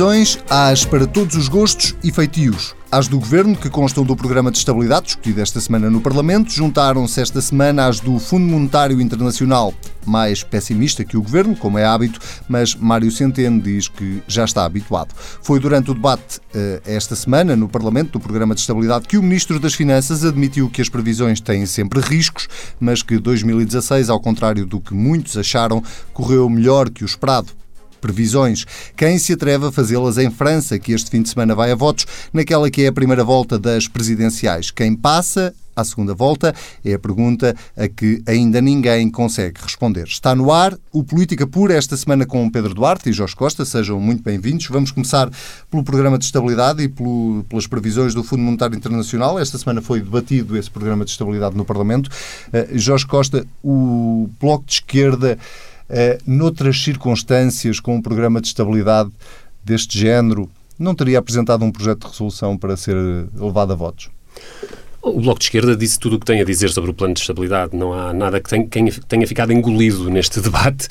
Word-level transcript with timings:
Previsões 0.00 0.38
às 0.48 0.82
para 0.82 1.06
todos 1.06 1.36
os 1.36 1.46
gostos 1.46 1.94
e 2.02 2.10
feitios. 2.10 2.74
As 2.90 3.06
do 3.06 3.18
Governo, 3.18 3.54
que 3.54 3.68
constam 3.68 4.02
do 4.02 4.16
Programa 4.16 4.50
de 4.50 4.56
Estabilidade, 4.56 5.04
discutido 5.04 5.42
esta 5.42 5.60
semana 5.60 5.90
no 5.90 6.00
Parlamento, 6.00 6.50
juntaram-se 6.50 7.20
esta 7.20 7.38
semana 7.42 7.86
às 7.86 8.00
do 8.00 8.18
Fundo 8.18 8.46
Monetário 8.46 8.98
Internacional. 8.98 9.74
Mais 10.06 10.42
pessimista 10.42 11.04
que 11.04 11.18
o 11.18 11.22
Governo, 11.22 11.54
como 11.54 11.76
é 11.76 11.84
hábito, 11.84 12.18
mas 12.48 12.74
Mário 12.74 13.10
Centeno 13.10 13.60
diz 13.60 13.88
que 13.88 14.22
já 14.26 14.46
está 14.46 14.64
habituado. 14.64 15.14
Foi 15.14 15.60
durante 15.60 15.90
o 15.90 15.94
debate 15.94 16.40
eh, 16.54 16.80
esta 16.86 17.14
semana 17.14 17.54
no 17.54 17.68
Parlamento 17.68 18.12
do 18.12 18.20
Programa 18.20 18.54
de 18.54 18.62
Estabilidade 18.62 19.06
que 19.06 19.18
o 19.18 19.22
Ministro 19.22 19.60
das 19.60 19.74
Finanças 19.74 20.24
admitiu 20.24 20.70
que 20.70 20.80
as 20.80 20.88
previsões 20.88 21.42
têm 21.42 21.66
sempre 21.66 22.00
riscos, 22.00 22.48
mas 22.80 23.02
que 23.02 23.18
2016, 23.18 24.08
ao 24.08 24.18
contrário 24.18 24.64
do 24.64 24.80
que 24.80 24.94
muitos 24.94 25.36
acharam, 25.36 25.84
correu 26.14 26.48
melhor 26.48 26.88
que 26.88 27.04
o 27.04 27.06
esperado 27.06 27.59
previsões. 28.00 28.64
Quem 28.96 29.18
se 29.18 29.34
atreve 29.34 29.66
a 29.66 29.72
fazê-las 29.72 30.18
em 30.18 30.30
França, 30.30 30.78
que 30.78 30.92
este 30.92 31.10
fim 31.10 31.22
de 31.22 31.28
semana 31.28 31.54
vai 31.54 31.70
a 31.70 31.74
votos, 31.74 32.06
naquela 32.32 32.70
que 32.70 32.82
é 32.82 32.88
a 32.88 32.92
primeira 32.92 33.22
volta 33.22 33.58
das 33.58 33.86
presidenciais? 33.86 34.70
Quem 34.70 34.94
passa 34.94 35.54
à 35.74 35.84
segunda 35.84 36.14
volta? 36.14 36.54
É 36.84 36.94
a 36.94 36.98
pergunta 36.98 37.54
a 37.76 37.88
que 37.88 38.22
ainda 38.26 38.60
ninguém 38.60 39.10
consegue 39.10 39.60
responder. 39.62 40.04
Está 40.04 40.34
no 40.34 40.52
ar 40.52 40.76
o 40.92 41.02
Política 41.02 41.46
Pura 41.46 41.74
esta 41.74 41.96
semana 41.96 42.26
com 42.26 42.48
Pedro 42.50 42.74
Duarte 42.74 43.10
e 43.10 43.12
Jorge 43.12 43.34
Costa. 43.34 43.64
Sejam 43.64 44.00
muito 44.00 44.22
bem-vindos. 44.22 44.66
Vamos 44.66 44.90
começar 44.90 45.30
pelo 45.70 45.82
Programa 45.82 46.18
de 46.18 46.24
Estabilidade 46.24 46.82
e 46.82 46.88
pelo, 46.88 47.44
pelas 47.48 47.66
previsões 47.66 48.14
do 48.14 48.22
Fundo 48.22 48.42
Monetário 48.42 48.76
Internacional. 48.76 49.38
Esta 49.38 49.58
semana 49.58 49.80
foi 49.80 50.00
debatido 50.00 50.56
esse 50.56 50.70
Programa 50.70 51.04
de 51.04 51.10
Estabilidade 51.10 51.56
no 51.56 51.64
Parlamento. 51.64 52.08
Uh, 52.08 52.78
Jorge 52.78 53.06
Costa, 53.06 53.46
o 53.62 54.28
Bloco 54.40 54.64
de 54.66 54.74
Esquerda 54.74 55.38
noutras 56.26 56.82
circunstâncias, 56.82 57.80
com 57.80 57.96
um 57.96 58.02
programa 58.02 58.40
de 58.40 58.48
estabilidade 58.48 59.10
deste 59.64 59.98
género, 59.98 60.48
não 60.78 60.94
teria 60.94 61.18
apresentado 61.18 61.64
um 61.64 61.70
projeto 61.70 62.06
de 62.06 62.12
resolução 62.12 62.56
para 62.56 62.76
ser 62.76 62.96
levado 63.34 63.72
a 63.72 63.76
votos? 63.76 64.10
O 65.02 65.18
Bloco 65.18 65.38
de 65.38 65.46
Esquerda 65.46 65.74
disse 65.74 65.98
tudo 65.98 66.16
o 66.16 66.20
que 66.20 66.26
tem 66.26 66.42
a 66.42 66.44
dizer 66.44 66.70
sobre 66.70 66.90
o 66.90 66.94
plano 66.94 67.14
de 67.14 67.20
estabilidade. 67.20 67.74
Não 67.74 67.92
há 67.92 68.12
nada 68.12 68.38
que 68.38 68.50
tenha, 69.08 69.26
ficado 69.26 69.50
engolido 69.50 70.10
neste 70.10 70.40
debate. 70.42 70.88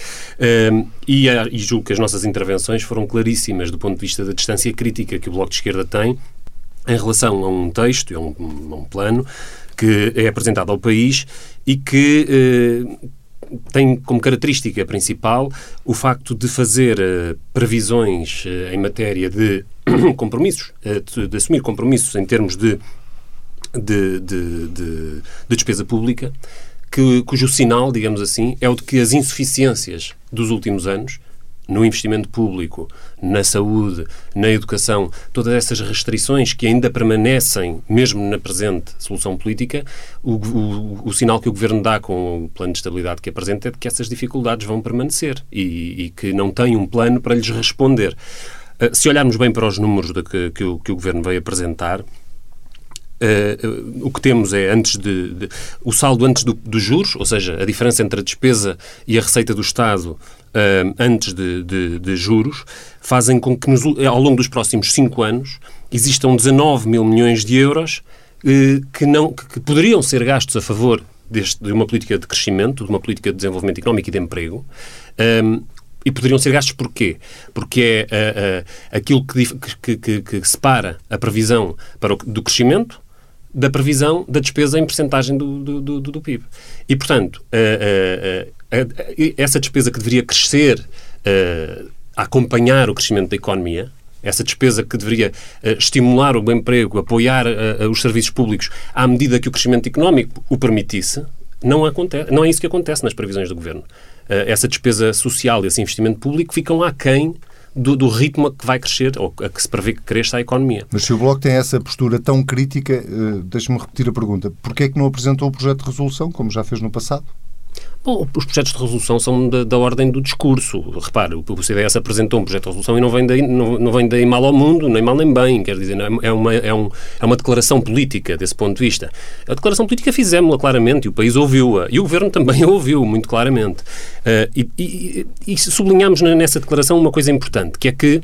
Um, 0.72 0.88
e, 1.08 1.28
e 1.28 1.58
julgo 1.60 1.86
que 1.86 1.94
as 1.94 2.00
nossas 2.00 2.26
intervenções 2.26 2.82
foram 2.82 3.06
claríssimas 3.06 3.70
do 3.70 3.78
ponto 3.78 3.96
de 3.96 4.02
vista 4.02 4.26
da 4.26 4.34
distância 4.34 4.74
crítica 4.74 5.20
que 5.20 5.30
o 5.30 5.32
Bloco 5.32 5.50
de 5.50 5.58
Esquerda 5.58 5.86
tem 5.86 6.18
em 6.88 6.98
relação 6.98 7.44
a 7.44 7.50
um 7.50 7.70
texto, 7.70 8.16
a 8.16 8.20
um, 8.20 8.36
a 8.72 8.76
um 8.78 8.84
plano, 8.84 9.26
que 9.78 10.12
é 10.16 10.28
apresentado 10.28 10.72
ao 10.72 10.80
país 10.80 11.28
e 11.68 11.78
que 11.78 13.00
tem 13.72 13.98
como 13.98 14.20
característica 14.20 14.86
principal 14.86 15.52
o 15.84 15.94
facto 15.94 16.36
de 16.36 16.48
fazer 16.48 17.00
uh, 17.00 17.40
previsões 17.54 18.46
uh, 18.46 18.74
em 18.74 18.78
matéria 18.78 19.30
de 19.30 19.66
compromissos, 20.16 20.72
de, 20.84 21.28
de, 21.28 21.38
assumir 21.38 21.62
compromissos 21.62 22.16
em 22.16 22.26
termos 22.26 22.56
de, 22.56 22.80
de, 23.74 24.20
de, 24.20 24.68
de 24.68 25.22
despesa 25.50 25.84
pública, 25.84 26.32
que, 26.92 27.24
cujo 27.24 27.48
sinal, 27.48 27.92
digamos 27.92 28.22
assim, 28.22 28.58
é 28.60 28.70
o 28.70 28.76
de 28.76 28.84
que 28.84 29.00
as 29.00 29.14
insuficiências 29.14 30.14
dos 30.32 30.50
últimos 30.50 30.88
anos 30.88 31.20
no 31.70 31.86
investimento 31.86 32.28
público, 32.28 32.90
na 33.22 33.44
saúde, 33.44 34.06
na 34.36 34.50
educação, 34.50 35.12
todas 35.32 35.54
essas 35.54 35.80
restrições 35.80 36.54
que 36.54 36.66
ainda 36.66 36.90
permanecem, 36.90 37.82
mesmo 37.88 38.28
na 38.30 38.40
presente 38.40 38.92
solução 38.98 39.38
política, 39.38 39.86
o, 40.24 40.34
o, 40.34 41.08
o, 41.08 41.14
sinal 41.14 41.40
que 41.40 41.48
o 41.48 41.52
Governo 41.52 41.82
dá 41.82 42.00
com 42.00 42.46
o 42.46 42.50
plano 42.50 42.74
de 42.74 42.80
estabilidade 42.80 43.22
que 43.22 43.30
apresenta 43.30 43.68
é 43.68 43.72
de 43.72 43.78
que 43.78 43.88
essas 43.88 44.10
dificuldades 44.10 44.66
vão 44.66 44.82
permanecer 44.82 45.44
e, 45.52 46.06
e 46.06 46.10
que 46.10 46.34
não 46.34 46.52
tem 46.52 46.76
um 46.76 46.88
plano 46.88 47.22
para 47.22 47.36
lhes 47.36 47.50
responder. 47.50 48.18
Uh, 48.82 48.96
se 48.96 49.08
olharmos 49.08 49.36
bem 49.36 49.52
para 49.52 49.68
os 49.68 49.78
números 49.78 50.12
de 50.12 50.24
que, 50.24 50.52
que, 50.52 50.64
o, 50.64 50.80
que 50.80 50.92
o 50.92 50.96
Governo 50.96 51.22
veio 51.22 51.40
apresentar, 51.40 52.04
Uh, 53.22 54.00
o 54.06 54.12
que 54.12 54.22
temos 54.22 54.54
é 54.54 54.70
antes 54.70 54.96
de, 54.96 55.34
de 55.34 55.50
o 55.84 55.92
saldo 55.92 56.26
antes 56.26 56.46
do, 56.46 56.54
dos 56.54 56.82
juros, 56.82 57.18
ou 57.18 57.26
seja, 57.26 57.62
a 57.62 57.66
diferença 57.66 58.02
entre 58.02 58.22
a 58.22 58.24
despesa 58.24 58.78
e 59.06 59.18
a 59.20 59.22
receita 59.22 59.54
do 59.54 59.60
Estado 59.60 60.12
uh, 60.12 60.96
antes 60.98 61.34
de, 61.34 61.64
de, 61.64 62.00
de, 62.00 62.16
juros, 62.16 62.64
fazem 63.02 63.38
com 63.38 63.58
que 63.58 63.70
nos, 63.70 63.84
ao 63.86 64.22
longo 64.22 64.38
dos 64.38 64.48
próximos 64.48 64.94
cinco 64.94 65.22
anos 65.22 65.60
existam 65.92 66.34
19 66.34 66.88
mil 66.88 67.04
milhões 67.04 67.44
de 67.44 67.58
euros 67.58 68.02
uh, 68.46 68.88
que, 68.94 69.06
não, 69.06 69.34
que, 69.34 69.46
que, 69.48 69.60
poderiam 69.60 70.02
ser 70.02 70.24
gastos 70.24 70.56
a 70.56 70.62
favor 70.62 71.04
deste, 71.30 71.62
de 71.62 71.74
uma 71.74 71.86
política 71.86 72.18
de 72.18 72.26
crescimento, 72.26 72.86
de 72.86 72.90
uma 72.90 73.02
política 73.02 73.32
de 73.32 73.36
desenvolvimento 73.36 73.80
económico 73.80 74.08
e 74.08 74.12
de 74.14 74.18
emprego. 74.18 74.66
Um, 75.44 75.62
e 76.06 76.12
poderiam 76.12 76.40
ser 76.40 76.54
gastos 76.54 76.72
porquê? 76.72 77.18
Porque 77.54 78.08
é 78.10 78.64
aquilo 78.90 79.26
que, 79.26 79.46
que, 79.82 79.98
que, 79.98 80.22
que 80.22 80.48
separa 80.48 80.98
a 81.10 81.18
previsão 81.18 81.76
para 82.00 82.14
o, 82.14 82.16
do 82.16 82.42
crescimento 82.42 83.02
da 83.54 83.70
previsão 83.70 84.26
da 84.28 84.40
despesa 84.40 84.78
em 84.78 84.86
percentagem 84.86 85.38
do, 85.38 85.60
do, 85.60 85.82
do, 85.82 86.12
do 86.12 86.22
PIB. 86.22 86.44
E, 86.88 86.96
portanto, 86.96 87.44
essa 89.38 89.60
despesa 89.60 89.92
que 89.92 89.98
deveria 89.98 90.24
crescer 90.24 90.84
a 92.16 92.24
acompanhar 92.24 92.90
o 92.90 92.94
crescimento 92.94 93.30
da 93.30 93.36
economia, 93.36 93.92
essa 94.22 94.44
despesa 94.44 94.84
que 94.84 94.98
deveria 94.98 95.32
estimular 95.78 96.36
o 96.36 96.52
emprego, 96.52 97.00
apoiar 97.00 97.46
os 97.90 98.02
serviços 98.02 98.30
públicos 98.30 98.70
à 98.94 99.08
medida 99.08 99.40
que 99.40 99.48
o 99.48 99.52
crescimento 99.52 99.88
económico 99.88 100.44
o 100.50 100.58
permitisse, 100.58 101.24
não, 101.64 101.86
acontece, 101.86 102.32
não 102.32 102.46
é 102.46 102.50
isso 102.50 102.62
que 102.62 102.68
acontece 102.68 103.04
nas 103.04 103.14
previsões 103.14 103.50
do 103.50 103.56
Governo. 103.56 103.84
Essa 104.28 104.68
despesa 104.68 105.12
social 105.12 105.64
e 105.64 105.68
esse 105.68 105.82
investimento 105.82 106.20
público 106.20 106.54
ficam 106.54 106.84
aquém 106.84 107.34
do, 107.76 107.96
do 107.96 108.08
ritmo 108.08 108.52
que 108.52 108.66
vai 108.66 108.80
crescer, 108.80 109.18
ou 109.18 109.34
a 109.44 109.50
que 109.50 109.62
se 109.62 109.70
prevê 109.70 109.94
que 109.94 110.02
cresça 110.02 110.38
a 110.38 110.42
economia. 110.42 110.86
Mas 110.92 111.04
se 111.04 111.14
o 111.14 111.18
Bloco 111.18 111.40
tem 111.40 111.54
essa 111.54 111.80
postura 111.80 112.20
tão 112.20 112.44
crítica, 112.44 113.04
uh, 113.08 113.42
deixe-me 113.44 113.78
repetir 113.78 114.10
a 114.10 114.12
pergunta. 114.12 114.52
Porquê 114.62 114.84
é 114.84 114.90
que 114.90 114.98
não 114.98 115.06
apresentou 115.06 115.48
o 115.48 115.52
projeto 115.52 115.80
de 115.80 115.86
resolução, 115.86 116.32
como 116.32 116.52
já 116.52 116.64
fez 116.64 116.82
no 116.82 116.90
passado? 116.90 117.26
Bom, 118.02 118.26
os 118.36 118.46
projetos 118.46 118.72
de 118.72 118.80
resolução 118.80 119.20
são 119.20 119.50
da, 119.50 119.66
da, 119.66 119.78
ordem 119.78 120.10
do 120.10 120.22
discurso. 120.22 120.80
Repare, 121.00 121.36
o 121.36 121.64
CDS 121.64 121.98
apresentou 121.98 122.40
um 122.40 122.46
projeto 122.46 122.64
de 122.64 122.70
resolução 122.70 122.98
e 122.98 123.02
não 123.02 123.10
vem 123.10 123.28
daí, 123.28 123.42
não, 123.42 123.78
não 123.78 123.92
vem 123.92 124.08
daí 124.08 124.26
mal 124.26 124.44
ao 124.46 124.54
mundo, 124.54 124.88
nem 124.88 125.02
mal 125.02 125.16
nem 125.16 125.34
bem. 125.34 125.62
Quer 125.62 125.78
dizer, 125.78 126.00
é, 126.00 126.08
é 126.24 126.32
uma, 126.32 126.56
é, 126.56 126.74
um, 126.74 126.90
é 127.20 127.26
uma 127.26 127.36
declaração 127.36 127.82
política 127.82 128.38
desse 128.38 128.56
ponto 128.56 128.78
de 128.78 128.86
vista. 128.86 129.12
A 129.46 129.54
declaração 129.54 129.86
política 129.86 130.14
fizemos-la 130.14 130.58
claramente 130.58 131.06
e 131.06 131.10
o 131.10 131.12
país 131.12 131.36
ouviu-a. 131.36 131.88
E 131.92 132.00
o 132.00 132.04
Governo 132.04 132.30
também 132.30 132.64
a 132.64 132.68
ouviu 132.72 133.04
muito 133.04 133.28
claramente. 133.28 133.82
Uh, 133.82 134.50
e, 134.56 134.70
e, 134.78 135.28
e 135.46 135.58
sublinhamos 135.58 136.22
nessa 136.22 136.62
declaração 136.62 136.98
uma 136.98 137.12
coisa 137.12 137.32
importante, 137.32 137.78
que 137.78 137.90
é 137.90 137.92
que 137.92 138.22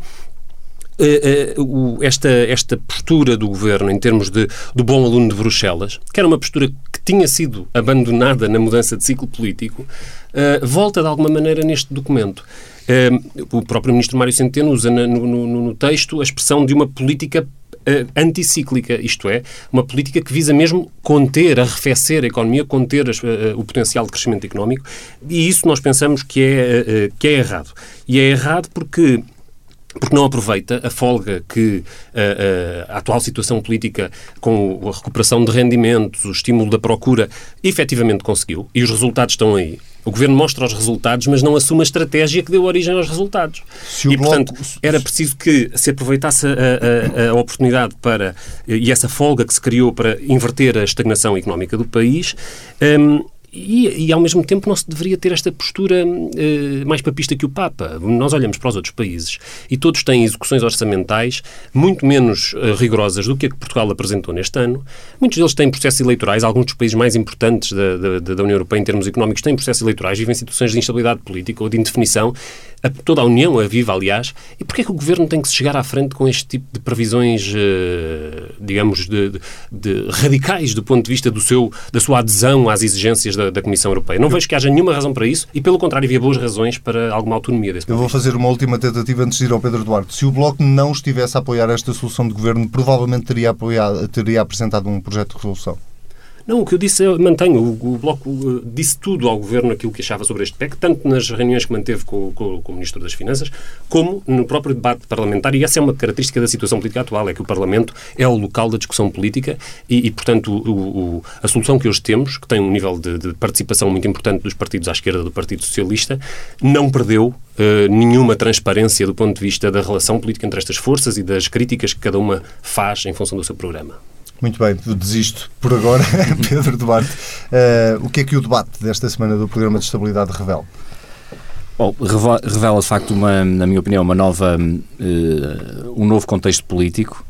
esta, 2.01 2.29
esta 2.29 2.78
postura 2.78 3.35
do 3.35 3.47
governo 3.47 3.91
em 3.91 4.00
termos 4.00 4.29
de, 4.29 4.47
do 4.73 4.83
bom 4.83 5.03
aluno 5.06 5.29
de 5.29 5.35
Bruxelas, 5.35 6.00
que 6.13 6.19
era 6.19 6.28
uma 6.28 6.38
postura 6.38 6.67
que 6.67 7.01
tinha 7.03 7.28
sido 7.28 7.67
abandonada 7.73 8.47
na 8.47 8.59
mudança 8.59 8.95
de 8.95 9.03
ciclo 9.03 9.28
político, 9.28 9.81
uh, 9.83 10.66
volta 10.66 11.01
de 11.01 11.07
alguma 11.07 11.29
maneira 11.29 11.63
neste 11.63 11.94
documento. 11.94 12.44
o 13.51 13.61
próprio 13.61 13.94
ministro 13.94 14.17
Mário 14.17 14.33
Centeno 14.33 14.72
usa 14.72 14.89
no, 14.89 15.28
no, 15.28 15.47
no 15.47 15.75
texto 15.75 16.22
a 16.22 16.23
expressão 16.23 16.66
de 16.66 16.73
uma 16.73 16.88
política 16.88 17.47
anticíclica, 18.16 19.00
isto 19.00 19.29
é, 19.29 19.44
uma 19.72 19.83
política 19.83 20.19
que 20.19 20.33
visa 20.33 20.51
mesmo 20.51 20.91
conter, 21.03 21.59
arrefecer 21.59 22.23
a 22.23 22.27
economia, 22.27 22.66
conter 22.66 23.07
as, 23.09 23.22
o 23.56 23.63
potencial 23.63 24.06
de 24.06 24.12
crescimento 24.12 24.44
económico, 24.44 24.83
e 25.29 25.47
isso 25.47 25.67
nós 25.67 25.79
pensamos 25.79 26.23
que 26.23 26.41
é, 26.41 27.09
que 27.19 27.27
é 27.27 27.33
errado. 27.33 27.72
E 28.07 28.19
é 28.19 28.31
errado 28.31 28.69
porque 28.73 29.23
porque 30.00 30.16
não 30.16 30.25
aproveita 30.25 30.81
a 30.83 30.89
folga 30.89 31.44
que 31.47 31.83
a, 32.13 32.19
eh, 32.19 32.22
a, 32.22 32.44
eh, 32.44 32.85
a, 32.89 32.97
atual 32.97 33.19
situação 33.19 33.61
política, 33.61 34.11
com 34.41 34.81
a 34.88 34.91
recuperação 34.91 35.44
de 35.44 35.51
rendimentos, 35.51 36.25
o 36.25 36.31
estímulo 36.31 36.69
da 36.69 36.80
procura, 36.80 37.30
efetivamente 37.63 38.24
conseguiu, 38.24 38.68
e 38.74 38.83
os 38.83 38.89
resultados 38.89 39.33
estão 39.33 39.56
aí. 39.56 39.80
O 40.06 40.12
Governo 40.12 40.36
mostra 40.36 40.63
os 40.63 40.74
resultados, 40.74 41.25
mas 41.25 41.42
não 41.42 41.56
assume 41.56 41.81
a 41.81 41.83
estratégia 41.83 42.44
que 42.44 42.51
deu 42.51 42.63
origem 42.63 42.95
aos 42.95 43.09
resultados. 43.09 43.63
e, 44.07 44.15
portanto, 44.15 44.53
era 44.83 45.00
preciso 45.00 45.36
que 45.36 45.71
se 45.74 45.89
aproveitasse 45.89 46.45
a, 46.45 46.51
a, 46.51 47.30
a, 47.31 47.33
oportunidade 47.33 47.95
para, 48.00 48.36
e 48.68 48.92
essa 48.92 49.09
folga 49.09 49.44
que 49.44 49.53
se 49.53 49.59
criou 49.59 49.92
para 49.92 50.21
inverter 50.21 50.77
a 50.77 50.83
estagnação 50.83 51.36
económica 51.36 51.75
do 51.75 51.86
país, 51.86 52.36
um, 53.00 53.25
e, 53.56 54.07
e, 54.07 54.12
ao 54.12 54.19
mesmo 54.19 54.44
tempo 54.44 54.68
não 54.68 54.75
se 54.75 54.88
deveria 54.88 55.18
ter 55.18 55.31
esta 55.31 55.50
postura 55.52 56.06
uh, 56.06 56.88
mais 56.88 57.02
papista 57.02 57.36
que 57.36 57.46
o 57.46 57.50
Papa. 57.50 57.98
Nós 58.02 58.34
olhamos 58.34 58.57
para 58.57 58.68
os 58.68 58.75
outros 58.75 58.94
países 58.94 59.38
e 59.72 59.78
todos 59.78 60.04
têm 60.04 60.25
execuções 60.25 60.62
orçamentais 60.62 61.42
muito 61.74 62.06
menos 62.06 62.54
uh, 62.54 62.75
rigorosas 62.75 63.25
do 63.25 63.38
que 63.38 63.46
a 63.46 63.50
que 63.50 63.56
Portugal 63.56 63.90
apresentou 63.90 64.34
neste 64.34 64.60
ano. 64.60 64.84
Muitos 65.22 65.38
deles 65.38 65.54
têm 65.54 65.72
processos 65.72 66.02
eleitorais. 66.02 66.44
Alguns 66.44 66.66
dos 66.66 66.74
países 66.74 66.96
mais 66.96 67.16
importantes 67.16 67.72
da, 67.72 68.19
da, 68.19 68.34
da 68.36 68.44
União 68.44 68.56
Europeia 68.56 68.81
em 68.81 68.84
termos 68.84 69.07
económicos 69.07 69.42
têm 69.42 69.56
processos 69.56 69.81
eleitorais, 69.81 70.19
vivem 70.19 70.36
situações 70.36 70.74
de 70.74 70.80
instabilidade 70.80 71.22
política 71.22 71.63
ou 71.63 71.69
de 71.69 71.78
indefinição 71.78 72.34
a, 72.86 72.90
toda 73.04 73.22
a 73.22 73.25
União 73.25 73.57
a 73.60 73.68
vive, 73.68 73.90
aliás, 73.90 74.34
e 74.60 74.63
porquê 74.63 74.81
é 74.81 74.84
que 74.84 74.92
o 74.92 74.94
Governo 74.94 75.28
tem 75.28 75.42
que 75.42 75.48
se 75.48 75.56
chegar 75.56 75.75
à 75.75 75.84
frente 75.84 76.13
com 76.13 76.28
este 76.28 76.46
tipo 76.46 76.66
de 76.72 76.80
previsões, 76.80 77.48
uh, 77.54 78.54
digamos, 78.62 79.07
de, 79.07 79.30
de, 79.30 79.40
de, 79.72 80.07
radicais 80.12 80.74
do 80.74 80.84
ponto 80.84 81.06
de 81.06 81.12
vista 81.12 81.31
do 81.31 81.42
seu, 81.42 81.72
da 81.92 82.00
sua 82.00 82.19
adesão 82.19 82.69
às 82.69 82.84
exigências 82.84 83.36
da, 83.36 83.44
da, 83.45 83.50
da 83.51 83.62
Comissão 83.62 83.92
Europeia. 83.92 84.19
Não 84.19 84.30
vejo 84.30 84.47
que 84.47 84.56
haja 84.56 84.69
nenhuma 84.69 84.94
razão 84.94 85.13
para 85.13 85.27
isso 85.27 85.47
e, 85.53 85.62
pelo 85.62 85.77
contrário, 85.77 86.06
havia 86.06 86.19
boas 86.19 86.38
razões 86.38 86.77
para 86.77 87.13
alguma 87.13 87.36
autonomia 87.36 87.74
desse 87.74 87.89
Eu 87.89 87.97
vou 87.97 88.09
fazer 88.09 88.36
uma 88.36 88.47
última 88.47 88.77
tentativa 88.77 89.24
antes 89.24 89.38
de 89.38 89.45
ir 89.45 89.51
ao 89.51 89.59
Pedro 89.59 89.83
Duarte. 89.83 90.13
Se 90.13 90.25
o 90.25 90.31
Bloco 90.31 90.62
não 90.63 90.92
estivesse 90.92 91.38
a 91.38 91.39
apoiar 91.39 91.69
esta 91.69 91.94
solução 91.94 92.27
de 92.27 92.33
governo, 92.33 92.68
provavelmente 92.68 93.25
teria, 93.25 93.51
apoiado, 93.51 94.07
teria 94.07 94.42
apresentado 94.42 94.89
um 94.89 95.00
projeto 95.00 95.30
de 95.30 95.36
resolução. 95.36 95.77
Não, 96.47 96.62
o 96.62 96.65
que 96.65 96.75
eu 96.75 96.77
disse 96.77 97.03
eu 97.03 97.18
mantenho. 97.18 97.59
O, 97.59 97.95
o 97.95 97.97
Bloco 97.97 98.30
uh, 98.30 98.62
disse 98.63 99.00
tudo 99.00 99.27
ao 99.27 99.38
Governo 99.38 99.71
aquilo 99.71 99.92
que 99.92 100.01
achava 100.01 100.24
sobre 100.24 100.44
este 100.44 100.56
PEC, 100.56 100.77
tanto 100.77 101.07
nas 101.07 101.27
reuniões 101.30 101.65
que 101.65 101.74
manteve 101.74 102.06
com, 102.06 102.31
com, 102.33 102.62
com, 102.62 102.71
o 102.71 102.75
Ministro 102.75 103.01
das 103.01 103.13
Finanças, 103.13 103.51
como 103.89 104.21
no 104.27 104.45
próprio 104.45 104.75
debate 104.75 105.07
parlamentar. 105.07 105.56
E 105.56 105.63
essa 105.63 105.80
é 105.80 105.81
uma 105.81 105.94
característica 105.94 106.39
da 106.39 106.47
situação 106.47 106.80
política 106.80 107.01
atual, 107.01 107.27
é 107.27 107.33
que 107.33 107.42
o 107.42 107.45
Parlamento 107.45 107.95
é 108.15 108.27
o 108.27 108.38
local 108.38 108.69
da 108.69 108.77
discussão 108.77 109.09
política 109.09 109.57
e, 109.89 110.06
e 110.06 110.12
portanto, 110.12 110.51
o, 110.51 111.18
o, 111.18 111.24
a 111.42 111.47
solução 111.47 111.80
que 111.80 111.88
hoje 111.88 112.01
temos, 112.01 112.38
que 112.38 112.47
tem 112.47 112.59
um 112.59 112.69
nível 112.69 113.00
de, 113.00 113.18
de, 113.18 113.33
participação 113.33 113.89
muito 113.89 114.07
importante 114.07 114.44
dos 114.44 114.53
partidos 114.53 114.88
à 114.88 114.92
esquerda 114.92 115.24
do 115.24 115.31
Partido 115.31 115.63
Socialista, 115.63 116.19
não 116.62 116.92
perdeu 116.92 117.27
uh, 117.27 117.88
nenhuma 117.89 118.36
transparência 118.36 119.07
do 119.07 119.15
ponto 119.15 119.36
de 119.36 119.42
vista 119.42 119.71
da 119.71 119.81
relação 119.81 120.19
política 120.19 120.45
entre 120.45 120.59
estas 120.59 120.77
forças 120.77 121.18
e 121.18 121.24
das 121.24 121.47
críticas 121.47 121.92
que 121.92 122.00
cada 122.00 122.19
uma 122.19 122.44
faz 122.62 123.03
em 123.07 123.13
função 123.13 123.36
do 123.36 123.44
seu 123.44 123.56
programa. 123.56 123.95
Muito 124.41 124.59
bem, 124.59 124.75
desisto 124.97 125.49
por 125.61 125.73
agora, 125.73 126.03
Pedro 126.49 126.75
Duarte. 126.77 127.09
Uh, 127.09 128.05
o 128.05 128.09
que 128.09 128.19
é 128.19 128.23
que 128.23 128.35
o 128.35 128.41
debate 128.41 128.83
desta 128.83 129.09
semana 129.09 129.37
do 129.37 129.47
Programa 129.47 129.79
de 129.79 129.85
Estabilidade 129.85 130.31
revela? 130.31 130.65
Bom, 131.77 131.95
revela 132.43 132.79
de 132.79 132.87
facto, 132.87 133.13
uma, 133.13 133.43
na 133.45 133.65
minha 133.65 133.79
opinião, 133.79 134.03
uma 134.03 134.15
nova, 134.15 134.57
uh, 134.57 135.93
um 135.95 136.05
novo 136.05 136.27
contexto 136.27 136.63
político, 136.65 137.25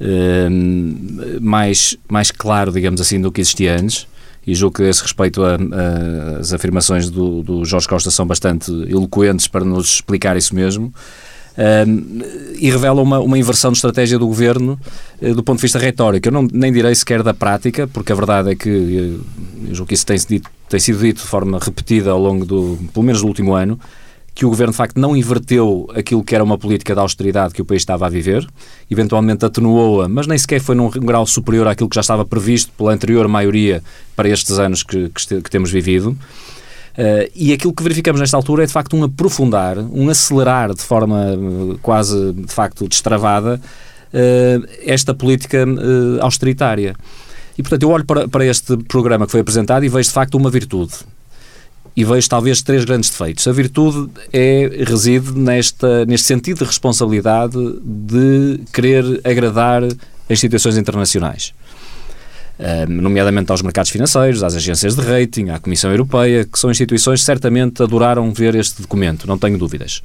uh, 0.00 1.40
mais, 1.40 1.96
mais 2.08 2.30
claro, 2.30 2.72
digamos 2.72 3.00
assim, 3.00 3.20
do 3.20 3.32
que 3.32 3.40
existia 3.40 3.78
antes. 3.78 4.06
E 4.46 4.54
julgo 4.54 4.76
que, 4.76 4.82
a 4.84 4.88
esse 4.88 5.02
respeito, 5.02 5.42
a, 5.42 5.56
a, 5.56 6.38
as 6.38 6.52
afirmações 6.52 7.10
do, 7.10 7.42
do 7.42 7.64
Jorge 7.64 7.86
Costa 7.86 8.10
são 8.10 8.26
bastante 8.26 8.70
eloquentes 8.88 9.46
para 9.46 9.64
nos 9.64 9.96
explicar 9.96 10.36
isso 10.36 10.54
mesmo 10.54 10.92
e 12.58 12.70
revela 12.70 13.02
uma, 13.02 13.18
uma 13.18 13.38
inversão 13.38 13.72
de 13.72 13.78
estratégia 13.78 14.18
do 14.18 14.26
governo 14.26 14.78
uh, 15.20 15.34
do 15.34 15.42
ponto 15.42 15.58
de 15.58 15.62
vista 15.62 15.78
retórico. 15.78 16.28
Eu 16.28 16.32
não, 16.32 16.46
nem 16.52 16.72
direi 16.72 16.94
sequer 16.94 17.22
da 17.22 17.34
prática, 17.34 17.86
porque 17.86 18.12
a 18.12 18.14
verdade 18.14 18.50
é 18.50 18.54
que, 18.54 18.70
uh, 18.70 19.20
eu 19.68 19.74
julgo 19.74 19.88
que 19.88 19.94
isso 19.94 20.06
tem, 20.06 20.16
tem 20.68 20.80
sido 20.80 21.00
dito 21.00 21.20
de 21.20 21.26
forma 21.26 21.58
repetida 21.60 22.10
ao 22.10 22.18
longo 22.20 22.44
do, 22.44 22.78
pelo 22.92 23.04
menos 23.04 23.22
do 23.22 23.26
último 23.26 23.54
ano, 23.54 23.78
que 24.38 24.46
o 24.46 24.50
governo 24.50 24.70
de 24.70 24.76
facto 24.76 25.00
não 25.00 25.16
inverteu 25.16 25.90
aquilo 25.96 26.22
que 26.22 26.32
era 26.32 26.44
uma 26.44 26.56
política 26.56 26.94
de 26.94 27.00
austeridade 27.00 27.52
que 27.52 27.60
o 27.60 27.64
país 27.64 27.82
estava 27.82 28.06
a 28.06 28.08
viver, 28.08 28.46
eventualmente 28.88 29.44
atenuou-a, 29.44 30.08
mas 30.08 30.28
nem 30.28 30.38
sequer 30.38 30.60
foi 30.60 30.76
num 30.76 30.88
grau 30.88 31.26
superior 31.26 31.66
àquilo 31.66 31.88
que 31.88 31.96
já 31.96 32.02
estava 32.02 32.24
previsto 32.24 32.70
pela 32.78 32.92
anterior 32.92 33.26
maioria 33.26 33.82
para 34.14 34.28
estes 34.28 34.60
anos 34.60 34.84
que, 34.84 35.08
que, 35.08 35.42
que 35.42 35.50
temos 35.50 35.72
vivido. 35.72 36.16
Uh, 36.98 37.30
e 37.32 37.52
aquilo 37.52 37.72
que 37.72 37.80
verificamos 37.80 38.20
nesta 38.20 38.36
altura 38.36 38.64
é 38.64 38.66
de 38.66 38.72
facto 38.72 38.96
um 38.96 39.04
aprofundar, 39.04 39.78
um 39.78 40.08
acelerar 40.08 40.74
de 40.74 40.82
forma 40.82 41.32
uh, 41.32 41.78
quase 41.80 42.32
de 42.32 42.52
facto 42.52 42.88
destravada 42.88 43.60
uh, 44.12 44.68
esta 44.84 45.14
política 45.14 45.64
austeritária. 46.20 46.96
E 47.56 47.62
portanto 47.62 47.84
eu 47.84 47.90
olho 47.90 48.04
para, 48.04 48.26
para 48.26 48.44
este 48.44 48.76
programa 48.78 49.26
que 49.26 49.30
foi 49.30 49.40
apresentado 49.42 49.84
e 49.84 49.88
vejo 49.88 50.08
de 50.08 50.12
facto 50.12 50.34
uma 50.34 50.50
virtude. 50.50 50.92
E 51.94 52.04
vejo 52.04 52.28
talvez 52.28 52.62
três 52.62 52.84
grandes 52.84 53.10
defeitos. 53.10 53.46
A 53.46 53.52
virtude 53.52 54.10
é, 54.32 54.84
reside 54.84 55.32
nesta, 55.38 56.04
neste 56.04 56.26
sentido 56.26 56.58
de 56.58 56.64
responsabilidade 56.64 57.56
de 57.80 58.60
querer 58.72 59.20
agradar 59.24 59.84
as 59.84 59.96
instituições 60.30 60.76
internacionais 60.76 61.54
nomeadamente 62.88 63.52
aos 63.52 63.62
mercados 63.62 63.90
financeiros, 63.90 64.42
às 64.42 64.54
agências 64.56 64.96
de 64.96 65.02
rating, 65.02 65.50
à 65.50 65.60
Comissão 65.60 65.90
Europeia, 65.90 66.44
que 66.44 66.58
são 66.58 66.70
instituições 66.70 67.20
que 67.20 67.26
certamente 67.26 67.82
adoraram 67.82 68.32
ver 68.32 68.54
este 68.56 68.82
documento, 68.82 69.28
não 69.28 69.38
tenho 69.38 69.56
dúvidas. 69.56 70.02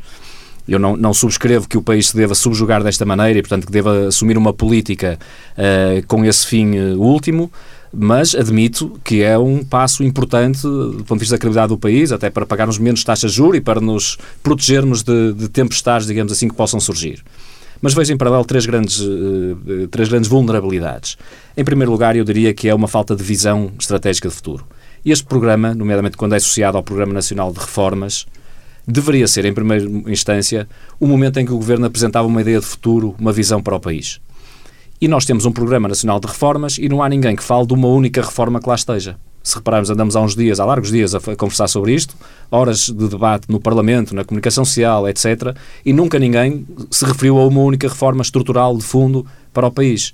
Eu 0.67 0.79
não, 0.79 0.95
não, 0.95 1.13
subscrevo 1.13 1.67
que 1.67 1.77
o 1.77 1.81
país 1.81 2.09
se 2.09 2.15
deva 2.15 2.33
subjugar 2.33 2.83
desta 2.83 3.05
maneira 3.05 3.39
e, 3.39 3.41
portanto, 3.41 3.65
que 3.65 3.71
deva 3.71 4.07
assumir 4.07 4.37
uma 4.37 4.53
política 4.53 5.19
uh, 5.57 6.05
com 6.07 6.23
esse 6.23 6.47
fim 6.47 6.77
uh, 6.77 6.99
último, 7.01 7.51
mas 7.93 8.33
admito 8.33 8.99
que 9.03 9.21
é 9.21 9.37
um 9.37 9.63
passo 9.63 10.03
importante 10.03 10.61
do 10.61 11.03
ponto 11.05 11.15
de 11.15 11.19
vista 11.19 11.35
da 11.35 11.39
credibilidade 11.39 11.69
do 11.69 11.77
país, 11.77 12.11
até 12.11 12.29
para 12.29 12.45
pagarmos 12.45 12.79
menos 12.79 13.03
taxas 13.03 13.31
de 13.31 13.37
juros 13.37 13.57
e 13.57 13.61
para 13.61 13.81
nos 13.81 14.17
protegermos 14.41 15.03
de, 15.03 15.33
de 15.33 15.49
tempestades, 15.49 16.07
digamos 16.07 16.31
assim, 16.31 16.47
que 16.47 16.55
possam 16.55 16.79
surgir. 16.79 17.21
Mas 17.83 17.93
vejo 17.93 18.13
em 18.13 18.17
paralelo 18.17 18.45
três 18.45 18.65
grandes, 18.65 19.01
uh, 19.01 19.89
três 19.91 20.07
grandes 20.07 20.29
vulnerabilidades. 20.29 21.17
Em 21.57 21.65
primeiro 21.65 21.91
lugar, 21.91 22.15
eu 22.15 22.23
diria 22.23 22.53
que 22.53 22.69
é 22.69 22.73
uma 22.73 22.87
falta 22.87 23.13
de 23.13 23.21
visão 23.21 23.73
estratégica 23.77 24.29
de 24.29 24.33
futuro. 24.33 24.65
Este 25.05 25.25
programa, 25.25 25.75
nomeadamente 25.75 26.15
quando 26.15 26.31
é 26.31 26.37
associado 26.37 26.77
ao 26.77 26.83
Programa 26.83 27.11
Nacional 27.11 27.51
de 27.51 27.59
Reformas, 27.59 28.25
deveria 28.87 29.27
ser, 29.27 29.43
em 29.43 29.53
primeira 29.53 29.85
instância, 30.09 30.65
o 30.97 31.05
momento 31.05 31.41
em 31.41 31.45
que 31.45 31.51
o 31.51 31.57
Governo 31.57 31.85
apresentava 31.85 32.25
uma 32.25 32.39
ideia 32.39 32.61
de 32.61 32.65
futuro, 32.65 33.15
uma 33.19 33.33
visão 33.33 33.61
para 33.61 33.75
o 33.75 33.79
país. 33.81 34.21
E 35.01 35.09
nós 35.09 35.25
temos 35.25 35.45
um 35.45 35.51
Programa 35.51 35.89
Nacional 35.89 36.21
de 36.21 36.27
Reformas 36.27 36.77
e 36.77 36.87
não 36.87 37.03
há 37.03 37.09
ninguém 37.09 37.35
que 37.35 37.43
fale 37.43 37.67
de 37.67 37.73
uma 37.73 37.89
única 37.89 38.21
reforma 38.21 38.61
que 38.61 38.69
lá 38.69 38.75
esteja 38.75 39.17
se 39.43 39.55
repararmos, 39.55 39.89
andamos 39.89 40.15
há 40.15 40.21
uns 40.21 40.35
dias, 40.35 40.59
há 40.61 40.65
largos 40.65 40.89
dias, 40.89 41.13
a 41.13 41.19
conversar 41.35 41.67
sobre 41.67 41.93
isto, 41.93 42.15
horas 42.49 42.87
de 42.87 43.09
debate 43.09 43.45
no 43.49 43.59
Parlamento, 43.59 44.15
na 44.15 44.23
comunicação 44.23 44.63
social, 44.63 45.07
etc., 45.09 45.53
e 45.85 45.91
nunca 45.91 46.17
ninguém 46.17 46.65
se 46.89 47.03
referiu 47.03 47.37
a 47.37 47.45
uma 47.45 47.59
única 47.59 47.89
reforma 47.89 48.21
estrutural 48.21 48.77
de 48.77 48.83
fundo 48.83 49.25
para 49.53 49.67
o 49.67 49.71
país. 49.71 50.13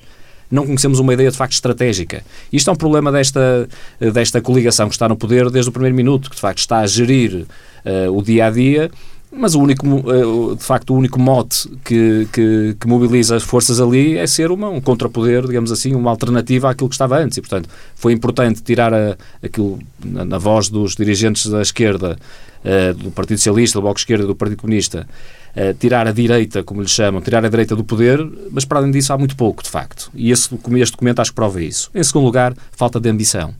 Não 0.49 0.65
conhecemos 0.65 0.97
uma 0.97 1.13
ideia 1.13 1.29
de 1.29 1.37
facto 1.37 1.53
estratégica. 1.53 2.23
Isto 2.51 2.71
é 2.71 2.73
um 2.73 2.75
problema 2.75 3.11
desta, 3.11 3.69
desta 3.99 4.41
coligação 4.41 4.87
que 4.87 4.95
está 4.95 5.07
no 5.07 5.15
poder 5.15 5.47
desde 5.51 5.69
o 5.69 5.71
primeiro 5.71 5.95
minuto, 5.95 6.27
que 6.27 6.35
de 6.35 6.41
facto 6.41 6.57
está 6.57 6.79
a 6.79 6.87
gerir 6.87 7.45
uh, 7.85 8.17
o 8.17 8.23
dia 8.23 8.47
a 8.47 8.49
dia 8.49 8.89
mas 9.31 9.53
o 9.53 9.61
único, 9.61 9.85
eh, 9.85 10.55
de 10.55 10.63
facto, 10.63 10.91
o 10.91 10.97
único 10.97 11.19
mote 11.19 11.69
que, 11.83 12.27
que, 12.33 12.75
que 12.79 12.87
mobiliza 12.87 13.35
as 13.35 13.43
forças 13.43 13.79
ali 13.79 14.17
é 14.17 14.25
ser 14.25 14.51
uma, 14.51 14.69
um 14.69 14.81
contrapoder, 14.81 15.45
digamos 15.45 15.71
assim, 15.71 15.93
uma 15.93 16.09
alternativa 16.09 16.69
àquilo 16.69 16.89
que 16.89 16.95
estava 16.95 17.17
antes. 17.19 17.37
E, 17.37 17.41
portanto, 17.41 17.69
foi 17.95 18.11
importante 18.13 18.63
tirar 18.63 18.93
a, 18.93 19.15
aquilo 19.43 19.79
na, 20.03 20.25
na 20.25 20.37
voz 20.39 20.69
dos 20.69 20.95
dirigentes 20.95 21.45
da 21.45 21.61
esquerda, 21.61 22.17
uh, 22.65 22.93
do 22.95 23.11
Partido 23.11 23.37
Socialista, 23.37 23.77
do 23.77 23.83
Bloco 23.83 23.99
Esquerda, 23.99 24.25
do 24.25 24.35
Partido 24.35 24.61
Comunista, 24.61 25.07
uh, 25.55 25.73
tirar 25.75 26.07
a 26.07 26.11
direita, 26.11 26.63
como 26.63 26.81
lhe 26.81 26.87
chamam, 26.87 27.21
tirar 27.21 27.45
a 27.45 27.49
direita 27.49 27.75
do 27.75 27.83
poder, 27.83 28.19
mas 28.51 28.65
para 28.65 28.79
além 28.79 28.89
disso 28.89 29.13
há 29.13 29.17
muito 29.17 29.35
pouco, 29.35 29.61
de 29.61 29.69
facto. 29.69 30.09
E 30.15 30.31
esse, 30.31 30.49
este 30.53 30.91
documento 30.91 31.19
acho 31.19 31.31
que 31.31 31.35
prova 31.35 31.61
isso. 31.61 31.91
Em 31.93 32.03
segundo 32.03 32.25
lugar, 32.25 32.55
falta 32.71 32.99
de 32.99 33.07
ambição. 33.07 33.53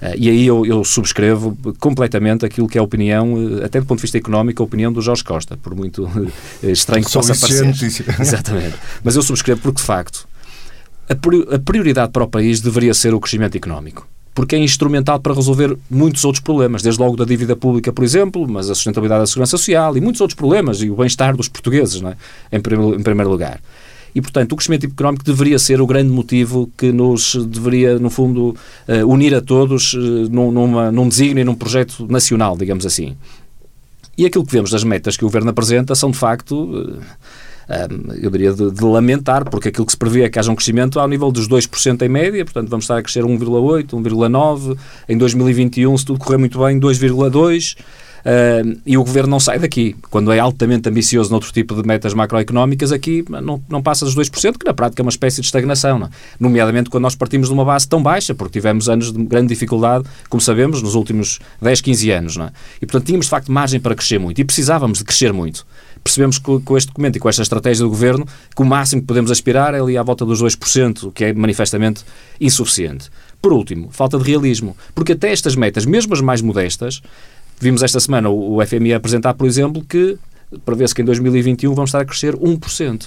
Uh, 0.00 0.14
e 0.16 0.30
aí 0.30 0.46
eu, 0.46 0.64
eu, 0.64 0.82
subscrevo 0.82 1.56
completamente 1.78 2.44
aquilo 2.44 2.66
que 2.66 2.78
é 2.78 2.80
a 2.80 2.84
opinião, 2.84 3.34
uh, 3.34 3.64
até 3.64 3.80
do 3.80 3.86
ponto 3.86 3.98
de 3.98 4.02
vista 4.02 4.16
económico, 4.16 4.62
a 4.62 4.66
opinião 4.66 4.92
do 4.92 5.02
Jorge 5.02 5.22
Costa, 5.22 5.56
por 5.56 5.74
muito 5.74 6.04
uh, 6.04 6.30
estranho 6.70 7.04
que 7.04 7.12
possa 7.12 7.34
parecer. 7.34 7.66
Notícia. 7.66 8.04
Exatamente. 8.18 8.76
Mas 9.04 9.16
eu 9.16 9.22
subscrevo 9.22 9.60
porque, 9.60 9.80
de 9.80 9.86
facto, 9.86 10.26
a 11.08 11.58
prioridade 11.58 12.12
para 12.12 12.24
o 12.24 12.28
país 12.28 12.60
deveria 12.60 12.94
ser 12.94 13.12
o 13.12 13.20
crescimento 13.20 13.56
económico 13.56 14.06
porque 14.34 14.56
é 14.56 14.58
instrumental 14.58 15.20
para 15.20 15.34
resolver 15.34 15.76
muitos 15.90 16.24
outros 16.24 16.42
problemas, 16.42 16.82
desde 16.82 17.00
logo 17.00 17.16
da 17.16 17.24
dívida 17.24 17.56
pública, 17.56 17.92
por 17.92 18.04
exemplo, 18.04 18.46
mas 18.48 18.70
a 18.70 18.74
sustentabilidade 18.74 19.20
da 19.20 19.26
segurança 19.26 19.56
social 19.56 19.96
e 19.96 20.00
muitos 20.00 20.20
outros 20.20 20.36
problemas, 20.36 20.80
e 20.82 20.90
o 20.90 20.96
bem-estar 20.96 21.36
dos 21.36 21.48
portugueses, 21.48 22.02
é? 22.02 22.16
em, 22.52 22.60
primeiro, 22.60 22.98
em 22.98 23.02
primeiro 23.02 23.30
lugar. 23.30 23.60
E, 24.14 24.20
portanto, 24.20 24.52
o 24.52 24.56
crescimento 24.56 24.86
económico 24.86 25.24
deveria 25.24 25.58
ser 25.58 25.80
o 25.80 25.86
grande 25.86 26.10
motivo 26.10 26.70
que 26.76 26.92
nos 26.92 27.34
deveria, 27.46 27.98
no 27.98 28.10
fundo, 28.10 28.56
uh, 28.88 29.06
unir 29.06 29.34
a 29.34 29.40
todos 29.40 29.94
num, 30.30 30.50
numa, 30.50 30.90
num 30.90 31.08
desígnio 31.08 31.42
e 31.42 31.44
num 31.44 31.54
projeto 31.54 32.06
nacional, 32.10 32.56
digamos 32.56 32.84
assim. 32.84 33.16
E 34.18 34.26
aquilo 34.26 34.44
que 34.44 34.52
vemos 34.52 34.70
das 34.70 34.84
metas 34.84 35.16
que 35.16 35.24
o 35.24 35.28
Governo 35.28 35.50
apresenta 35.50 35.94
são, 35.94 36.10
de 36.10 36.18
facto, 36.18 36.54
uh, 36.54 37.00
eu 38.20 38.30
diria 38.30 38.52
de, 38.52 38.70
de, 38.70 38.84
lamentar, 38.84 39.48
porque 39.48 39.68
aquilo 39.68 39.86
que 39.86 39.92
se 39.92 39.98
prevê 39.98 40.24
é 40.24 40.28
que 40.28 40.38
haja 40.38 40.50
um 40.50 40.56
crescimento 40.56 40.98
ao 40.98 41.08
nível 41.08 41.30
dos 41.30 41.48
2% 41.48 42.02
em 42.02 42.08
média, 42.08 42.44
portanto 42.44 42.68
vamos 42.68 42.84
estar 42.84 42.98
a 42.98 43.02
crescer 43.02 43.24
1,8%, 43.24 43.90
1,9%, 43.90 44.76
em 45.08 45.16
2021, 45.16 45.96
se 45.96 46.04
tudo 46.04 46.18
correr 46.18 46.38
muito 46.38 46.58
bem, 46.58 46.78
2,2%. 46.78 47.76
Uh, 48.20 48.80
e 48.84 48.96
o 48.96 49.04
governo 49.04 49.30
não 49.30 49.40
sai 49.40 49.58
daqui. 49.58 49.96
Quando 50.10 50.32
é 50.32 50.38
altamente 50.38 50.88
ambicioso 50.88 51.30
noutro 51.30 51.52
tipo 51.52 51.74
de 51.74 51.86
metas 51.86 52.14
macroeconómicas, 52.14 52.92
aqui 52.92 53.24
não, 53.28 53.62
não 53.68 53.82
passa 53.82 54.04
dos 54.04 54.14
2%, 54.16 54.58
que 54.58 54.66
na 54.66 54.74
prática 54.74 55.02
é 55.02 55.04
uma 55.04 55.10
espécie 55.10 55.40
de 55.40 55.46
estagnação. 55.46 55.98
Não? 55.98 56.06
É? 56.06 56.10
Nomeadamente 56.38 56.90
quando 56.90 57.02
nós 57.02 57.14
partimos 57.14 57.48
de 57.48 57.54
uma 57.54 57.64
base 57.64 57.88
tão 57.88 58.02
baixa, 58.02 58.34
porque 58.34 58.52
tivemos 58.52 58.88
anos 58.88 59.12
de 59.12 59.22
grande 59.24 59.48
dificuldade, 59.48 60.04
como 60.28 60.40
sabemos, 60.40 60.82
nos 60.82 60.94
últimos 60.94 61.38
10, 61.60 61.80
15 61.80 62.10
anos. 62.10 62.36
Não 62.36 62.46
é? 62.46 62.52
E 62.80 62.86
portanto 62.86 63.06
tínhamos 63.06 63.26
de 63.26 63.30
facto 63.30 63.50
margem 63.50 63.80
para 63.80 63.94
crescer 63.94 64.18
muito 64.18 64.40
e 64.40 64.44
precisávamos 64.44 64.98
de 64.98 65.04
crescer 65.04 65.32
muito 65.32 65.66
percebemos 66.02 66.38
que 66.38 66.60
com 66.60 66.76
este 66.76 66.88
documento 66.88 67.16
e 67.16 67.20
com 67.20 67.28
esta 67.28 67.42
estratégia 67.42 67.84
do 67.84 67.90
Governo 67.90 68.26
que 68.54 68.62
o 68.62 68.64
máximo 68.64 69.02
que 69.02 69.06
podemos 69.06 69.30
aspirar 69.30 69.74
é 69.74 69.80
ali 69.80 69.96
à 69.96 70.02
volta 70.02 70.24
dos 70.24 70.42
2%, 70.42 71.04
o 71.04 71.12
que 71.12 71.26
é 71.26 71.32
manifestamente 71.32 72.02
insuficiente. 72.40 73.10
Por 73.40 73.52
último, 73.52 73.88
falta 73.90 74.18
de 74.18 74.24
realismo, 74.24 74.76
porque 74.94 75.12
até 75.12 75.30
estas 75.30 75.56
metas, 75.56 75.86
mesmo 75.86 76.12
as 76.12 76.20
mais 76.20 76.42
modestas, 76.42 77.02
Vimos 77.60 77.82
esta 77.82 78.00
semana 78.00 78.30
o 78.30 78.58
FMI 78.64 78.94
apresentar, 78.94 79.34
por 79.34 79.46
exemplo, 79.46 79.84
que 79.84 80.18
prevê-se 80.64 80.94
que 80.94 81.02
em 81.02 81.04
2021 81.04 81.74
vamos 81.74 81.90
estar 81.90 82.00
a 82.00 82.04
crescer 82.04 82.34
1%. 82.34 83.06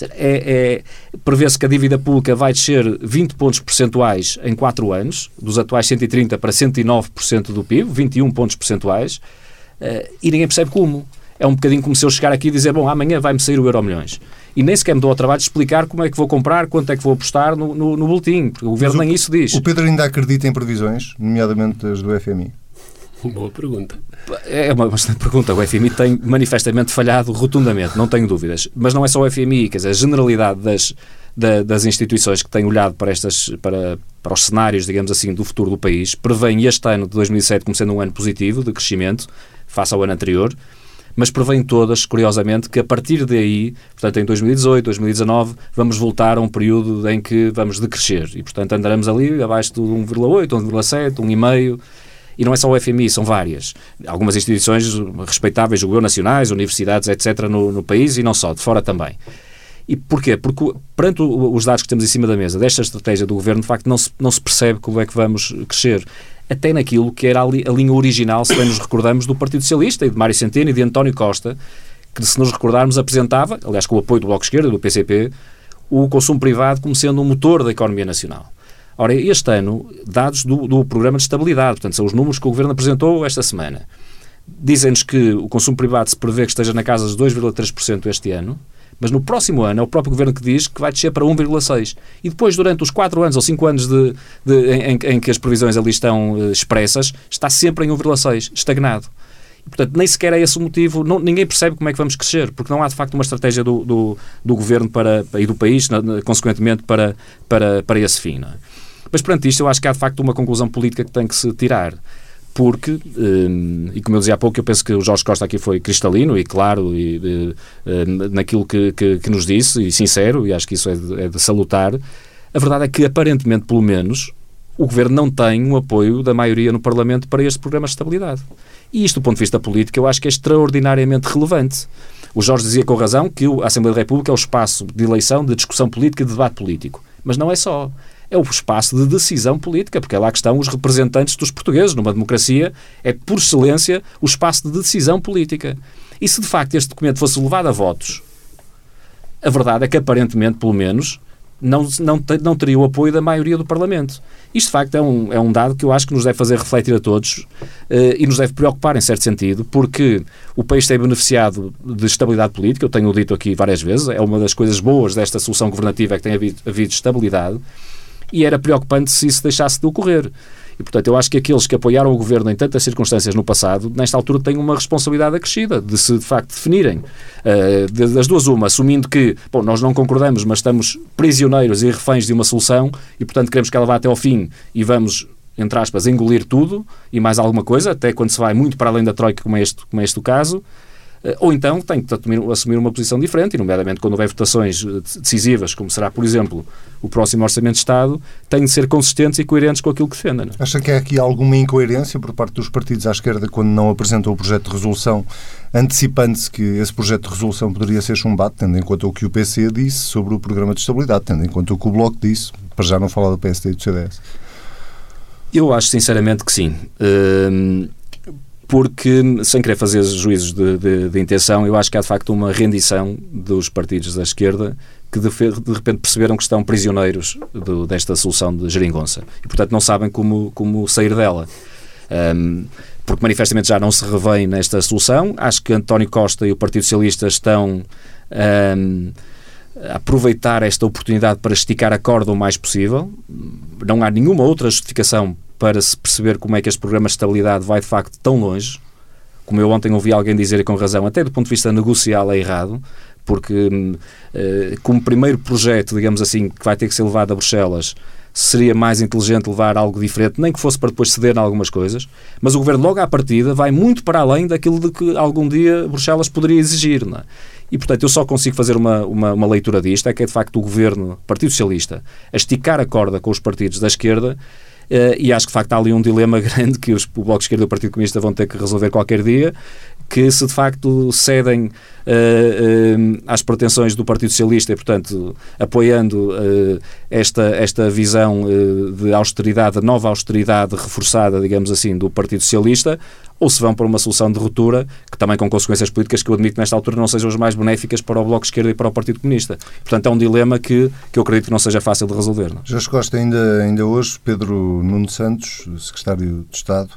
É, 0.00 0.08
é, 0.12 0.82
Prevê-se 1.24 1.56
que 1.56 1.64
a 1.64 1.68
dívida 1.68 1.96
pública 1.96 2.34
vai 2.34 2.52
descer 2.52 2.98
20 3.00 3.36
pontos 3.36 3.60
percentuais 3.60 4.36
em 4.42 4.52
4 4.52 4.92
anos, 4.92 5.30
dos 5.40 5.58
atuais 5.58 5.86
130% 5.86 6.36
para 6.38 6.50
109% 6.50 7.52
do 7.52 7.62
PIB, 7.62 7.88
21 7.88 8.30
pontos 8.32 8.56
percentuais, 8.56 9.20
uh, 9.80 10.08
e 10.20 10.30
ninguém 10.30 10.48
percebe 10.48 10.70
como. 10.70 11.06
É 11.38 11.46
um 11.46 11.54
bocadinho 11.54 11.82
como 11.82 11.96
se 11.96 12.04
eu 12.04 12.10
chegar 12.10 12.32
aqui 12.32 12.46
e 12.46 12.50
dizer, 12.50 12.72
bom, 12.72 12.88
amanhã 12.88 13.20
vai-me 13.20 13.40
sair 13.40 13.58
o 13.58 13.66
euro 13.66 13.82
milhões. 13.82 14.20
E 14.54 14.62
nem 14.62 14.74
sequer 14.74 14.94
me 14.94 15.00
dou 15.00 15.10
ao 15.10 15.16
trabalho 15.16 15.38
de 15.38 15.44
explicar 15.44 15.86
como 15.86 16.04
é 16.04 16.10
que 16.10 16.16
vou 16.16 16.28
comprar, 16.28 16.68
quanto 16.68 16.90
é 16.92 16.96
que 16.96 17.02
vou 17.02 17.12
apostar 17.12 17.56
no, 17.56 17.74
no, 17.74 17.96
no 17.96 18.06
boletim, 18.06 18.50
porque 18.50 18.66
o 18.66 18.70
governo 18.70 19.00
nem 19.00 19.12
isso 19.12 19.32
diz. 19.32 19.52
O 19.52 19.60
Pedro 19.60 19.84
ainda 19.84 20.04
acredita 20.04 20.46
em 20.46 20.52
previsões, 20.52 21.12
nomeadamente 21.18 21.86
as 21.86 22.02
do 22.02 22.18
FMI? 22.20 22.52
Boa 23.28 23.50
pergunta. 23.50 23.98
É 24.46 24.72
uma 24.72 24.88
bastante 24.88 25.18
pergunta. 25.18 25.54
O 25.54 25.66
FMI 25.66 25.90
tem 25.90 26.18
manifestamente 26.22 26.92
falhado 26.92 27.32
rotundamente, 27.32 27.96
não 27.96 28.06
tenho 28.06 28.26
dúvidas. 28.26 28.68
Mas 28.74 28.92
não 28.94 29.04
é 29.04 29.08
só 29.08 29.20
o 29.20 29.30
FMI, 29.30 29.68
quer 29.68 29.78
dizer, 29.78 29.90
a 29.90 29.92
generalidade 29.92 30.60
das, 30.60 30.94
da, 31.36 31.62
das 31.62 31.84
instituições 31.84 32.42
que 32.42 32.50
têm 32.50 32.64
olhado 32.64 32.94
para, 32.94 33.10
estas, 33.10 33.50
para, 33.60 33.98
para 34.22 34.34
os 34.34 34.44
cenários, 34.44 34.86
digamos 34.86 35.10
assim, 35.10 35.34
do 35.34 35.44
futuro 35.44 35.70
do 35.70 35.78
país, 35.78 36.14
prevêem 36.14 36.64
este 36.64 36.88
ano 36.88 37.06
de 37.06 37.12
2007 37.14 37.64
como 37.64 37.74
sendo 37.74 37.94
um 37.94 38.00
ano 38.00 38.12
positivo 38.12 38.62
de 38.62 38.72
crescimento, 38.72 39.26
face 39.66 39.94
ao 39.94 40.02
ano 40.02 40.12
anterior, 40.12 40.54
mas 41.16 41.30
prevêem 41.30 41.62
todas, 41.62 42.04
curiosamente, 42.06 42.68
que 42.68 42.78
a 42.78 42.84
partir 42.84 43.24
daí, 43.24 43.74
portanto 43.92 44.18
em 44.18 44.24
2018, 44.24 44.84
2019, 44.84 45.54
vamos 45.74 45.96
voltar 45.96 46.38
a 46.38 46.40
um 46.40 46.48
período 46.48 47.08
em 47.08 47.20
que 47.20 47.50
vamos 47.50 47.78
decrescer 47.78 48.30
e, 48.34 48.42
portanto, 48.42 48.72
andaremos 48.72 49.08
ali 49.08 49.42
abaixo 49.42 49.74
de 49.74 49.80
1,8, 49.80 50.48
1,7, 50.48 51.14
1,5 51.14 51.80
e 52.36 52.44
não 52.44 52.52
é 52.52 52.56
só 52.56 52.70
o 52.70 52.78
FMI, 52.78 53.08
são 53.10 53.24
várias. 53.24 53.74
Algumas 54.06 54.36
instituições 54.36 54.94
respeitáveis, 55.26 55.82
o 55.82 56.00
nacionais, 56.00 56.50
universidades, 56.50 57.08
etc., 57.08 57.48
no, 57.48 57.72
no 57.72 57.82
país 57.82 58.16
e 58.18 58.22
não 58.22 58.34
só, 58.34 58.52
de 58.52 58.60
fora 58.60 58.82
também. 58.82 59.16
E 59.86 59.96
porquê? 59.96 60.36
Porque 60.36 60.72
perante 60.96 61.22
os 61.22 61.64
dados 61.64 61.82
que 61.82 61.88
temos 61.88 62.04
em 62.04 62.08
cima 62.08 62.26
da 62.26 62.36
mesa 62.36 62.58
desta 62.58 62.80
estratégia 62.80 63.26
do 63.26 63.34
governo, 63.34 63.60
de 63.60 63.66
facto, 63.66 63.86
não 63.86 63.98
se, 63.98 64.10
não 64.18 64.30
se 64.30 64.40
percebe 64.40 64.80
como 64.80 65.00
é 65.00 65.06
que 65.06 65.14
vamos 65.14 65.54
crescer. 65.68 66.04
Até 66.48 66.72
naquilo 66.72 67.12
que 67.12 67.26
era 67.26 67.42
a, 67.42 67.46
li, 67.46 67.64
a 67.66 67.72
linha 67.72 67.92
original, 67.92 68.44
se 68.44 68.54
bem 68.54 68.66
nos 68.66 68.78
recordamos, 68.78 69.26
do 69.26 69.34
Partido 69.34 69.62
Socialista 69.62 70.06
e 70.06 70.10
de 70.10 70.16
Mário 70.16 70.34
Centeno 70.34 70.70
e 70.70 70.72
de 70.72 70.82
António 70.82 71.14
Costa, 71.14 71.56
que, 72.14 72.24
se 72.24 72.38
nos 72.38 72.50
recordarmos, 72.50 72.96
apresentava, 72.96 73.58
aliás, 73.64 73.86
com 73.86 73.96
o 73.96 73.98
apoio 73.98 74.20
do 74.20 74.26
Bloco 74.26 74.44
Esquerda, 74.44 74.70
do 74.70 74.78
PCP, 74.78 75.30
o 75.90 76.08
consumo 76.08 76.40
privado 76.40 76.80
como 76.80 76.94
sendo 76.94 77.20
um 77.20 77.24
motor 77.24 77.62
da 77.62 77.70
economia 77.70 78.04
nacional. 78.04 78.53
Ora, 78.96 79.14
este 79.14 79.50
ano, 79.50 79.90
dados 80.06 80.44
do, 80.44 80.68
do 80.68 80.84
Programa 80.84 81.18
de 81.18 81.22
Estabilidade, 81.24 81.74
portanto, 81.74 81.96
são 81.96 82.04
os 82.04 82.12
números 82.12 82.38
que 82.38 82.46
o 82.46 82.50
Governo 82.50 82.72
apresentou 82.72 83.26
esta 83.26 83.42
semana, 83.42 83.86
dizem-nos 84.46 85.02
que 85.02 85.32
o 85.32 85.48
consumo 85.48 85.76
privado 85.76 86.10
se 86.10 86.16
prevê 86.16 86.44
que 86.44 86.50
esteja 86.50 86.72
na 86.72 86.82
casa 86.82 87.04
dos 87.04 87.16
2,3% 87.16 88.06
este 88.06 88.30
ano, 88.30 88.58
mas 89.00 89.10
no 89.10 89.20
próximo 89.20 89.62
ano 89.62 89.80
é 89.80 89.82
o 89.82 89.86
próprio 89.86 90.10
Governo 90.10 90.32
que 90.32 90.42
diz 90.42 90.68
que 90.68 90.80
vai 90.80 90.92
descer 90.92 91.10
para 91.10 91.24
1,6%. 91.24 91.96
E 92.22 92.30
depois, 92.30 92.54
durante 92.56 92.82
os 92.82 92.90
4 92.90 93.22
anos 93.22 93.36
ou 93.36 93.42
5 93.42 93.66
anos 93.66 93.88
de, 93.88 94.14
de 94.44 94.72
em, 94.72 94.98
em, 95.02 95.20
que 95.20 95.30
as 95.30 95.38
previsões 95.38 95.76
ali 95.76 95.90
estão 95.90 96.32
uh, 96.32 96.52
expressas, 96.52 97.12
está 97.28 97.50
sempre 97.50 97.84
em 97.84 97.88
1,6%, 97.88 98.52
estagnado. 98.54 99.08
Portanto, 99.64 99.96
nem 99.96 100.06
sequer 100.06 100.34
é 100.34 100.40
esse 100.40 100.58
o 100.58 100.60
motivo, 100.60 101.02
não, 101.02 101.18
ninguém 101.18 101.46
percebe 101.46 101.74
como 101.74 101.88
é 101.88 101.92
que 101.92 101.98
vamos 101.98 102.14
crescer, 102.14 102.52
porque 102.52 102.70
não 102.72 102.82
há 102.82 102.88
de 102.88 102.94
facto 102.94 103.14
uma 103.14 103.22
estratégia 103.22 103.64
do, 103.64 103.82
do, 103.84 104.18
do 104.44 104.54
Governo 104.54 104.90
para, 104.90 105.24
e 105.38 105.46
do 105.46 105.54
país, 105.54 105.88
consequentemente, 106.24 106.82
para, 106.82 107.16
para, 107.48 107.82
para 107.82 107.98
esse 107.98 108.20
fim. 108.20 108.38
Não 108.38 108.48
é? 108.48 108.54
Mas 109.14 109.22
perante 109.22 109.46
isto, 109.46 109.60
eu 109.60 109.68
acho 109.68 109.80
que 109.80 109.86
há 109.86 109.92
de 109.92 109.98
facto 109.98 110.18
uma 110.18 110.34
conclusão 110.34 110.68
política 110.68 111.04
que 111.04 111.12
tem 111.12 111.24
que 111.24 111.36
se 111.36 111.52
tirar. 111.52 111.94
Porque, 112.52 112.98
um, 113.16 113.88
e 113.94 114.02
como 114.02 114.16
eu 114.16 114.18
dizia 114.18 114.34
há 114.34 114.36
pouco, 114.36 114.58
eu 114.58 114.64
penso 114.64 114.84
que 114.84 114.92
o 114.92 115.00
Jorge 115.00 115.22
Costa 115.22 115.44
aqui 115.44 115.56
foi 115.56 115.78
cristalino 115.78 116.36
e 116.36 116.42
claro 116.42 116.92
e, 116.92 117.20
de, 117.20 117.54
uh, 117.86 118.28
naquilo 118.32 118.66
que, 118.66 118.90
que, 118.90 119.20
que, 119.20 119.30
nos 119.30 119.46
disse, 119.46 119.86
e 119.86 119.92
sincero, 119.92 120.48
e 120.48 120.52
acho 120.52 120.66
que 120.66 120.74
isso 120.74 120.90
é 120.90 120.96
de, 120.96 121.22
é 121.22 121.28
de 121.28 121.40
salutar. 121.40 121.94
A 121.94 122.58
verdade 122.58 122.86
é 122.86 122.88
que, 122.88 123.04
aparentemente, 123.04 123.66
pelo 123.66 123.80
menos, 123.80 124.32
o 124.76 124.84
Governo 124.84 125.14
não 125.14 125.30
tem 125.30 125.64
o 125.70 125.76
apoio 125.76 126.20
da 126.20 126.34
maioria 126.34 126.72
no 126.72 126.80
Parlamento 126.80 127.28
para 127.28 127.44
este 127.44 127.60
programa 127.60 127.86
de 127.86 127.92
estabilidade. 127.92 128.42
E 128.92 129.04
isto, 129.04 129.20
do 129.20 129.22
ponto 129.22 129.36
de 129.36 129.40
vista 129.40 129.60
político, 129.60 129.96
eu 129.96 130.08
acho 130.08 130.20
que 130.20 130.26
é 130.26 130.30
extraordinariamente 130.30 131.28
relevante. 131.28 131.86
O 132.34 132.42
Jorge 132.42 132.64
dizia 132.64 132.84
com 132.84 132.96
razão 132.96 133.30
que 133.30 133.44
a 133.62 133.66
Assembleia 133.68 133.94
da 133.94 134.00
República 134.00 134.32
é 134.32 134.34
o 134.34 134.34
espaço 134.34 134.84
de 134.92 135.04
eleição, 135.04 135.44
de 135.44 135.54
discussão 135.54 135.88
política 135.88 136.24
e 136.24 136.26
de 136.26 136.32
debate 136.32 136.56
político. 136.56 137.00
Mas 137.22 137.36
não 137.36 137.52
é 137.52 137.54
só 137.54 137.92
é 138.34 138.38
o 138.38 138.42
espaço 138.42 138.96
de 138.96 139.06
decisão 139.06 139.58
política, 139.58 140.00
porque 140.00 140.14
é 140.14 140.18
lá 140.18 140.30
que 140.30 140.38
estão 140.38 140.58
os 140.58 140.68
representantes 140.68 141.36
dos 141.36 141.50
portugueses. 141.50 141.94
Numa 141.94 142.12
democracia 142.12 142.72
é, 143.02 143.12
por 143.12 143.38
excelência, 143.38 144.02
o 144.20 144.26
espaço 144.26 144.68
de 144.68 144.78
decisão 144.78 145.20
política. 145.20 145.76
E 146.20 146.28
se 146.28 146.40
de 146.40 146.46
facto 146.46 146.74
este 146.74 146.88
documento 146.88 147.18
fosse 147.18 147.40
levado 147.40 147.68
a 147.68 147.72
votos, 147.72 148.22
a 149.42 149.50
verdade 149.50 149.84
é 149.84 149.88
que 149.88 149.96
aparentemente, 149.96 150.58
pelo 150.58 150.72
menos, 150.72 151.20
não, 151.60 151.88
não, 152.00 152.22
não 152.42 152.56
teria 152.56 152.78
o 152.78 152.84
apoio 152.84 153.12
da 153.12 153.20
maioria 153.20 153.56
do 153.56 153.64
Parlamento. 153.64 154.20
Isto, 154.52 154.66
de 154.66 154.72
facto, 154.72 154.94
é 154.96 155.02
um, 155.02 155.32
é 155.32 155.40
um 155.40 155.50
dado 155.50 155.74
que 155.74 155.84
eu 155.84 155.92
acho 155.92 156.06
que 156.06 156.14
nos 156.14 156.24
deve 156.24 156.36
fazer 156.36 156.58
refletir 156.58 156.94
a 156.94 157.00
todos 157.00 157.46
uh, 157.90 158.16
e 158.18 158.26
nos 158.26 158.36
deve 158.36 158.52
preocupar, 158.52 158.96
em 158.96 159.00
certo 159.00 159.22
sentido, 159.22 159.64
porque 159.64 160.22
o 160.54 160.62
país 160.62 160.86
tem 160.86 160.98
beneficiado 160.98 161.74
de 161.84 162.06
estabilidade 162.06 162.52
política, 162.52 162.84
eu 162.84 162.90
tenho 162.90 163.12
dito 163.12 163.32
aqui 163.32 163.54
várias 163.54 163.80
vezes, 163.80 164.08
é 164.08 164.20
uma 164.20 164.38
das 164.38 164.54
coisas 164.54 164.78
boas 164.80 165.14
desta 165.14 165.38
solução 165.38 165.70
governativa 165.70 166.14
é 166.14 166.18
que 166.18 166.22
tem 166.22 166.34
havido, 166.34 166.60
havido 166.66 166.92
estabilidade, 166.92 167.58
e 168.32 168.44
era 168.44 168.58
preocupante 168.58 169.10
se 169.10 169.26
isso 169.26 169.42
deixasse 169.42 169.80
de 169.80 169.86
ocorrer. 169.86 170.30
E, 170.78 170.82
portanto, 170.82 171.06
eu 171.06 171.16
acho 171.16 171.30
que 171.30 171.38
aqueles 171.38 171.66
que 171.66 171.74
apoiaram 171.74 172.12
o 172.12 172.16
governo 172.16 172.50
em 172.50 172.56
tantas 172.56 172.82
circunstâncias 172.82 173.34
no 173.34 173.44
passado, 173.44 173.92
nesta 173.94 174.16
altura 174.16 174.40
têm 174.40 174.56
uma 174.56 174.74
responsabilidade 174.74 175.36
acrescida 175.36 175.80
de 175.80 175.96
se, 175.96 176.18
de 176.18 176.24
facto, 176.24 176.48
definirem. 176.48 176.98
Uh, 176.98 177.92
das 177.92 178.26
duas, 178.26 178.46
uma, 178.46 178.66
assumindo 178.66 179.08
que, 179.08 179.36
bom, 179.52 179.62
nós 179.62 179.80
não 179.80 179.94
concordamos, 179.94 180.44
mas 180.44 180.58
estamos 180.58 180.98
prisioneiros 181.16 181.82
e 181.82 181.86
reféns 181.86 182.26
de 182.26 182.32
uma 182.32 182.44
solução 182.44 182.90
e, 183.20 183.24
portanto, 183.24 183.50
queremos 183.50 183.70
que 183.70 183.76
ela 183.76 183.86
vá 183.86 183.96
até 183.96 184.08
ao 184.08 184.16
fim 184.16 184.50
e 184.74 184.82
vamos 184.82 185.28
entre 185.56 185.78
aspas, 185.78 186.08
engolir 186.08 186.44
tudo 186.44 186.84
e 187.12 187.20
mais 187.20 187.38
alguma 187.38 187.62
coisa, 187.62 187.92
até 187.92 188.12
quando 188.12 188.30
se 188.30 188.38
vai 188.40 188.52
muito 188.52 188.76
para 188.76 188.90
além 188.90 189.04
da 189.04 189.12
Troika, 189.12 189.40
como 189.40 189.56
é 189.56 189.62
este, 189.62 189.86
como 189.86 190.00
é 190.00 190.04
este 190.04 190.18
o 190.18 190.22
caso, 190.22 190.64
ou 191.40 191.52
então 191.52 191.80
tem 191.80 192.02
que 192.02 192.14
assumir 192.52 192.76
uma 192.76 192.92
posição 192.92 193.18
diferente, 193.18 193.54
e 193.54 193.58
nomeadamente 193.58 193.98
quando 193.98 194.12
houver 194.12 194.28
votações 194.28 194.84
eh, 194.84 195.00
decisivas, 195.18 195.74
como 195.74 195.90
será, 195.90 196.10
por 196.10 196.22
exemplo, 196.22 196.66
o 197.00 197.08
próximo 197.08 197.44
Orçamento 197.44 197.74
de 197.74 197.78
Estado, 197.78 198.20
têm 198.48 198.64
de 198.64 198.70
ser 198.70 198.86
consistentes 198.86 199.38
e 199.38 199.44
coerentes 199.44 199.80
com 199.80 199.88
aquilo 199.88 200.06
que 200.06 200.16
defendem. 200.16 200.48
É? 200.48 200.62
Acha 200.62 200.80
que 200.80 200.90
há 200.90 200.98
aqui 200.98 201.18
alguma 201.18 201.56
incoerência 201.56 202.20
por 202.20 202.34
parte 202.34 202.52
dos 202.52 202.68
partidos 202.68 203.06
à 203.06 203.10
esquerda 203.10 203.48
quando 203.48 203.68
não 203.68 203.88
apresentam 203.88 204.34
o 204.34 204.36
projeto 204.36 204.64
de 204.64 204.72
resolução, 204.72 205.24
antecipando-se 205.72 206.50
que 206.50 206.62
esse 206.62 206.92
projeto 206.92 207.22
de 207.22 207.30
resolução 207.30 207.72
poderia 207.72 208.02
ser 208.02 208.16
chumbado, 208.16 208.54
tendo 208.58 208.76
em 208.76 208.82
conta 208.82 209.06
o 209.06 209.12
que 209.12 209.24
o 209.24 209.30
PC 209.30 209.70
disse 209.70 209.98
sobre 209.98 210.34
o 210.34 210.38
programa 210.38 210.74
de 210.74 210.80
estabilidade, 210.80 211.24
tendo 211.24 211.42
em 211.42 211.48
conta 211.48 211.72
o 211.72 211.78
que 211.78 211.88
o 211.88 211.90
Bloco 211.90 212.18
disse, 212.20 212.52
para 212.76 212.84
já 212.84 212.98
não 212.98 213.08
falar 213.08 213.30
do 213.30 213.38
PSD 213.38 213.70
e 213.70 213.74
do 213.74 213.82
CDS? 213.82 214.20
Eu 215.54 215.72
acho 215.72 215.88
sinceramente 215.88 216.44
que 216.44 216.52
sim. 216.52 216.74
Uh, 217.00 217.88
porque, 218.66 219.22
sem 219.44 219.60
querer 219.60 219.76
fazer 219.76 220.02
juízos 220.02 220.52
de, 220.52 220.78
de, 220.78 221.08
de, 221.08 221.20
intenção, 221.20 221.66
eu 221.66 221.76
acho 221.76 221.90
que 221.90 221.98
há 221.98 222.00
de 222.00 222.06
facto 222.06 222.32
uma 222.32 222.52
rendição 222.52 223.16
dos 223.30 223.68
partidos 223.68 224.14
da 224.14 224.22
esquerda 224.22 224.76
que 225.12 225.20
de, 225.20 225.28
de 225.28 225.72
repente 225.72 225.98
perceberam 225.98 226.36
que 226.36 226.42
estão 226.42 226.64
prisioneiros 226.64 227.38
do, 227.52 227.86
desta 227.86 228.16
solução 228.16 228.56
de 228.56 228.68
geringonça 228.68 229.22
e, 229.44 229.48
portanto, 229.48 229.70
não 229.70 229.80
sabem 229.80 230.10
como, 230.10 230.50
como 230.54 230.88
sair 230.88 231.14
dela. 231.14 231.46
Um, 232.34 232.64
porque 233.06 233.22
manifestamente 233.22 233.68
já 233.68 233.78
não 233.78 233.92
se 233.92 234.04
revêem 234.04 234.46
nesta 234.46 234.80
solução. 234.80 235.34
Acho 235.36 235.62
que 235.62 235.72
António 235.72 236.08
Costa 236.08 236.46
e 236.46 236.52
o 236.52 236.56
Partido 236.56 236.82
Socialista 236.82 237.26
estão 237.26 237.82
um, 238.76 239.12
a 239.88 239.96
aproveitar 239.96 240.62
esta 240.62 240.86
oportunidade 240.86 241.40
para 241.40 241.52
esticar 241.52 241.92
a 241.92 241.98
corda 241.98 242.32
o 242.32 242.36
mais 242.36 242.56
possível. 242.56 243.12
Não 243.86 244.02
há 244.02 244.10
nenhuma 244.10 244.42
outra 244.42 244.70
justificação 244.70 245.36
para 245.64 245.80
se 245.80 245.96
perceber 245.96 246.36
como 246.36 246.54
é 246.56 246.60
que 246.60 246.68
este 246.68 246.78
programa 246.78 247.06
de 247.06 247.12
estabilidade 247.12 247.64
vai 247.64 247.80
de 247.80 247.86
facto 247.86 248.18
tão 248.22 248.38
longe. 248.38 248.78
Como 249.46 249.62
eu 249.62 249.70
ontem 249.70 249.90
ouvi 249.92 250.12
alguém 250.12 250.36
dizer 250.36 250.60
e 250.60 250.64
com 250.64 250.74
razão, 250.74 251.06
até 251.06 251.24
do 251.24 251.30
ponto 251.32 251.46
de 251.46 251.50
vista 251.50 251.72
negocial 251.72 252.30
é 252.30 252.36
errado, 252.36 252.82
porque 253.24 253.68
uh, 253.68 254.80
como 254.82 255.00
primeiro 255.00 255.38
projeto, 255.38 255.94
digamos 255.94 256.20
assim, 256.20 256.50
que 256.50 256.62
vai 256.62 256.76
ter 256.76 256.86
que 256.86 256.94
ser 256.94 257.02
levado 257.02 257.32
a 257.32 257.34
Bruxelas, 257.34 257.94
seria 258.30 258.74
mais 258.74 259.00
inteligente 259.00 259.48
levar 259.48 259.78
algo 259.78 259.98
diferente, 259.98 260.38
nem 260.38 260.52
que 260.52 260.60
fosse 260.60 260.78
para 260.78 260.90
depois 260.90 261.12
ceder 261.12 261.34
em 261.34 261.38
algumas 261.38 261.70
coisas, 261.70 262.06
mas 262.42 262.54
o 262.54 262.58
Governo 262.58 262.84
logo 262.84 263.00
à 263.00 263.06
partida 263.06 263.54
vai 263.54 263.70
muito 263.70 264.04
para 264.04 264.18
além 264.18 264.46
daquilo 264.46 264.78
de 264.78 264.90
que 264.90 265.16
algum 265.16 265.48
dia 265.48 265.88
Bruxelas 265.88 266.28
poderia 266.28 266.60
exigir. 266.60 267.06
Não 267.06 267.20
é? 267.20 267.22
E, 267.72 267.78
portanto, 267.78 268.02
eu 268.02 268.08
só 268.10 268.22
consigo 268.26 268.54
fazer 268.54 268.76
uma, 268.76 269.06
uma, 269.06 269.32
uma 269.32 269.46
leitura 269.46 269.80
disto, 269.80 270.10
é 270.10 270.12
que 270.12 270.24
é 270.24 270.26
de 270.26 270.32
facto 270.32 270.58
o 270.58 270.60
Governo, 270.60 271.18
Partido 271.26 271.48
Socialista, 271.48 272.04
a 272.30 272.36
esticar 272.36 272.80
a 272.80 272.84
corda 272.84 273.18
com 273.18 273.30
os 273.30 273.40
partidos 273.40 273.80
da 273.80 273.86
esquerda 273.86 274.36
e 275.18 275.32
acho 275.32 275.46
que 275.46 275.50
de 275.50 275.54
facto 275.54 275.72
há 275.72 275.78
ali 275.78 275.92
um 275.92 276.00
dilema 276.00 276.40
grande 276.40 276.78
que 276.78 276.92
os, 276.92 277.04
o 277.04 277.24
Bloco 277.24 277.38
de 277.38 277.44
Esquerda 277.44 277.64
e 277.64 277.66
o 277.66 277.68
Partido 277.68 277.92
Comunista 277.92 278.20
vão 278.20 278.32
ter 278.32 278.46
que 278.46 278.56
resolver 278.56 278.90
qualquer 278.90 279.22
dia, 279.22 279.54
que 280.08 280.30
se 280.30 280.46
de 280.46 280.52
facto 280.52 281.10
cedem 281.12 281.66
uh, 281.66 281.70
uh, 281.70 283.22
às 283.26 283.42
pretensões 283.42 283.94
do 283.94 284.04
Partido 284.04 284.30
Socialista 284.30 284.72
e, 284.72 284.76
portanto, 284.76 285.34
apoiando 285.58 286.30
esta, 287.10 287.42
esta 287.56 287.88
visão 287.90 288.44
de 288.96 289.12
austeridade, 289.12 289.80
nova 289.80 290.08
austeridade 290.08 290.76
reforçada, 290.76 291.40
digamos 291.40 291.70
assim, 291.70 291.96
do 291.96 292.10
Partido 292.10 292.42
Socialista, 292.42 292.98
ou 293.44 293.50
se 293.50 293.60
vão 293.60 293.74
para 293.74 293.84
uma 293.84 293.98
solução 293.98 294.32
de 294.32 294.38
ruptura, 294.38 294.86
que 295.12 295.18
também 295.18 295.36
com 295.36 295.50
consequências 295.50 295.90
políticas 295.90 296.22
que 296.22 296.30
eu 296.30 296.34
admito 296.34 296.54
que 296.54 296.60
nesta 296.60 296.74
altura 296.74 296.96
não 296.96 297.06
sejam 297.06 297.28
as 297.28 297.36
mais 297.36 297.54
benéficas 297.54 298.00
para 298.00 298.18
o 298.18 298.24
Bloco 298.24 298.40
de 298.40 298.46
Esquerda 298.46 298.70
e 298.70 298.74
para 298.74 298.88
o 298.88 298.90
Partido 298.90 299.20
Comunista. 299.20 299.58
Portanto, 299.82 300.06
é 300.06 300.10
um 300.10 300.16
dilema 300.16 300.58
que, 300.58 300.90
que 301.12 301.18
eu 301.18 301.22
acredito 301.22 301.46
que 301.46 301.50
não 301.50 301.58
seja 301.58 301.78
fácil 301.78 302.06
de 302.06 302.14
resolver. 302.14 302.54
Não? 302.54 302.62
Já 302.64 302.78
Costa, 302.88 303.18
ainda, 303.18 303.62
ainda 303.62 303.84
hoje, 303.84 304.18
Pedro 304.24 304.82
Nuno 304.82 305.10
Santos, 305.10 305.68
secretário 305.78 306.46
de 306.50 306.56
Estado, 306.56 306.88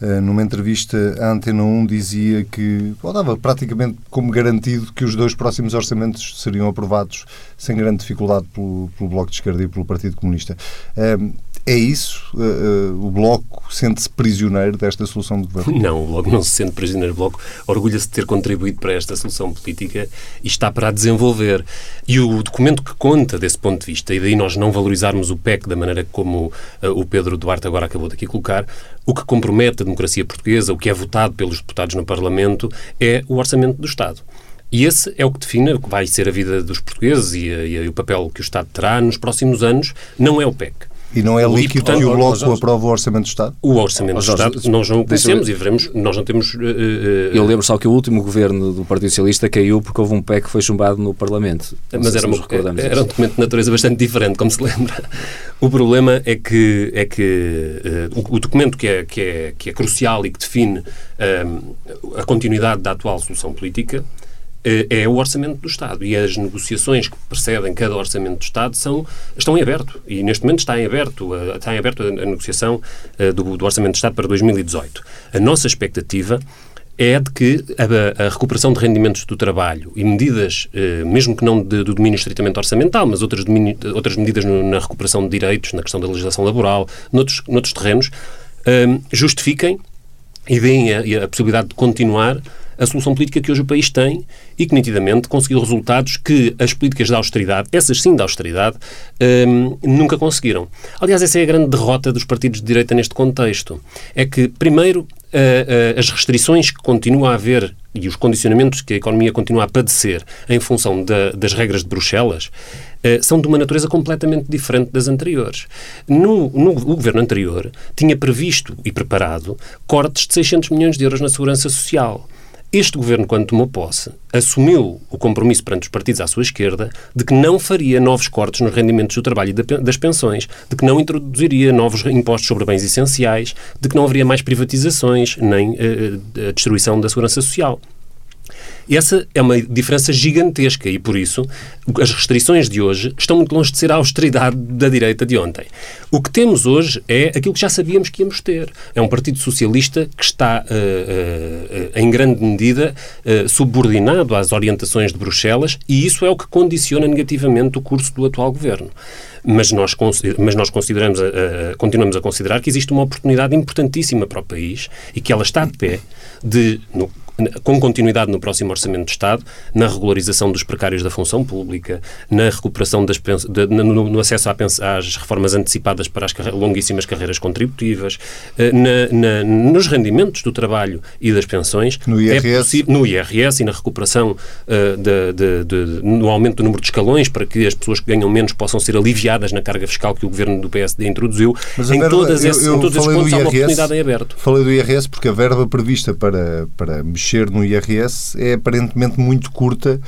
eh, 0.00 0.20
numa 0.20 0.42
entrevista 0.42 0.96
à 1.20 1.30
Antena 1.30 1.62
1 1.62 1.86
dizia 1.86 2.44
que 2.44 2.94
ou 3.02 3.12
dava 3.12 3.36
praticamente 3.36 3.98
como 4.10 4.32
garantido 4.32 4.92
que 4.92 5.04
os 5.04 5.14
dois 5.14 5.34
próximos 5.34 5.74
orçamentos 5.74 6.40
seriam 6.42 6.66
aprovados 6.68 7.24
sem 7.56 7.76
grande 7.76 7.98
dificuldade 7.98 8.46
pelo, 8.54 8.90
pelo 8.96 9.10
Bloco 9.10 9.30
de 9.30 9.36
Esquerda 9.36 9.62
e 9.62 9.68
pelo 9.68 9.84
Partido 9.84 10.16
Comunista. 10.16 10.56
Eh, 10.96 11.18
é 11.64 11.76
isso? 11.76 12.20
Uh, 12.34 13.06
o 13.06 13.10
Bloco 13.10 13.62
sente-se 13.72 14.10
prisioneiro 14.10 14.76
desta 14.76 15.06
solução 15.06 15.40
de 15.40 15.46
governo? 15.46 15.80
Não, 15.80 16.02
o 16.02 16.06
Bloco 16.08 16.30
não 16.30 16.42
se 16.42 16.50
sente 16.50 16.72
prisioneiro. 16.72 17.12
O 17.12 17.16
Bloco 17.16 17.40
orgulha-se 17.68 18.06
de 18.06 18.12
ter 18.12 18.26
contribuído 18.26 18.80
para 18.80 18.92
esta 18.92 19.14
solução 19.14 19.52
política 19.52 20.08
e 20.42 20.48
está 20.48 20.72
para 20.72 20.88
a 20.88 20.90
desenvolver. 20.90 21.64
E 22.06 22.18
o 22.18 22.42
documento 22.42 22.82
que 22.82 22.94
conta 22.94 23.38
desse 23.38 23.56
ponto 23.56 23.80
de 23.80 23.92
vista, 23.92 24.12
e 24.12 24.18
daí 24.18 24.34
nós 24.34 24.56
não 24.56 24.72
valorizarmos 24.72 25.30
o 25.30 25.36
PEC 25.36 25.68
da 25.68 25.76
maneira 25.76 26.04
como 26.10 26.52
uh, 26.82 26.88
o 26.88 27.06
Pedro 27.06 27.36
Duarte 27.36 27.66
agora 27.68 27.86
acabou 27.86 28.08
de 28.08 28.14
aqui 28.14 28.26
colocar, 28.26 28.66
o 29.06 29.14
que 29.14 29.24
compromete 29.24 29.82
a 29.82 29.84
democracia 29.84 30.24
portuguesa, 30.24 30.72
o 30.72 30.78
que 30.78 30.90
é 30.90 30.92
votado 30.92 31.34
pelos 31.34 31.60
deputados 31.60 31.94
no 31.94 32.04
Parlamento, 32.04 32.68
é 33.00 33.22
o 33.28 33.36
orçamento 33.36 33.80
do 33.80 33.86
Estado. 33.86 34.20
E 34.70 34.84
esse 34.84 35.14
é 35.16 35.24
o 35.24 35.30
que 35.30 35.38
define 35.38 35.74
o 35.74 35.80
que 35.80 35.88
vai 35.88 36.06
ser 36.08 36.28
a 36.28 36.32
vida 36.32 36.60
dos 36.62 36.80
portugueses 36.80 37.34
e, 37.34 37.46
e, 37.46 37.76
e 37.76 37.88
o 37.88 37.92
papel 37.92 38.30
que 38.34 38.40
o 38.40 38.42
Estado 38.42 38.68
terá 38.72 39.00
nos 39.00 39.16
próximos 39.16 39.62
anos, 39.62 39.94
não 40.18 40.40
é 40.40 40.46
o 40.46 40.52
PEC. 40.52 40.91
E 41.14 41.22
não 41.22 41.38
é 41.38 41.46
líquido 41.46 41.62
e, 41.62 41.82
portanto, 41.82 41.98
que 41.98 42.04
o 42.04 42.16
Bloco 42.16 42.52
aprova 42.52 42.86
o 42.86 42.88
Orçamento 42.88 43.24
do 43.24 43.28
Estado? 43.28 43.56
O 43.60 43.74
Orçamento 43.74 44.16
do 44.16 44.20
Estado 44.20 44.60
nós 44.70 44.88
não 44.88 45.04
conhecemos 45.04 45.48
e 45.48 45.52
veremos, 45.52 45.90
nós 45.94 46.16
não 46.16 46.24
temos... 46.24 46.54
Uh, 46.54 46.58
eu 47.32 47.44
lembro 47.44 47.62
só 47.62 47.76
que 47.76 47.86
o 47.86 47.90
último 47.90 48.22
governo 48.22 48.72
do 48.72 48.84
Partido 48.84 49.10
Socialista 49.10 49.48
caiu 49.48 49.82
porque 49.82 50.00
houve 50.00 50.14
um 50.14 50.22
PEC 50.22 50.44
que 50.44 50.50
foi 50.50 50.62
chumbado 50.62 50.96
no 50.96 51.12
Parlamento. 51.12 51.76
Não 51.92 52.00
Mas 52.00 52.16
era, 52.16 52.26
uma, 52.26 52.36
era 52.78 53.02
um 53.02 53.06
documento 53.06 53.34
de 53.34 53.40
natureza 53.40 53.70
bastante 53.70 53.96
diferente, 53.96 54.36
como 54.36 54.50
se 54.50 54.62
lembra. 54.62 55.02
O 55.60 55.68
problema 55.70 56.22
é 56.24 56.34
que, 56.34 56.90
é 56.94 57.04
que 57.04 58.10
uh, 58.12 58.18
o, 58.18 58.36
o, 58.36 58.40
documento 58.40 58.76
que 58.76 58.86
é, 58.86 59.04
que, 59.04 59.20
é, 59.20 59.54
que 59.56 59.70
é 59.70 59.72
crucial 59.72 60.24
e 60.24 60.30
que 60.30 60.38
define 60.38 60.80
uh, 60.80 61.76
a 62.16 62.24
continuidade 62.24 62.82
da 62.82 62.92
atual 62.92 63.18
solução 63.18 63.52
política 63.52 63.98
eh, 63.98 64.21
é 64.64 65.08
o 65.08 65.16
orçamento 65.16 65.60
do 65.60 65.66
Estado 65.66 66.04
e 66.04 66.16
as 66.16 66.36
negociações 66.36 67.08
que 67.08 67.16
precedem 67.28 67.74
cada 67.74 67.96
orçamento 67.96 68.38
do 68.38 68.42
Estado 68.42 68.76
são, 68.76 69.04
estão 69.36 69.58
em 69.58 69.62
aberto 69.62 70.00
e 70.06 70.22
neste 70.22 70.44
momento 70.44 70.60
está 70.60 70.80
em 70.80 70.86
aberto, 70.86 71.30
está 71.56 71.74
em 71.74 71.78
aberto 71.78 72.02
a, 72.02 72.10
negociação 72.10 72.80
uh, 73.18 73.32
do, 73.32 73.56
do, 73.56 73.64
orçamento 73.64 73.92
do 73.92 73.96
Estado 73.96 74.14
para 74.14 74.28
2018. 74.28 75.02
A 75.34 75.40
nossa 75.40 75.66
expectativa 75.66 76.38
é 76.96 77.18
de 77.18 77.30
que 77.32 77.64
a, 77.76 78.26
a 78.26 78.28
recuperação 78.28 78.72
de 78.72 78.78
rendimentos 78.78 79.24
do 79.24 79.36
trabalho 79.36 79.92
e 79.96 80.04
medidas, 80.04 80.68
mesmo 81.06 81.34
que 81.34 81.42
não 81.42 81.62
de, 81.62 81.82
do 81.82 81.94
domínio 81.94 82.16
estritamente 82.16 82.58
orçamental, 82.58 83.06
mas 83.06 83.22
outras, 83.22 83.44
domínio, 83.44 83.76
outras 83.94 84.14
medidas 84.14 84.44
na 84.44 84.78
recuperação 84.78 85.24
de 85.24 85.30
direitos, 85.30 85.72
na 85.72 85.82
questão 85.82 85.98
da 85.98 86.06
legislação 86.06 86.44
laboral, 86.44 86.86
noutros, 87.10 87.42
noutros 87.48 87.72
terrenos, 87.72 88.10
justifiquem 89.10 89.80
e 90.48 90.60
deem 90.60 90.92
a, 90.92 91.24
a 91.24 91.28
possibilidade 91.28 91.68
de 91.68 91.74
continuar 91.74 92.40
a 92.78 92.86
solução 92.86 93.14
política 93.14 93.40
que 93.40 93.50
hoje 93.50 93.62
o 93.62 93.64
país 93.64 93.90
tem 93.90 94.24
e 94.58 94.66
que 94.66 94.74
nitidamente 94.74 95.28
conseguiu 95.28 95.60
resultados 95.60 96.16
que 96.16 96.54
as 96.58 96.72
políticas 96.72 97.08
da 97.08 97.16
austeridade, 97.16 97.68
essas 97.72 98.00
sim 98.00 98.14
da 98.16 98.24
austeridade, 98.24 98.76
hum, 99.46 99.78
nunca 99.82 100.18
conseguiram. 100.18 100.68
Aliás, 101.00 101.22
essa 101.22 101.38
é 101.38 101.42
a 101.42 101.46
grande 101.46 101.68
derrota 101.68 102.12
dos 102.12 102.24
partidos 102.24 102.60
de 102.60 102.66
direita 102.66 102.94
neste 102.94 103.14
contexto. 103.14 103.80
É 104.14 104.24
que, 104.24 104.48
primeiro, 104.48 105.06
as 105.96 106.10
restrições 106.10 106.70
que 106.70 106.76
continua 106.82 107.30
a 107.30 107.34
haver 107.34 107.74
e 107.94 108.06
os 108.08 108.16
condicionamentos 108.16 108.80
que 108.80 108.94
a 108.94 108.96
economia 108.96 109.32
continua 109.32 109.64
a 109.64 109.68
padecer 109.68 110.22
em 110.48 110.60
função 110.60 111.04
da, 111.04 111.30
das 111.32 111.52
regras 111.52 111.82
de 111.82 111.88
Bruxelas 111.88 112.46
uh, 112.46 113.22
são 113.22 113.40
de 113.40 113.46
uma 113.48 113.58
natureza 113.58 113.88
completamente 113.88 114.46
diferente 114.48 114.90
das 114.90 115.08
anteriores. 115.08 115.66
No, 116.08 116.50
no, 116.50 116.70
o 116.70 116.96
governo 116.96 117.20
anterior 117.20 117.70
tinha 117.94 118.16
previsto 118.16 118.76
e 118.84 118.90
preparado 118.90 119.56
cortes 119.86 120.26
de 120.26 120.34
600 120.34 120.70
milhões 120.70 120.96
de 120.96 121.04
euros 121.04 121.20
na 121.20 121.28
segurança 121.28 121.68
social. 121.68 122.28
Este 122.72 122.96
governo, 122.96 123.26
quando 123.26 123.48
tomou 123.48 123.66
posse, 123.66 124.10
assumiu 124.32 124.98
o 125.10 125.18
compromisso 125.18 125.62
perante 125.62 125.82
os 125.82 125.88
partidos 125.88 126.22
à 126.22 126.26
sua 126.26 126.42
esquerda 126.42 126.88
de 127.14 127.22
que 127.22 127.34
não 127.34 127.58
faria 127.58 128.00
novos 128.00 128.28
cortes 128.28 128.62
nos 128.62 128.74
rendimentos 128.74 129.14
do 129.14 129.20
trabalho 129.20 129.50
e 129.50 129.52
das 129.52 129.98
pensões, 129.98 130.48
de 130.70 130.74
que 130.74 130.82
não 130.82 130.98
introduziria 130.98 131.70
novos 131.70 132.02
impostos 132.06 132.48
sobre 132.48 132.64
bens 132.64 132.82
essenciais, 132.82 133.54
de 133.78 133.90
que 133.90 133.94
não 133.94 134.04
haveria 134.04 134.24
mais 134.24 134.40
privatizações 134.40 135.36
nem 135.36 135.72
uh, 135.72 136.48
a 136.48 136.52
destruição 136.52 136.98
da 136.98 137.10
segurança 137.10 137.42
social. 137.42 137.78
Essa 138.96 139.26
é 139.34 139.40
uma 139.40 139.60
diferença 139.60 140.12
gigantesca 140.12 140.88
e, 140.88 140.98
por 140.98 141.16
isso, 141.16 141.46
as 142.00 142.12
restrições 142.12 142.68
de 142.68 142.80
hoje 142.80 143.14
estão 143.18 143.36
muito 143.38 143.54
longe 143.54 143.72
de 143.72 143.78
ser 143.78 143.90
a 143.90 143.94
austeridade 143.94 144.54
da 144.54 144.88
direita 144.88 145.24
de 145.24 145.38
ontem. 145.38 145.64
O 146.10 146.20
que 146.20 146.30
temos 146.30 146.66
hoje 146.66 147.02
é 147.08 147.28
aquilo 147.28 147.54
que 147.54 147.60
já 147.60 147.68
sabíamos 147.68 148.10
que 148.10 148.22
íamos 148.22 148.40
ter. 148.40 148.70
É 148.94 149.00
um 149.00 149.08
Partido 149.08 149.38
Socialista 149.38 150.08
que 150.16 150.24
está, 150.24 150.64
uh, 150.64 150.74
uh, 150.74 151.98
em 151.98 152.10
grande 152.10 152.42
medida, 152.42 152.94
uh, 153.24 153.48
subordinado 153.48 154.34
às 154.34 154.52
orientações 154.52 155.12
de 155.12 155.18
Bruxelas 155.18 155.78
e 155.88 156.04
isso 156.04 156.26
é 156.26 156.30
o 156.30 156.36
que 156.36 156.46
condiciona 156.46 157.06
negativamente 157.06 157.78
o 157.78 157.80
curso 157.80 158.14
do 158.14 158.26
atual 158.26 158.52
governo 158.52 158.90
mas 159.44 159.72
nós, 159.72 159.96
mas 160.38 160.54
nós 160.54 160.70
consideramos 160.70 161.18
a, 161.20 161.74
continuamos 161.76 162.14
a 162.14 162.20
considerar 162.20 162.60
que 162.60 162.70
existe 162.70 162.92
uma 162.92 163.02
oportunidade 163.02 163.56
importantíssima 163.56 164.24
para 164.24 164.38
o 164.38 164.42
país 164.44 164.88
e 165.16 165.20
que 165.20 165.32
ela 165.32 165.42
está 165.42 165.64
de 165.64 165.76
pé 165.76 165.98
de, 166.44 166.80
no, 166.94 167.10
com 167.62 167.80
continuidade 167.80 168.30
no 168.30 168.38
próximo 168.38 168.70
Orçamento 168.70 169.06
de 169.06 169.12
Estado, 169.12 169.44
na 169.74 169.88
regularização 169.88 170.52
dos 170.52 170.62
precários 170.62 171.02
da 171.02 171.10
função 171.10 171.44
pública, 171.44 172.00
na 172.30 172.50
recuperação 172.50 173.04
das 173.04 173.18
de, 173.18 173.66
no, 173.66 174.08
no, 174.08 174.20
acesso 174.20 174.48
às 174.50 175.16
reformas 175.16 175.54
antecipadas 175.54 176.08
para 176.08 176.26
as 176.26 176.32
carre 176.32 176.50
longuíssimas 176.50 177.06
carreiras 177.06 177.38
contributivas, 177.38 178.18
eh, 178.58 178.70
na, 178.72 179.08
na, 179.10 179.44
nos 179.44 179.86
rendimentos 179.86 180.42
do 180.42 180.52
trabalho 180.52 181.00
e 181.20 181.32
das 181.32 181.46
pensões, 181.46 181.98
no 182.06 182.20
IRS, 182.20 182.80
é 182.80 182.92
no 182.92 183.06
IRS 183.06 183.62
e 183.62 183.64
na 183.64 183.72
recuperação 183.72 184.32
uh, 184.32 184.96
de, 184.96 185.64
de, 185.64 186.02
no 186.02 186.28
aumento 186.28 186.56
do 186.56 186.64
número 186.64 186.80
de 186.80 186.88
escalões 186.88 187.28
para 187.28 187.46
que 187.46 187.66
as 187.66 187.74
pessoas 187.74 188.00
que 188.00 188.06
ganham 188.06 188.28
menos 188.28 188.52
possam 188.52 188.78
ser 188.78 188.96
aliviadas 188.96 189.52
na 189.52 189.62
carga 189.62 189.86
fiscal 189.86 190.14
que 190.14 190.26
o 190.26 190.28
governo 190.28 190.60
do 190.60 190.68
PSD 190.68 191.06
introduziu. 191.06 191.54
Mas 191.76 191.90
em, 191.90 191.98
verba, 191.98 192.16
todas 192.16 192.44
eu, 192.44 192.52
eu 192.52 192.76
em 192.76 192.80
todos 192.80 192.96
esses 192.96 193.12
pontos 193.12 193.32
IRS, 193.32 193.34
há 193.34 193.38
uma 193.38 193.48
oportunidade 193.48 193.94
em 193.94 194.00
aberto. 194.00 194.36
Falei 194.38 194.64
do 194.64 194.70
IRS 194.70 195.08
porque 195.08 195.28
a 195.28 195.32
verba 195.32 195.66
prevista 195.66 196.14
para, 196.14 196.68
para 196.76 197.02
mexer 197.02 197.21
mexer 197.22 197.48
no 197.48 197.64
IRS 197.64 198.36
é 198.42 198.54
aparentemente 198.54 199.18
muito 199.20 199.52
curta 199.52 200.00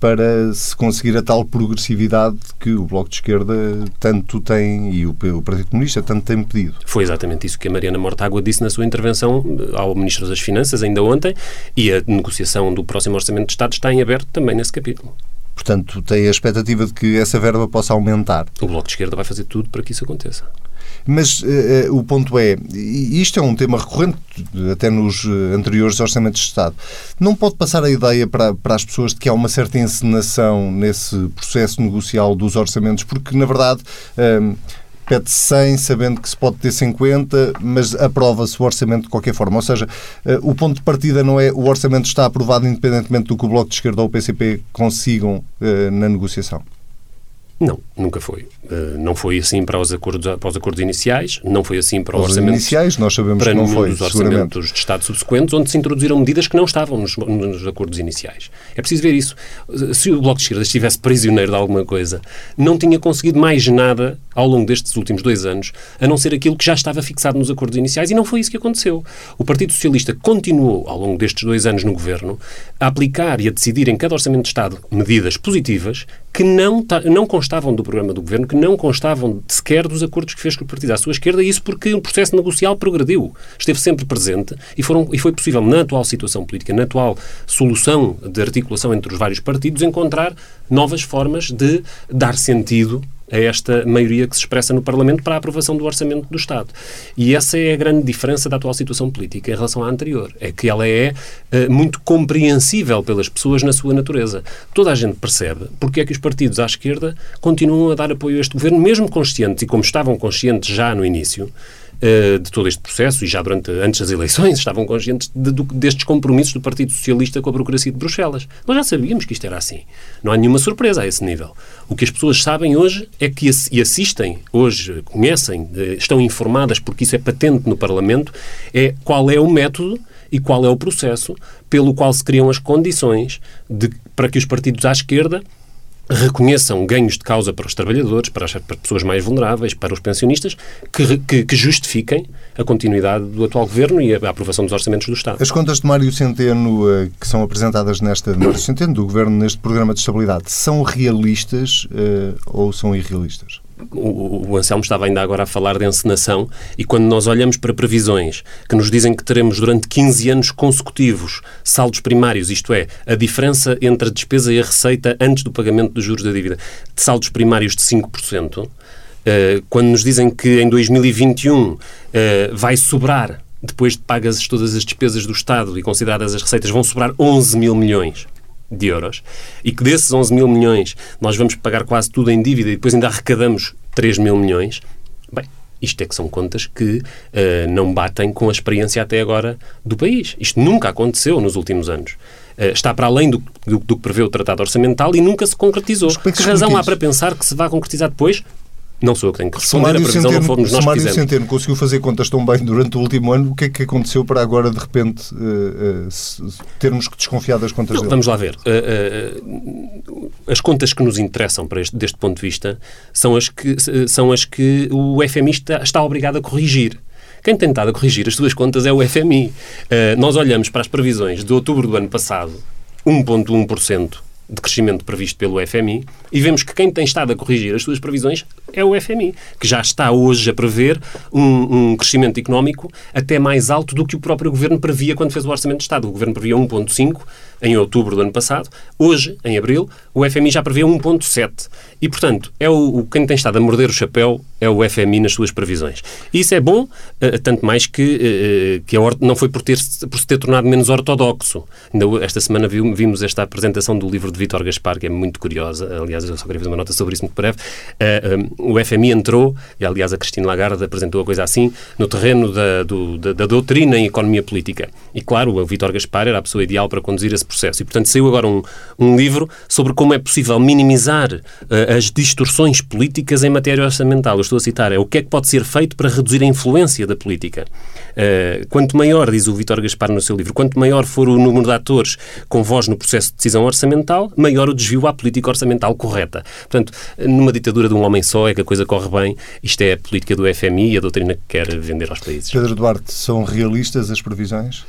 para 0.00 0.52
se 0.52 0.74
conseguir 0.74 1.16
a 1.16 1.22
tal 1.22 1.44
progressividade 1.44 2.36
que 2.58 2.72
o 2.72 2.84
Bloco 2.84 3.08
de 3.08 3.16
Esquerda 3.16 3.54
tanto 4.00 4.40
tem 4.40 4.92
e 4.92 5.06
o, 5.06 5.14
Partido 5.14 5.68
Comunista 5.68 6.02
tanto 6.02 6.24
tem 6.24 6.42
pedido. 6.42 6.74
Foi 6.84 7.04
exatamente 7.04 7.46
isso 7.46 7.56
que 7.56 7.68
a 7.68 7.70
Mariana 7.70 7.98
Mortágua 7.98 8.42
disse 8.42 8.62
na 8.62 8.70
sua 8.70 8.84
intervenção 8.84 9.44
ao 9.74 9.94
Ministro 9.94 10.26
das 10.26 10.40
Finanças 10.40 10.82
ainda 10.82 11.00
ontem 11.04 11.34
e 11.76 11.92
a 11.92 12.02
negociação 12.04 12.74
do 12.74 12.82
próximo 12.82 13.14
Orçamento 13.14 13.46
de 13.46 13.52
Estado 13.52 13.74
está 13.74 13.92
em 13.92 14.02
aberto 14.02 14.26
também 14.32 14.56
nesse 14.56 14.72
capítulo. 14.72 15.14
Portanto, 15.54 16.02
tem 16.02 16.26
a 16.26 16.30
expectativa 16.30 16.86
de 16.86 16.94
que 16.94 17.16
essa 17.18 17.38
verba 17.38 17.68
possa 17.68 17.92
aumentar. 17.92 18.46
O 18.60 18.66
Bloco 18.66 18.88
de 18.88 18.94
Esquerda 18.94 19.14
vai 19.14 19.24
fazer 19.24 19.44
tudo 19.44 19.70
para 19.70 19.82
que 19.82 19.92
isso 19.92 20.02
aconteça. 20.02 20.44
Mas 21.06 21.42
uh, 21.42 21.94
o 21.94 22.02
ponto 22.02 22.38
é, 22.38 22.56
e 22.72 23.20
isto 23.20 23.38
é 23.38 23.42
um 23.42 23.54
tema 23.54 23.78
recorrente 23.78 24.16
até 24.72 24.88
nos 24.88 25.24
eh, 25.24 25.54
anteriores 25.54 26.00
orçamentos 26.00 26.40
de 26.40 26.46
Estado, 26.46 26.74
não 27.20 27.34
pode 27.34 27.56
passar 27.56 27.84
a 27.84 27.90
ideia 27.90 28.26
para, 28.26 28.54
para 28.54 28.74
as 28.74 28.84
pessoas 28.84 29.12
de 29.12 29.20
que 29.20 29.28
há 29.28 29.32
uma 29.32 29.48
certa 29.48 29.78
encenação 29.78 30.70
nesse 30.72 31.28
processo 31.36 31.82
negocial 31.82 32.34
dos 32.34 32.56
orçamentos, 32.56 33.04
porque 33.04 33.36
na 33.36 33.46
verdade. 33.46 33.82
Uh, 34.16 34.56
pede 35.04 35.28
100 35.28 35.76
sabendo 35.78 36.20
que 36.20 36.28
se 36.28 36.36
pode 36.36 36.56
ter 36.56 36.72
50, 36.72 37.54
mas 37.60 37.92
aprova-se 37.96 38.58
o 38.62 38.64
orçamento 38.64 39.02
de 39.02 39.08
qualquer 39.08 39.34
forma. 39.34 39.56
Ou 39.56 39.62
seja, 39.62 39.86
o 40.42 40.54
ponto 40.54 40.76
de 40.76 40.82
partida 40.82 41.24
não 41.24 41.40
é 41.40 41.52
o 41.52 41.66
orçamento 41.66 42.06
está 42.06 42.24
aprovado 42.24 42.68
independentemente 42.68 43.26
do 43.26 43.36
que 43.36 43.44
o 43.44 43.48
Bloco 43.48 43.68
de 43.68 43.74
Esquerda 43.74 44.00
ou 44.00 44.06
o 44.06 44.10
PCP 44.10 44.62
consigam 44.72 45.44
na 45.90 46.08
negociação. 46.08 46.62
Não, 47.62 47.78
nunca 47.96 48.20
foi. 48.20 48.42
Uh, 48.64 48.98
não 48.98 49.14
foi 49.14 49.38
assim 49.38 49.64
para 49.64 49.78
os, 49.78 49.92
acordos, 49.92 50.36
para 50.36 50.48
os 50.48 50.56
acordos 50.56 50.80
iniciais, 50.80 51.40
não 51.44 51.62
foi 51.62 51.78
assim 51.78 52.02
para 52.02 52.16
os 52.16 52.24
orçamentos 52.24 52.62
iniciais, 52.62 52.98
nós 52.98 53.14
sabemos 53.14 53.40
para 53.40 53.52
que 53.52 53.56
não 53.56 53.68
foi, 53.68 53.90
dos 53.90 54.00
orçamentos 54.00 54.72
de 54.72 54.78
Estado 54.80 55.04
subsequentes, 55.04 55.54
onde 55.54 55.70
se 55.70 55.78
introduziram 55.78 56.18
medidas 56.18 56.48
que 56.48 56.56
não 56.56 56.64
estavam 56.64 56.98
nos, 56.98 57.16
nos, 57.16 57.64
acordos 57.64 58.00
iniciais. 58.00 58.50
É 58.74 58.80
preciso 58.80 59.00
ver 59.00 59.14
isso. 59.14 59.36
Se 59.94 60.10
o 60.10 60.20
Bloco 60.20 60.38
de 60.38 60.42
Esquerda 60.42 60.62
estivesse 60.64 60.98
prisioneiro 60.98 61.52
de 61.52 61.56
alguma 61.56 61.84
coisa, 61.84 62.20
não 62.58 62.76
tinha 62.76 62.98
conseguido 62.98 63.38
mais 63.38 63.64
nada 63.68 64.18
ao 64.34 64.48
longo 64.48 64.66
destes 64.66 64.96
últimos 64.96 65.22
dois 65.22 65.46
anos, 65.46 65.72
a 66.00 66.08
não 66.08 66.16
ser 66.16 66.34
aquilo 66.34 66.56
que 66.56 66.64
já 66.64 66.74
estava 66.74 67.00
fixado 67.00 67.38
nos 67.38 67.48
acordos 67.48 67.78
iniciais, 67.78 68.10
e 68.10 68.14
não 68.14 68.24
foi 68.24 68.40
isso 68.40 68.50
que 68.50 68.56
aconteceu. 68.56 69.04
O 69.38 69.44
Partido 69.44 69.72
Socialista 69.72 70.16
continuou, 70.20 70.88
ao 70.88 70.98
longo 70.98 71.16
destes 71.16 71.44
dois 71.44 71.64
anos 71.64 71.84
no 71.84 71.92
governo, 71.92 72.40
a 72.80 72.88
aplicar 72.88 73.40
e 73.40 73.46
a 73.46 73.52
decidir 73.52 73.88
em 73.88 73.96
cada 73.96 74.14
orçamento 74.14 74.42
de 74.42 74.48
Estado 74.48 74.78
medidas 74.90 75.36
positivas 75.36 76.06
que 76.32 76.42
não, 76.42 76.84
não 77.04 77.26
constavam 77.26 77.51
constavam 77.52 77.74
do 77.74 77.82
programa 77.82 78.14
do 78.14 78.22
governo, 78.22 78.46
que 78.46 78.56
não 78.56 78.78
constavam 78.78 79.42
sequer 79.46 79.86
dos 79.86 80.02
acordos 80.02 80.34
que 80.34 80.40
fez 80.40 80.56
com 80.56 80.64
o 80.64 80.66
partido 80.66 80.90
à 80.92 80.96
sua 80.96 81.12
esquerda, 81.12 81.42
e 81.42 81.48
isso 81.50 81.62
porque 81.62 81.92
o 81.92 82.00
processo 82.00 82.34
negocial 82.34 82.74
progrediu, 82.76 83.34
esteve 83.58 83.78
sempre 83.78 84.06
presente 84.06 84.54
e, 84.76 84.82
foram, 84.82 85.06
e 85.12 85.18
foi 85.18 85.32
possível, 85.32 85.60
na 85.60 85.82
atual 85.82 86.02
situação 86.02 86.46
política, 86.46 86.72
na 86.72 86.84
atual 86.84 87.18
solução 87.46 88.16
de 88.26 88.40
articulação 88.40 88.94
entre 88.94 89.12
os 89.12 89.18
vários 89.18 89.38
partidos, 89.38 89.82
encontrar 89.82 90.34
novas 90.70 91.02
formas 91.02 91.50
de 91.50 91.82
dar 92.10 92.36
sentido 92.36 93.02
a 93.32 93.38
esta 93.38 93.84
maioria 93.86 94.28
que 94.28 94.36
se 94.36 94.42
expressa 94.42 94.74
no 94.74 94.82
Parlamento 94.82 95.22
para 95.22 95.34
a 95.34 95.38
aprovação 95.38 95.76
do 95.76 95.84
Orçamento 95.84 96.28
do 96.30 96.36
Estado. 96.36 96.68
E 97.16 97.34
essa 97.34 97.58
é 97.58 97.72
a 97.72 97.76
grande 97.76 98.04
diferença 98.04 98.48
da 98.48 98.56
atual 98.56 98.74
situação 98.74 99.10
política 99.10 99.50
em 99.50 99.54
relação 99.54 99.82
à 99.82 99.88
anterior. 99.88 100.32
É 100.38 100.52
que 100.52 100.68
ela 100.68 100.86
é 100.86 101.14
uh, 101.50 101.72
muito 101.72 102.00
compreensível 102.02 103.02
pelas 103.02 103.28
pessoas 103.28 103.62
na 103.62 103.72
sua 103.72 103.94
natureza. 103.94 104.44
Toda 104.74 104.92
a 104.92 104.94
gente 104.94 105.16
percebe 105.16 105.66
porque 105.80 106.00
é 106.00 106.04
que 106.04 106.12
os 106.12 106.18
partidos 106.18 106.60
à 106.60 106.66
esquerda 106.66 107.16
continuam 107.40 107.90
a 107.90 107.94
dar 107.94 108.12
apoio 108.12 108.36
a 108.36 108.40
este 108.40 108.52
governo, 108.52 108.78
mesmo 108.78 109.10
conscientes, 109.10 109.62
e 109.62 109.66
como 109.66 109.82
estavam 109.82 110.16
conscientes 110.18 110.74
já 110.74 110.94
no 110.94 111.04
início, 111.04 111.50
uh, 112.02 112.38
de 112.38 112.50
todo 112.50 112.68
este 112.68 112.80
processo 112.80 113.24
e 113.24 113.28
já 113.28 113.40
durante, 113.40 113.70
antes 113.70 114.00
das 114.00 114.10
eleições 114.10 114.58
estavam 114.58 114.84
conscientes 114.84 115.30
de, 115.34 115.52
de, 115.52 115.62
destes 115.62 116.04
compromissos 116.04 116.52
do 116.52 116.60
Partido 116.60 116.92
Socialista 116.92 117.40
com 117.40 117.48
a 117.48 117.52
burocracia 117.52 117.92
de 117.92 117.98
Bruxelas. 117.98 118.48
Nós 118.66 118.76
já 118.76 118.82
sabíamos 118.82 119.24
que 119.24 119.32
isto 119.32 119.46
era 119.46 119.56
assim. 119.56 119.82
Não 120.22 120.32
há 120.32 120.36
nenhuma 120.36 120.58
surpresa 120.58 121.02
a 121.02 121.06
esse 121.06 121.24
nível. 121.24 121.56
O 121.88 121.94
que 121.94 122.04
as 122.04 122.10
pessoas 122.10 122.42
sabem 122.42 122.76
hoje 122.76 123.08
é 123.20 123.28
que 123.28 123.50
e 123.70 123.80
assistem 123.80 124.38
hoje, 124.52 125.02
conhecem, 125.04 125.62
uh, 125.62 125.94
estão 125.96 126.20
informadas 126.20 126.78
porque 126.78 127.04
isso 127.04 127.14
é 127.14 127.18
patente 127.18 127.68
no 127.68 127.76
Parlamento, 127.76 128.32
é 128.74 128.94
qual 129.04 129.30
é 129.30 129.38
o 129.38 129.48
método 129.48 129.98
e 130.30 130.40
qual 130.40 130.64
é 130.64 130.68
o 130.68 130.76
processo 130.76 131.36
pelo 131.68 131.94
qual 131.94 132.12
se 132.12 132.24
criam 132.24 132.48
as 132.48 132.58
condições 132.58 133.40
de, 133.68 133.90
para 134.16 134.28
que 134.28 134.38
os 134.38 134.46
partidos 134.46 134.84
à 134.86 134.92
esquerda 134.92 135.42
reconheçam 136.10 136.84
ganhos 136.86 137.14
de 137.14 137.20
causa 137.20 137.52
para 137.52 137.66
os 137.66 137.74
trabalhadores, 137.74 138.28
para 138.28 138.44
as 138.44 138.52
para 138.52 138.76
pessoas 138.76 139.02
mais 139.02 139.24
vulneráveis, 139.24 139.74
para 139.74 139.94
os 139.94 140.00
pensionistas, 140.00 140.56
que, 140.92 141.18
que, 141.18 141.44
que, 141.44 141.56
justifiquem 141.56 142.26
a 142.56 142.64
continuidade 142.64 143.24
do 143.24 143.44
atual 143.44 143.66
governo 143.66 144.00
e 144.00 144.14
a, 144.14 144.30
aprovação 144.30 144.64
dos 144.64 144.72
orçamentos 144.72 145.06
do 145.06 145.14
Estado. 145.14 145.40
As 145.40 145.50
contas 145.50 145.80
de 145.80 145.86
Mário 145.86 146.12
Centeno, 146.12 146.90
eh, 146.90 147.08
que 147.18 147.26
são 147.26 147.42
apresentadas 147.42 148.00
nesta, 148.00 148.36
Mário 148.36 148.58
Centeno, 148.58 148.92
do 148.92 149.04
governo, 149.04 149.36
neste 149.36 149.58
programa 149.58 149.94
de 149.94 150.00
estabilidade, 150.00 150.50
são 150.50 150.82
realistas 150.82 151.86
uh, 151.86 152.38
ou 152.46 152.72
são 152.72 152.94
irrealistas? 152.94 153.61
O, 153.90 154.56
Anselmo 154.56 154.82
estava 154.82 155.06
ainda 155.06 155.20
agora 155.20 155.42
a 155.42 155.46
falar 155.46 155.78
de 155.78 155.84
encenação 155.84 156.48
e 156.76 156.84
quando 156.84 157.04
nós 157.04 157.26
olhamos 157.26 157.56
para 157.56 157.72
previsões 157.74 158.42
que 158.68 158.76
nos 158.76 158.90
dizem 158.90 159.14
que 159.14 159.24
teremos 159.24 159.58
durante 159.58 159.88
15 159.88 160.30
anos 160.30 160.50
consecutivos 160.50 161.40
saldos 161.64 162.00
primários, 162.00 162.50
isto 162.50 162.72
é, 162.72 162.86
a 163.06 163.14
diferença 163.14 163.76
entre 163.80 164.08
a 164.08 164.10
despesa 164.12 164.52
e 164.52 164.60
a 164.60 164.64
receita 164.64 165.16
antes 165.20 165.42
do 165.42 165.50
pagamento 165.50 165.92
dos 165.92 166.04
juros 166.04 166.22
da 166.22 166.32
dívida, 166.32 166.56
de 166.94 167.02
saldos 167.02 167.28
primários 167.28 167.74
de 167.74 167.82
5%, 167.82 168.68
eh, 169.24 169.62
quando 169.68 169.88
nos 169.88 170.02
dizem 170.02 170.30
que 170.30 170.60
em 170.60 170.68
2021 170.68 171.78
eh, 172.12 172.50
vai 172.52 172.76
sobrar, 172.76 173.40
depois 173.62 173.92
de 173.92 174.00
pagas 174.00 174.46
todas 174.48 174.74
as 174.74 174.84
despesas 174.84 175.24
do 175.24 175.32
Estado 175.32 175.78
e 175.78 175.82
consideradas 175.82 176.34
as 176.34 176.42
receitas, 176.42 176.70
vão 176.70 176.82
sobrar 176.82 177.12
11 177.18 177.56
mil 177.56 177.74
milhões 177.74 178.26
de 178.72 178.86
euros 178.86 179.22
e 179.62 179.70
que 179.70 179.84
desses 179.84 180.12
11 180.12 180.32
mil 180.32 180.48
milhões 180.48 180.96
nós 181.20 181.36
vamos 181.36 181.54
pagar 181.54 181.84
quase 181.84 182.10
tudo 182.10 182.30
em 182.30 182.42
dívida 182.42 182.70
e 182.70 182.76
depois 182.76 182.94
ainda 182.94 183.06
arrecadamos 183.06 183.74
3 183.94 184.18
mil 184.18 184.36
milhões, 184.36 184.80
bem, 185.30 185.44
isto 185.80 186.00
é 186.02 186.06
que 186.06 186.14
são 186.14 186.28
contas 186.28 186.66
que 186.66 186.98
uh, 186.98 187.70
não 187.70 187.92
batem 187.92 188.32
com 188.32 188.48
a 188.48 188.52
experiência 188.52 189.02
até 189.02 189.20
agora 189.20 189.58
do 189.84 189.96
país. 189.96 190.36
Isto 190.38 190.60
nunca 190.60 190.88
aconteceu 190.88 191.40
nos 191.40 191.56
últimos 191.56 191.88
anos. 191.88 192.12
Uh, 192.56 192.72
está 192.72 192.94
para 192.94 193.06
além 193.06 193.28
do, 193.28 193.42
do, 193.66 193.78
do, 193.78 193.96
que 193.96 194.02
prevê 194.02 194.22
o 194.22 194.28
Tratado 194.28 194.62
Orçamental 194.62 195.14
e 195.14 195.20
nunca 195.20 195.46
se 195.46 195.56
concretizou. 195.56 196.10
É 196.10 196.14
que, 196.14 196.32
que 196.32 196.42
razão 196.42 196.76
há 196.76 196.84
para 196.84 196.96
pensar 196.96 197.36
que 197.36 197.44
se 197.44 197.54
vai 197.54 197.68
concretizar 197.68 198.08
depois? 198.08 198.42
Não 199.02 199.16
sou 199.16 199.28
eu 199.28 199.32
que 199.32 199.38
tenho 199.38 199.50
que 199.50 199.58
responder, 199.58 199.82
Mário 199.82 200.00
a 200.00 200.02
previsão 200.02 200.30
Centeno, 200.30 200.40
não 200.40 200.56
fomos 200.56 200.72
nós 200.72 201.02
que 201.02 201.12
Centeno 201.12 201.46
conseguiu 201.46 201.74
fazer 201.74 201.98
contas 201.98 202.30
tão 202.30 202.46
bem 202.46 202.58
durante 202.58 202.96
o 202.96 203.00
último 203.00 203.32
ano, 203.32 203.50
o 203.50 203.54
que 203.54 203.64
é 203.64 203.68
que 203.68 203.82
aconteceu 203.82 204.24
para 204.24 204.40
agora, 204.40 204.70
de 204.70 204.78
repente, 204.78 205.34
uh, 205.34 206.06
uh, 206.08 206.52
termos 206.78 207.08
que 207.08 207.16
desconfiar 207.16 207.58
das 207.58 207.72
contas 207.72 207.96
não, 207.96 208.02
dele? 208.02 208.10
Vamos 208.10 208.28
lá 208.28 208.36
ver. 208.36 208.56
Uh, 208.64 210.30
as 210.46 210.60
contas 210.60 210.92
que 210.92 211.02
nos 211.02 211.18
interessam 211.18 211.66
para 211.66 211.80
este, 211.80 211.96
deste 211.96 212.16
ponto 212.16 212.36
de 212.36 212.42
vista 212.42 212.78
são 213.12 213.34
as 213.34 213.48
que, 213.48 213.76
são 214.06 214.30
as 214.30 214.44
que 214.44 214.88
o 214.92 215.18
FMI 215.28 215.50
está, 215.50 215.82
está 215.82 216.02
obrigado 216.02 216.36
a 216.36 216.40
corrigir. 216.40 216.96
Quem 217.42 217.56
tem 217.56 217.68
tentado 217.68 217.90
a 217.90 217.92
corrigir 217.92 218.28
as 218.28 218.36
suas 218.36 218.54
contas 218.54 218.86
é 218.86 218.92
o 218.92 219.04
FMI. 219.06 219.52
nós 220.16 220.36
olhamos 220.36 220.68
para 220.68 220.80
as 220.80 220.86
previsões 220.86 221.44
de 221.44 221.52
outubro 221.52 221.88
do 221.88 221.96
ano 221.96 222.08
passado, 222.08 222.52
1,1% 223.04 224.14
de 224.48 224.60
crescimento 224.60 225.04
previsto 225.04 225.36
pelo 225.38 225.64
FMI 225.66 226.04
e 226.32 226.40
vemos 226.40 226.62
que 226.62 226.74
quem 226.74 226.90
tem 226.90 227.04
estado 227.04 227.32
a 227.32 227.36
corrigir 227.36 227.74
as 227.74 227.82
suas 227.82 227.98
previsões 227.98 228.44
é 228.72 228.82
o 228.84 228.98
FMI, 228.98 229.34
que 229.60 229.66
já 229.66 229.80
está 229.80 230.10
hoje 230.10 230.50
a 230.50 230.54
prever 230.54 230.98
um, 231.32 231.90
um 231.92 231.96
crescimento 231.96 232.38
económico 232.38 232.90
até 233.12 233.38
mais 233.38 233.70
alto 233.70 233.94
do 233.94 234.06
que 234.06 234.16
o 234.16 234.20
próprio 234.20 234.50
governo 234.50 234.80
previa 234.80 235.14
quando 235.14 235.32
fez 235.32 235.44
o 235.44 235.50
Orçamento 235.50 235.78
de 235.78 235.84
Estado. 235.84 236.08
O 236.08 236.12
governo 236.12 236.34
previa 236.34 236.56
1,5 236.56 237.20
em 237.62 237.76
outubro 237.76 238.16
do 238.16 238.22
ano 238.22 238.32
passado. 238.32 238.68
Hoje, 238.98 239.36
em 239.44 239.56
abril, 239.56 239.88
o 240.12 240.28
FMI 240.28 240.50
já 240.50 240.62
prevê 240.62 240.80
1,7. 240.80 241.68
E, 242.00 242.08
portanto, 242.08 242.52
é 242.58 242.68
o, 242.68 243.06
quem 243.10 243.24
tem 243.24 243.36
estado 243.36 243.56
a 243.58 243.60
morder 243.60 243.88
o 243.88 243.92
chapéu 243.92 244.44
é 244.60 244.68
o 244.68 244.88
FMI 244.88 245.20
nas 245.20 245.32
suas 245.32 245.52
previsões. 245.52 246.02
E 246.32 246.40
isso 246.40 246.54
é 246.54 246.60
bom, 246.60 246.82
uh, 246.82 247.38
tanto 247.42 247.64
mais 247.64 247.86
que, 247.86 248.80
uh, 248.80 248.84
que 248.84 248.96
não 249.24 249.36
foi 249.36 249.48
por, 249.48 249.62
ter, 249.62 249.78
por 250.10 250.18
se 250.18 250.26
ter 250.26 250.38
tornado 250.38 250.66
menos 250.66 250.88
ortodoxo. 250.88 251.64
Esta 252.20 252.40
semana 252.40 252.66
vimos 252.66 253.22
esta 253.22 253.42
apresentação 253.42 253.96
do 253.96 254.08
livro 254.08 254.32
de 254.32 254.38
Vítor 254.38 254.64
Gaspar, 254.64 254.98
que 254.98 255.06
é 255.06 255.10
muito 255.10 255.38
curiosa. 255.38 256.00
Aliás, 256.02 256.21
eu 256.28 256.36
só 256.36 256.44
queria 256.44 256.60
fazer 256.60 256.70
uma 256.70 256.76
nota 256.76 256.92
sobre 256.92 257.14
isso 257.14 257.24
muito 257.24 257.34
breve. 257.34 257.58
Uh, 257.58 258.62
um, 258.62 258.72
o 258.74 258.84
FMI 258.84 259.10
entrou, 259.10 259.54
e 259.78 259.84
aliás 259.84 260.12
a 260.12 260.18
Cristina 260.18 260.46
Lagarde 260.46 260.84
apresentou 260.84 261.20
a 261.20 261.24
coisa 261.24 261.42
assim, 261.42 261.72
no 261.98 262.06
terreno 262.08 262.52
da, 262.52 262.82
do, 262.82 263.18
da, 263.18 263.32
da 263.32 263.46
doutrina 263.46 263.98
em 263.98 264.06
economia 264.06 264.42
política. 264.42 264.88
E, 265.14 265.20
claro, 265.20 265.54
o 265.56 265.64
Vítor 265.64 265.92
Gaspar 265.92 266.28
era 266.28 266.38
a 266.38 266.42
pessoa 266.42 266.64
ideal 266.64 266.88
para 266.88 267.00
conduzir 267.00 267.32
esse 267.32 267.44
processo. 267.44 267.82
E, 267.82 267.84
portanto, 267.84 268.06
saiu 268.06 268.26
agora 268.28 268.46
um, 268.46 268.62
um 268.98 269.16
livro 269.16 269.48
sobre 269.68 269.92
como 269.92 270.14
é 270.14 270.18
possível 270.18 270.58
minimizar 270.58 271.32
uh, 271.32 271.96
as 271.96 272.10
distorções 272.10 272.80
políticas 272.80 273.44
em 273.44 273.50
matéria 273.50 273.84
orçamental. 273.84 274.36
Eu 274.36 274.42
estou 274.42 274.56
a 274.56 274.60
citar, 274.60 274.92
é 274.92 274.98
o 274.98 275.06
que 275.06 275.18
é 275.18 275.22
que 275.22 275.28
pode 275.28 275.48
ser 275.48 275.64
feito 275.64 275.96
para 275.96 276.08
reduzir 276.08 276.42
a 276.42 276.46
influência 276.46 277.06
da 277.06 277.16
política. 277.16 277.64
Uh, 278.12 278.66
quanto 278.68 278.96
maior, 278.96 279.30
diz 279.30 279.46
o 279.46 279.54
Vítor 279.54 279.80
Gaspar 279.80 280.10
no 280.10 280.20
seu 280.20 280.36
livro, 280.36 280.52
quanto 280.52 280.78
maior 280.78 281.04
for 281.04 281.28
o 281.28 281.38
número 281.38 281.64
de 281.64 281.72
atores 281.72 282.16
com 282.48 282.62
voz 282.62 282.88
no 282.88 282.96
processo 282.96 283.30
de 283.30 283.36
decisão 283.36 283.64
orçamental, 283.64 284.32
maior 284.36 284.68
o 284.68 284.74
desvio 284.74 285.06
à 285.06 285.12
política 285.12 285.48
orçamental 285.48 285.94
correta. 285.94 286.44
Portanto, 286.62 286.92
numa 287.18 287.52
ditadura 287.52 287.88
de 287.88 287.94
um 287.94 288.02
homem 288.02 288.22
só 288.22 288.48
é 288.48 288.54
que 288.54 288.60
a 288.60 288.64
coisa 288.64 288.84
corre 288.84 289.08
bem. 289.08 289.36
Isto 289.62 289.82
é 289.82 289.92
a 289.92 289.98
política 289.98 290.36
do 290.36 290.42
FMI 290.54 290.92
e 290.92 290.98
a 290.98 291.00
doutrina 291.00 291.34
que 291.34 291.42
quer 291.48 291.78
vender 291.78 292.10
aos 292.10 292.20
países. 292.20 292.50
Pedro 292.50 292.74
Duarte, 292.74 293.12
são 293.12 293.44
realistas 293.44 294.10
as 294.10 294.20
previsões? 294.20 294.84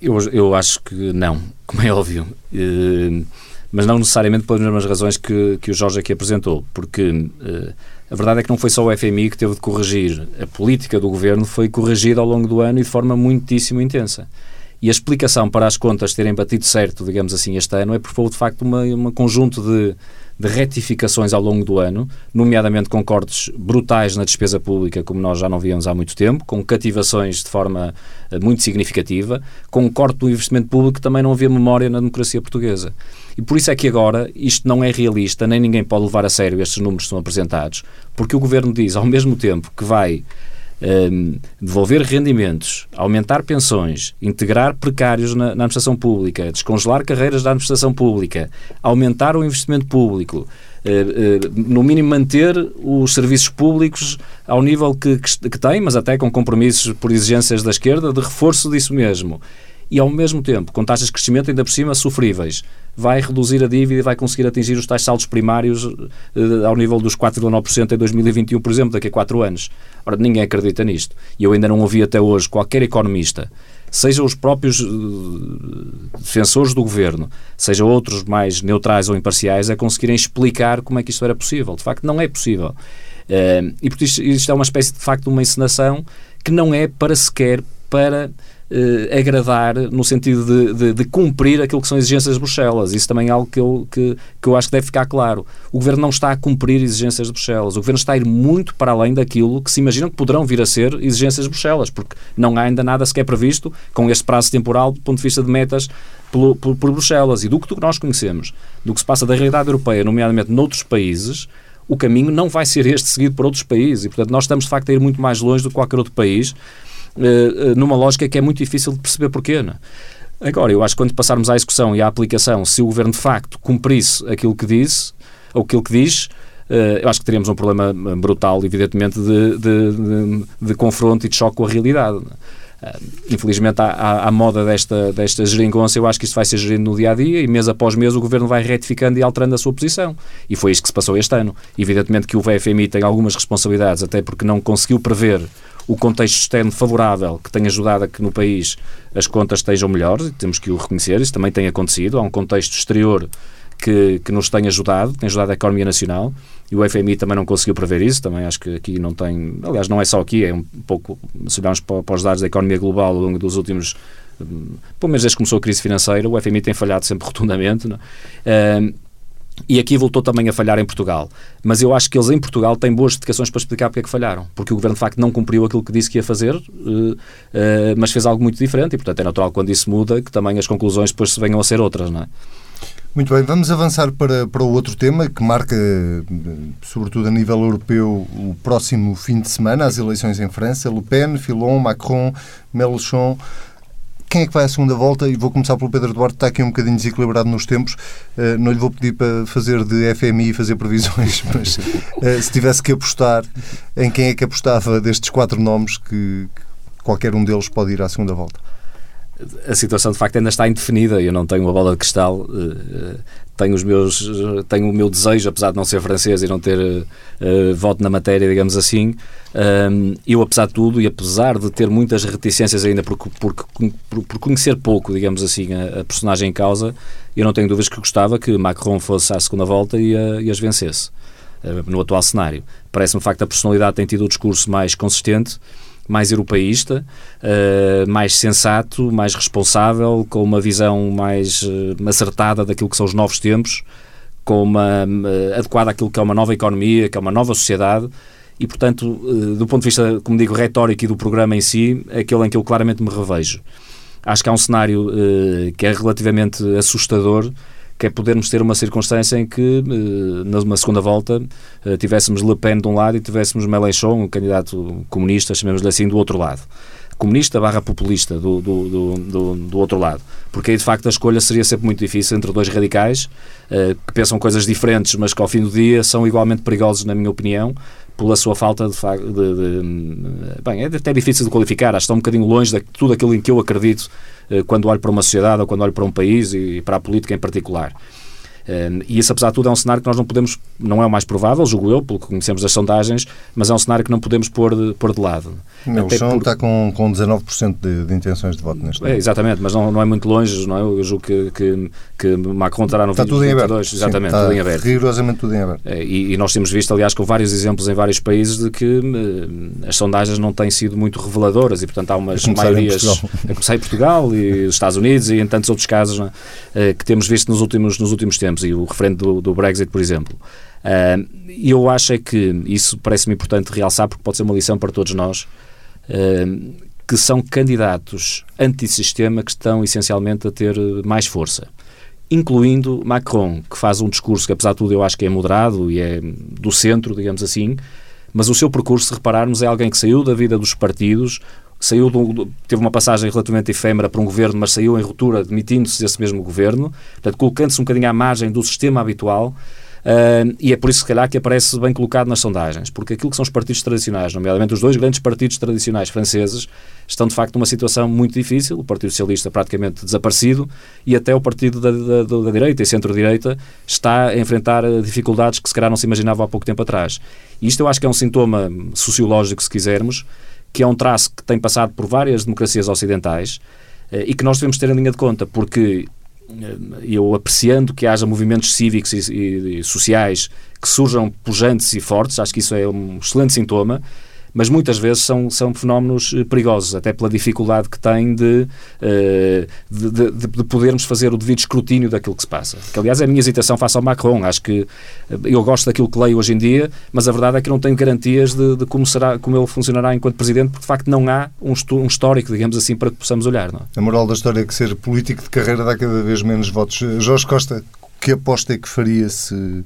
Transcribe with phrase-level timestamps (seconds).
[0.00, 2.26] Eu, eu acho que não, como é óbvio.
[2.52, 3.24] Uh,
[3.72, 7.74] mas não necessariamente pelas mesmas razões que, que o Jorge aqui apresentou, porque uh,
[8.14, 10.28] a verdade é que não foi só o FMI que teve de corrigir.
[10.40, 14.28] A política do governo foi corrigida ao longo do ano e de forma muitíssimo intensa.
[14.80, 18.20] E a explicação para as contas terem batido certo, digamos assim, este ano é porque
[18.20, 19.96] houve de facto um conjunto de,
[20.38, 25.38] de retificações ao longo do ano, nomeadamente com cortes brutais na despesa pública, como nós
[25.38, 27.94] já não víamos há muito tempo, com cativações de forma
[28.30, 32.00] eh, muito significativa, com um corte do investimento público que também não havia memória na
[32.00, 32.92] democracia portuguesa.
[33.38, 36.30] E por isso é que agora isto não é realista, nem ninguém pode levar a
[36.30, 37.84] sério estes números que são apresentados,
[38.16, 40.24] porque o Governo diz, ao mesmo tempo que vai
[40.82, 47.92] um, devolver rendimentos, aumentar pensões, integrar precários na, na, administração pública, descongelar carreiras da administração
[47.92, 48.50] pública,
[48.82, 50.46] aumentar o investimento público,
[50.84, 55.96] uh, uh, no mínimo manter os serviços públicos ao nível que, que, que tem, mas
[55.96, 59.40] até com compromissos por exigências da esquerda de reforço disso mesmo.
[59.90, 62.64] E ao mesmo tempo, com taxas de crescimento ainda por cima sofríveis
[62.96, 66.98] vai reduzir a dívida e vai conseguir atingir os tais saldos primários uh, ao nível
[67.00, 69.70] dos 4,9% em 2021, por exemplo, daqui a 4 anos.
[70.06, 71.16] Ora, ninguém acredita nisto.
[71.38, 73.50] E eu ainda não ouvi até hoje qualquer economista
[73.94, 74.84] seja os próprios
[76.18, 81.12] defensores do governo, seja outros mais neutrais ou imparciais, a conseguirem explicar como é que
[81.12, 81.76] isto era possível.
[81.76, 82.74] De facto, não é possível.
[83.80, 86.04] e porque isto, isto é uma espécie de facto de uma encenação
[86.42, 88.32] que não é para sequer para
[88.70, 92.92] uh, agradar no sentido de, de, de, cumprir aquilo que são exigências de Bruxelas.
[92.92, 95.46] Isso também é algo que eu, que, que eu acho que deve ficar claro.
[95.72, 97.76] O Governo não está a cumprir exigências de Bruxelas.
[97.76, 100.60] O Governo está a ir muito para além daquilo que se imaginam que poderão vir
[100.60, 104.50] a ser exigências de Bruxelas, porque não há ainda nada sequer previsto com este prazo
[104.50, 105.88] temporal do ponto de vista de metas
[106.30, 107.44] por, por, por Bruxelas.
[107.44, 111.48] E do que nós conhecemos, do que se passa da realidade europeia, nomeadamente noutros países,
[111.86, 114.04] o caminho não vai ser este seguido por outros países.
[114.04, 116.12] E, portanto, nós estamos, de facto, a ir muito mais longe do que qualquer outro
[116.12, 116.93] país eh, eh,
[117.76, 119.62] numa lógica que é muito difícil de perceber porquê.
[119.62, 119.74] Não?
[120.40, 120.48] É?
[120.48, 123.18] Agora, eu acho que quando passarmos à execução e à aplicação, se o Governo de
[123.18, 125.12] facto cumprisse aquilo que disse,
[125.54, 126.28] ou aquilo que diz,
[126.68, 131.28] eh, eu acho que teríamos um problema brutal, evidentemente, de, de, de, de confronto e
[131.28, 132.20] de choque com a realidade.
[133.30, 136.96] Infelizmente, à, à, moda desta, desta geringonça, eu acho que isto vai ser gerido no
[136.96, 139.72] dia a dia e mês após mês o governo vai retificando e alterando a sua
[139.72, 140.14] posição.
[140.50, 141.56] E foi isto que se passou este ano.
[141.78, 145.40] Evidentemente que o VFMI tem algumas responsabilidades, até porque não conseguiu prever
[145.86, 148.76] o contexto externo favorável que tem ajudado a que no país
[149.14, 152.18] as contas estejam melhores, e temos que o reconhecer, isso também tem acontecido.
[152.18, 153.28] Há um contexto exterior
[153.78, 156.32] que, que nos tem ajudado, tem ajudado a economia nacional,
[156.70, 159.88] e o FMI também não conseguiu prever isso, também acho que aqui não tem, aliás,
[159.88, 161.18] não é só aqui, é um pouco,
[161.48, 163.94] se olharmos para, para os dados da economia global ao longo dos últimos
[164.40, 167.86] hum, pelo menos desde que começou a crise financeira, o FMI tem falhado sempre rotundamente.
[167.86, 167.96] Não?
[167.96, 168.94] Uh,
[169.68, 171.28] e aqui voltou também a falhar em Portugal.
[171.62, 174.08] Mas eu acho que eles em Portugal têm boas justificações para explicar porque é que
[174.08, 174.46] falharam.
[174.54, 177.16] Porque o governo de facto não cumpriu aquilo que disse que ia fazer, uh, uh,
[177.96, 180.66] mas fez algo muito diferente e, portanto, é natural quando isso muda que também as
[180.66, 182.26] conclusões depois se venham a ser outras, não é?
[183.14, 185.76] Muito bem, vamos avançar para, para o outro tema que marca,
[186.82, 190.90] sobretudo a nível europeu, o próximo fim de semana, as eleições em França.
[190.90, 192.34] Le Pen, Fillon, Macron,
[192.72, 193.38] Mélenchon
[194.34, 195.28] quem é que vai à segunda volta?
[195.28, 197.94] E vou começar pelo Pedro Duarte, está aqui um bocadinho desequilibrado nos tempos.
[198.36, 202.50] Uh, não lhe vou pedir para fazer de FMI e fazer previsões, mas uh, se
[202.50, 203.44] tivesse que apostar,
[203.96, 208.02] em quem é que apostava destes quatro nomes que, que qualquer um deles pode ir
[208.02, 208.58] à segunda volta?
[209.68, 211.20] a situação de facto ainda está indefinida.
[211.20, 212.46] Eu não tenho uma bola de cristal.
[213.54, 214.30] Eh, tenho os meus,
[214.68, 218.10] tenho o meu desejo, apesar de não ser francês e não ter uh, voto na
[218.10, 219.14] matéria, digamos assim.
[219.54, 224.24] Um, eu, apesar de tudo e apesar de ter muitas reticências ainda por, por, por,
[224.24, 226.94] por conhecer pouco, digamos assim, a, a, personagem em causa,
[227.36, 230.12] eu não tenho dúvidas que gostava que Macron fosse à segunda volta e,
[230.42, 231.10] e as vencesse
[231.62, 232.62] uh, no atual cenário.
[232.90, 235.58] Parece-me, de facto, a personalidade tem tido o discurso mais consistente
[236.08, 237.04] mais europeísta,
[237.42, 243.14] uh, mais sensato, mais responsável, com uma visão mais uh, acertada daquilo que são os
[243.14, 243.82] novos tempos,
[244.44, 248.08] com uma uh, adequada àquilo que é uma nova economia, que é uma nova sociedade.
[248.60, 249.18] E, portanto,
[249.58, 252.50] do ponto de vista, como digo, retórico e do programa em si, é aquele em
[252.50, 253.60] que eu claramente me revejo.
[254.22, 255.08] Acho que há um cenário
[255.76, 257.50] que é relativamente assustador,
[257.98, 261.42] que é podermos ter uma circunstância em que, eh, numa segunda volta,
[261.84, 266.08] eh, tivéssemos Le Pen de um lado e tivéssemos Mélenchon, um candidato comunista, chamemos-lhe assim,
[266.08, 266.62] do outro lado
[267.16, 270.20] comunista barra populista do, do, do, do, outro lado.
[270.52, 273.28] Porque aí, de facto, a escolha seria sempre muito difícil entre dois radicais
[273.70, 277.14] uh, que pensam coisas diferentes, mas que ao fim do dia são igualmente perigosos, na
[277.14, 277.74] minha opinião,
[278.16, 282.14] pela sua falta de, de, de, bem, é até difícil de qualificar, acho que está
[282.14, 284.08] um bocadinho longe de tudo aquilo em que eu acredito
[284.48, 287.00] eh, quando olho para uma sociedade ou quando olho para um país e para a
[287.00, 287.92] política em particular.
[289.06, 291.10] E isso, apesar de tudo, é um cenário que nós não podemos, não é o
[291.10, 294.20] mais provável, julgo eu, pelo que conhecemos das sondagens, mas é um cenário que não
[294.20, 295.54] podemos pôr de, pôr de lado.
[295.86, 296.38] Não, o chão por...
[296.38, 300.00] está com, com 19% de, de intenções de voto neste é, Exatamente, mas não, não
[300.00, 300.80] é muito longe, não é?
[300.80, 303.80] Eu julgo que, que, que Macron estará no está 20, tudo em aberto.
[303.80, 304.84] Exatamente, Sim, tudo em aberto.
[304.84, 305.80] Rigorosamente tudo em aberto.
[305.84, 308.98] É, e, e, nós temos visto, aliás, com vários exemplos em vários países de que
[308.98, 313.04] uh, as sondagens não têm sido muito reveladoras e, portanto, há umas a maiorias.
[313.44, 316.30] A começar em Portugal e os Estados Unidos e em tantos outros casos uh,
[316.74, 318.53] que temos visto nos últimos, nos últimos tempos.
[318.62, 320.38] E o referendo do, do Brexit, por exemplo.
[321.48, 324.92] E eu acho é que isso parece-me importante realçar porque pode ser uma lição para
[324.92, 325.48] todos nós
[327.06, 331.68] que são candidatos antissistema que estão essencialmente a ter mais força.
[332.30, 335.90] Incluindo Macron, que faz um discurso que, apesar de tudo, eu acho que é moderado
[335.90, 337.76] e é do centro, digamos assim,
[338.32, 341.40] mas o seu percurso, se repararmos, é alguém que saiu da vida dos partidos,
[341.84, 342.10] saiu
[342.66, 346.42] teve uma passagem relativamente efêmera para um governo, mas saiu em ruptura, demitindo-se desse mesmo
[346.42, 349.54] governo, portanto, colocando-se um bocadinho à margem do sistema habitual.
[350.04, 353.30] Uh, e é por isso, se calhar, que aparece bem colocado nas sondagens, porque aquilo
[353.30, 356.68] que são os partidos tradicionais, nomeadamente os dois grandes partidos tradicionais franceses,
[357.08, 358.78] estão de facto numa situação muito difícil.
[358.78, 360.68] O Partido Socialista praticamente desaparecido
[361.06, 365.68] e até o Partido da, da, da Direita e Centro-Direita está a enfrentar dificuldades que
[365.68, 367.18] se calhar não se imaginava há pouco tempo atrás.
[367.60, 370.26] E isto eu acho que é um sintoma sociológico, se quisermos,
[370.74, 373.60] que é um traço que tem passado por várias democracias ocidentais
[374.12, 376.04] e que nós devemos ter em linha de conta, porque
[377.02, 380.50] eu apreciando que haja movimentos cívicos e, e, e sociais
[380.82, 384.02] que surjam pujantes e fortes, acho que isso é um excelente sintoma,
[384.54, 388.68] mas muitas vezes são, são fenómenos eh, perigosos, até pela dificuldade que têm de,
[389.02, 392.78] eh, de, de, de, podermos fazer o devido escrutínio daquilo que se passa.
[392.92, 394.44] Que, aliás, é a minha hesitação face ao Macron.
[394.44, 394.86] Acho que
[395.28, 397.80] eh, eu gosto daquilo que leio hoje em dia, mas a verdade é que não
[397.80, 401.28] tenho garantias de, de como, será, como ele funcionará enquanto Presidente, porque de facto não
[401.28, 403.72] há um, um histórico, digamos assim, para que possamos olhar.
[403.72, 403.82] Não é?
[403.98, 406.98] A moral da história é que ser político de carreira dá cada vez menos votos.
[407.18, 407.82] Jorge Costa,
[408.20, 409.84] que aposta é que faria se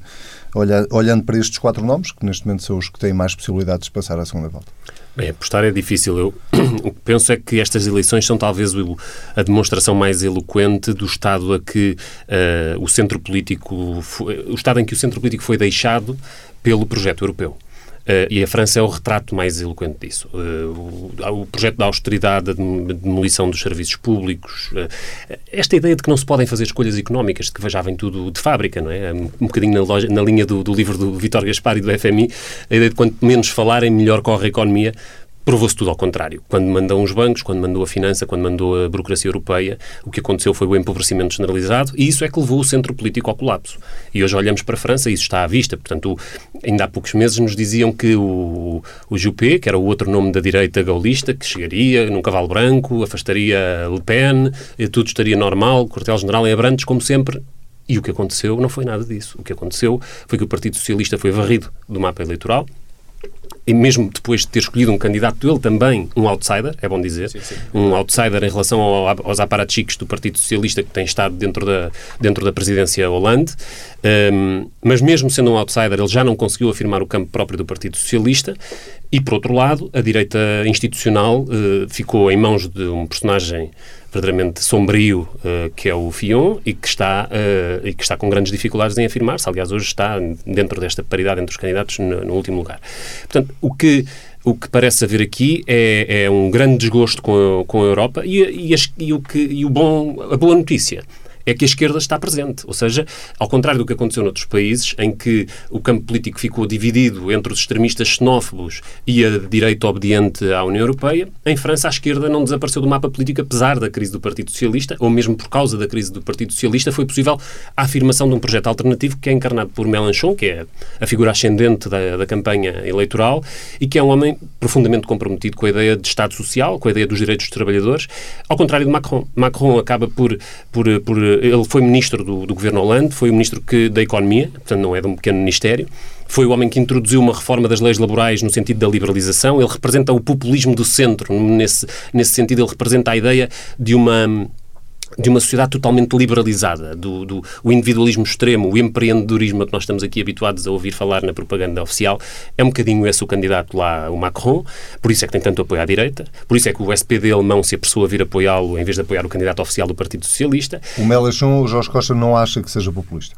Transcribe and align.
olhando 0.91 1.25
para 1.25 1.39
estes 1.39 1.59
quatro 1.59 1.85
nomes, 1.85 2.13
que 2.13 2.25
neste 2.25 2.47
momento 2.47 2.63
são 2.63 2.79
os 2.79 2.89
que 2.89 2.99
têm 2.99 3.13
mais 3.13 3.35
possibilidades 3.35 3.87
de 3.87 3.91
passar 3.91 4.19
à 4.19 4.25
segunda 4.25 4.49
volta? 4.49 4.73
Bem, 5.17 5.31
apostar 5.31 5.65
é 5.65 5.71
difícil. 5.71 6.17
Eu 6.17 6.35
o 6.85 6.93
que 6.93 7.01
penso 7.05 7.33
é 7.33 7.37
que 7.37 7.61
estas 7.61 7.87
eleições 7.87 8.25
são 8.25 8.39
talvez 8.39 8.73
a 9.35 9.43
demonstração 9.43 9.95
mais 9.95 10.23
eloquente 10.23 10.93
do 10.93 11.05
estado 11.05 11.53
a 11.55 11.59
que 11.59 11.97
uh, 12.29 12.83
o 12.83 12.89
centro 12.89 13.19
político, 13.19 14.01
foi, 14.01 14.39
o 14.49 14.55
estado 14.55 14.79
em 14.79 14.85
que 14.85 14.93
o 14.93 14.97
centro 14.97 15.21
político 15.21 15.43
foi 15.43 15.57
deixado 15.57 16.17
pelo 16.63 16.87
projeto 16.87 17.25
europeu. 17.25 17.57
Uh, 18.09 18.25
e 18.31 18.43
a 18.43 18.47
França 18.47 18.79
é 18.79 18.83
o 18.83 18.87
retrato 18.87 19.35
mais 19.35 19.61
eloquente 19.61 19.99
disso. 20.01 20.31
Uh, 20.33 21.13
o, 21.31 21.47
projeto 21.47 21.77
da 21.77 21.85
austeridade, 21.85 22.47
da 22.47 22.53
demolição 22.55 23.51
dos 23.51 23.61
serviços 23.61 23.97
públicos, 23.97 24.71
uh, 24.73 25.37
esta 25.53 25.77
ideia 25.77 25.95
de 25.95 26.03
que 26.03 26.09
não 26.09 26.17
se 26.17 26.25
podem 26.25 26.47
fazer 26.47 26.65
escolhas 26.65 26.97
económicas, 26.97 27.47
de 27.47 27.53
que 27.53 27.69
já 27.69 27.83
vem 27.83 27.95
tudo 27.95 28.31
de 28.31 28.41
fábrica, 28.41 28.81
não 28.81 28.91
é? 28.91 29.13
Um 29.13 29.47
bocadinho 29.47 29.75
na, 29.75 29.81
loja, 29.81 30.09
na 30.09 30.23
linha 30.23 30.47
do, 30.47 30.65
do 30.65 30.73
livro 30.73 30.97
do 30.97 31.13
Vitor 31.19 31.45
Gaspar 31.45 31.77
e 31.77 31.83
do 31.83 31.99
FMI, 31.99 32.31
a 32.71 32.75
ideia 32.75 32.89
de 32.89 32.97
quanto 32.97 33.25
menos 33.25 33.49
falarem, 33.49 33.91
melhor 33.91 34.23
corre 34.23 34.47
a 34.47 34.49
economia, 34.49 34.95
provou-se 35.49 35.75
tudo 35.75 35.89
ao 35.89 35.97
contrário. 35.97 36.43
Quando 36.47 36.67
mandou 36.67 37.03
os 37.03 37.11
bancos, 37.11 37.41
quando 37.41 37.59
mandou 37.61 37.83
a 37.83 37.87
finança, 37.87 38.27
quando 38.27 38.43
mandou 38.43 38.85
a 38.85 38.87
burocracia 38.87 39.31
europeia, 39.31 39.79
o 40.05 40.11
que 40.11 40.21
aconteceu 40.21 40.53
foi 40.53 40.67
o 40.67 40.77
empobrecimento 40.77 41.35
generalizado 41.35 41.93
e 41.97 42.07
isso 42.07 42.23
é 42.23 42.29
que 42.29 42.39
levou 42.39 42.61
o 42.61 42.65
centro 42.65 42.93
político 42.93 43.31
ao 43.31 43.35
colapso. 43.35 43.79
E 44.13 44.23
hoje 44.23 44.37
olhamos 44.37 44.61
para 44.61 44.75
a 44.75 44.77
França 44.77 45.09
e 45.09 45.15
isso 45.15 45.23
está 45.23 45.45
à 45.45 45.47
vista. 45.47 45.75
Portanto, 45.75 46.19
ainda 46.63 46.85
há 46.85 46.89
poucos 46.89 47.15
meses 47.15 47.39
nos 47.39 47.57
diziam 47.57 47.91
que 47.91 48.15
o, 48.15 48.83
o 49.09 49.17
Juppé, 49.17 49.59
que 49.59 49.71
era 49.71 49.79
o 49.79 49.85
outro 49.87 50.11
nome 50.11 50.33
da 50.33 50.41
direita 50.41 50.83
gaulista, 50.83 51.33
que 51.33 51.47
chegaria 51.47 52.11
num 52.11 52.21
cavalo 52.21 52.47
branco, 52.47 53.03
afastaria 53.03 53.89
Le 53.91 54.03
Pen, 54.03 54.51
tudo 54.93 55.07
estaria 55.07 55.35
normal, 55.35 55.89
quartel-general 55.89 56.47
em 56.47 56.53
Abrantes, 56.53 56.85
como 56.85 57.01
sempre, 57.01 57.43
e 57.89 57.97
o 57.97 58.03
que 58.03 58.11
aconteceu 58.11 58.61
não 58.61 58.69
foi 58.69 58.85
nada 58.85 59.03
disso. 59.03 59.39
O 59.41 59.43
que 59.43 59.55
aconteceu 59.55 59.99
foi 60.27 60.37
que 60.37 60.45
o 60.45 60.47
Partido 60.47 60.77
Socialista 60.77 61.17
foi 61.17 61.31
varrido 61.31 61.73
do 61.89 61.99
mapa 61.99 62.23
eleitoral, 62.23 62.67
e 63.69 63.75
mesmo 63.75 64.11
depois 64.11 64.41
de 64.41 64.49
ter 64.49 64.61
escolhido 64.61 64.91
um 64.91 64.97
candidato, 64.97 65.47
ele 65.47 65.59
também 65.59 66.09
um 66.17 66.27
outsider, 66.27 66.75
é 66.81 66.89
bom 66.89 66.99
dizer, 66.99 67.29
sim, 67.29 67.39
sim. 67.39 67.55
um 67.75 67.95
outsider 67.95 68.43
em 68.43 68.49
relação 68.49 68.81
ao, 68.81 69.09
aos 69.09 69.39
aparatos 69.39 69.97
do 69.99 70.07
Partido 70.07 70.39
Socialista 70.39 70.83
que 70.83 70.89
tem 70.89 71.05
estado 71.05 71.35
dentro 71.35 71.67
da, 71.67 71.91
dentro 72.19 72.43
da 72.47 72.51
presidência 72.51 73.07
Hollande, 73.07 73.53
um, 74.33 74.71
mas 74.83 75.03
mesmo 75.03 75.29
sendo 75.29 75.51
um 75.51 75.59
outsider, 75.59 75.99
ele 75.99 76.09
já 76.09 76.25
não 76.25 76.35
conseguiu 76.35 76.71
afirmar 76.71 77.03
o 77.03 77.07
campo 77.07 77.31
próprio 77.31 77.59
do 77.59 77.67
Partido 77.67 77.99
Socialista. 77.99 78.57
E, 79.13 79.21
por 79.21 79.35
outro 79.35 79.53
lado, 79.53 79.91
a 79.93 80.01
direita 80.01 80.39
institucional 80.67 81.43
uh, 81.43 81.89
ficou 81.89 82.31
em 82.31 82.37
mãos 82.37 82.69
de 82.69 82.85
um 82.85 83.07
personagem 83.07 83.71
verdadeiramente 84.13 84.63
sombrio, 84.63 85.29
uh, 85.45 85.71
que 85.77 85.89
é 85.89 85.95
o 85.95 86.11
Fion, 86.11 86.59
e 86.65 86.73
que, 86.73 86.89
está, 86.89 87.29
uh, 87.31 87.87
e 87.87 87.93
que 87.93 88.03
está 88.03 88.17
com 88.17 88.29
grandes 88.31 88.51
dificuldades 88.51 88.97
em 88.99 89.05
afirmar-se. 89.05 89.49
Aliás, 89.49 89.71
hoje 89.71 89.87
está 89.87 90.19
dentro 90.47 90.81
desta 90.81 91.03
paridade 91.03 91.41
entre 91.41 91.53
os 91.53 91.57
candidatos 91.57 91.99
no, 91.99 92.25
no 92.25 92.35
último 92.35 92.59
lugar. 92.59 92.81
Portanto, 93.23 93.55
o 93.61 93.75
que 93.75 94.05
o 94.45 94.55
que 94.55 94.69
parece 94.69 95.05
haver 95.05 95.21
aqui 95.21 95.63
é, 95.67 96.25
é 96.25 96.31
um 96.31 96.51
grande 96.51 96.79
desgosto 96.79 97.21
com 97.21 97.61
a, 97.61 97.65
com 97.65 97.83
a 97.83 97.87
Europa 97.87 98.23
e, 98.25 98.69
e, 98.69 98.73
as, 98.73 98.91
e, 98.97 99.13
o 99.13 99.21
que, 99.21 99.39
e 99.39 99.65
o 99.65 99.69
bom, 99.69 100.17
a 100.33 100.37
boa 100.37 100.55
notícia 100.55 101.03
é 101.51 101.55
que 101.55 101.65
a 101.65 101.67
esquerda 101.67 101.99
está 101.99 102.19
presente. 102.19 102.65
Ou 102.67 102.75
seja, 102.75 103.07
ao 103.39 103.49
contrário 103.49 103.79
do 103.79 103.87
que 103.87 103.95
aconteceu 103.95 104.23
noutros 104.23 104.45
países, 104.45 104.95
em 104.99 105.15
que 105.15 105.47
o 105.71 105.81
campo 105.81 106.05
político 106.05 106.39
ficou 106.39 106.67
dividido 106.67 107.33
entre 107.33 107.53
os 107.53 107.61
extremistas 107.61 108.09
xenófobos 108.09 108.83
e 109.07 109.25
a 109.25 109.39
direita 109.39 109.87
obediente 109.87 110.45
à 110.53 110.63
União 110.63 110.83
Europeia, 110.83 111.29
em 111.47 111.57
França 111.57 111.89
a 111.89 111.91
esquerda 111.91 112.29
não 112.29 112.45
desapareceu 112.45 112.83
do 112.83 112.89
mapa 112.89 113.09
político 113.09 113.41
apesar 113.41 113.81
da 113.81 113.89
crise 113.89 114.13
do 114.13 114.21
Partido 114.21 114.51
Socialista, 114.51 114.97
ou 114.99 115.09
mesmo 115.09 115.37
por 115.37 115.49
causa 115.49 115.79
da 115.79 115.87
crise 115.87 116.13
do 116.13 116.21
Partido 116.21 116.53
Socialista, 116.53 116.93
foi 116.93 117.07
possível 117.07 117.41
a 117.77 117.83
afirmação 117.83 118.29
de 118.29 118.35
um 118.35 118.39
projeto 118.39 118.67
alternativo 118.67 119.17
que 119.17 119.31
é 119.31 119.33
encarnado 119.33 119.71
por 119.71 119.87
Mélenchon, 119.87 120.35
que 120.35 120.47
é 120.47 120.67
a 121.01 121.07
figura 121.07 121.31
ascendente 121.31 121.89
da, 121.89 122.19
da 122.19 122.27
campanha 122.27 122.83
eleitoral, 122.85 123.43
e 123.81 123.87
que 123.87 123.99
é 123.99 124.03
um 124.03 124.09
homem 124.09 124.37
profundamente 124.61 125.07
comprometido 125.07 125.57
com 125.57 125.65
a 125.65 125.71
ideia 125.71 125.97
de 125.97 126.07
Estado 126.07 126.35
Social, 126.35 126.79
com 126.79 126.89
a 126.89 126.91
ideia 126.91 127.07
dos 127.07 127.19
direitos 127.19 127.47
dos 127.47 127.55
trabalhadores, 127.55 128.07
ao 128.49 128.57
contrário 128.57 128.85
de 128.85 128.93
Macron. 128.93 129.27
Macron 129.35 129.79
acaba 129.79 130.09
por, 130.09 130.39
por, 130.71 131.01
por 131.01 131.19
ele 131.43 131.65
foi 131.65 131.81
ministro 131.81 132.25
do, 132.25 132.47
do 132.47 132.55
governo 132.55 132.81
Hollande, 132.81 133.15
foi 133.15 133.31
o 133.31 133.33
ministro 133.33 133.61
que, 133.61 133.89
da 133.89 134.03
Economia, 134.03 134.51
portanto 134.53 134.81
não 134.81 134.95
é 134.95 135.01
de 135.01 135.07
um 135.07 135.17
pequeno 135.17 135.39
ministério, 135.39 135.89
foi 136.27 136.45
o 136.45 136.51
homem 136.51 136.69
que 136.69 136.79
introduziu 136.79 137.21
uma 137.21 137.35
reforma 137.35 137.69
das 137.69 137.81
leis 137.81 137.99
laborais 137.99 138.43
no 138.43 138.51
sentido 138.51 138.79
da 138.79 138.89
liberalização, 138.89 139.61
ele 139.61 139.71
representa 139.71 140.13
o 140.13 140.21
populismo 140.21 140.75
do 140.75 140.85
centro, 140.85 141.33
nesse, 141.33 141.87
nesse 142.13 142.33
sentido 142.33 142.63
ele 142.63 142.69
representa 142.69 143.13
a 143.13 143.17
ideia 143.17 143.49
de 143.79 143.95
uma 143.95 144.49
de 145.19 145.29
uma 145.29 145.41
sociedade 145.41 145.71
totalmente 145.71 146.17
liberalizada, 146.17 146.95
do, 146.95 147.25
do 147.25 147.43
o 147.63 147.73
individualismo 147.73 148.25
extremo, 148.25 148.73
o 148.73 148.79
empreendedorismo 148.79 149.65
que 149.67 149.73
nós 149.73 149.83
estamos 149.83 150.03
aqui 150.03 150.21
habituados 150.21 150.67
a 150.67 150.71
ouvir 150.71 150.93
falar 150.93 151.23
na 151.23 151.33
propaganda 151.33 151.83
oficial, 151.83 152.21
é 152.57 152.65
um 152.65 152.69
bocadinho 152.69 153.07
esse 153.07 153.23
o 153.23 153.27
candidato 153.27 153.77
lá, 153.77 154.11
o 154.11 154.17
Macron, 154.17 154.65
por 155.01 155.11
isso 155.11 155.25
é 155.25 155.29
que 155.29 155.33
tem 155.33 155.41
tanto 155.41 155.63
apoio 155.63 155.81
à 155.81 155.85
direita, 155.85 156.25
por 156.47 156.57
isso 156.57 156.69
é 156.69 156.73
que 156.73 156.83
o 156.83 156.93
SPD 156.93 157.31
alemão 157.33 157.63
se 157.63 157.75
apressou 157.75 158.05
a 158.05 158.09
vir 158.09 158.23
apoiá-lo 158.23 158.79
em 158.79 158.85
vez 158.85 158.97
de 158.97 159.03
apoiar 159.03 159.25
o 159.25 159.29
candidato 159.29 159.61
oficial 159.63 159.87
do 159.87 159.95
Partido 159.95 160.25
Socialista. 160.25 160.81
O 160.97 161.05
Mélenchon, 161.05 161.63
o 161.63 161.69
Jorge 161.69 161.91
Costa, 161.91 162.15
não 162.15 162.37
acha 162.37 162.63
que 162.63 162.71
seja 162.71 162.93
populista? 162.93 163.37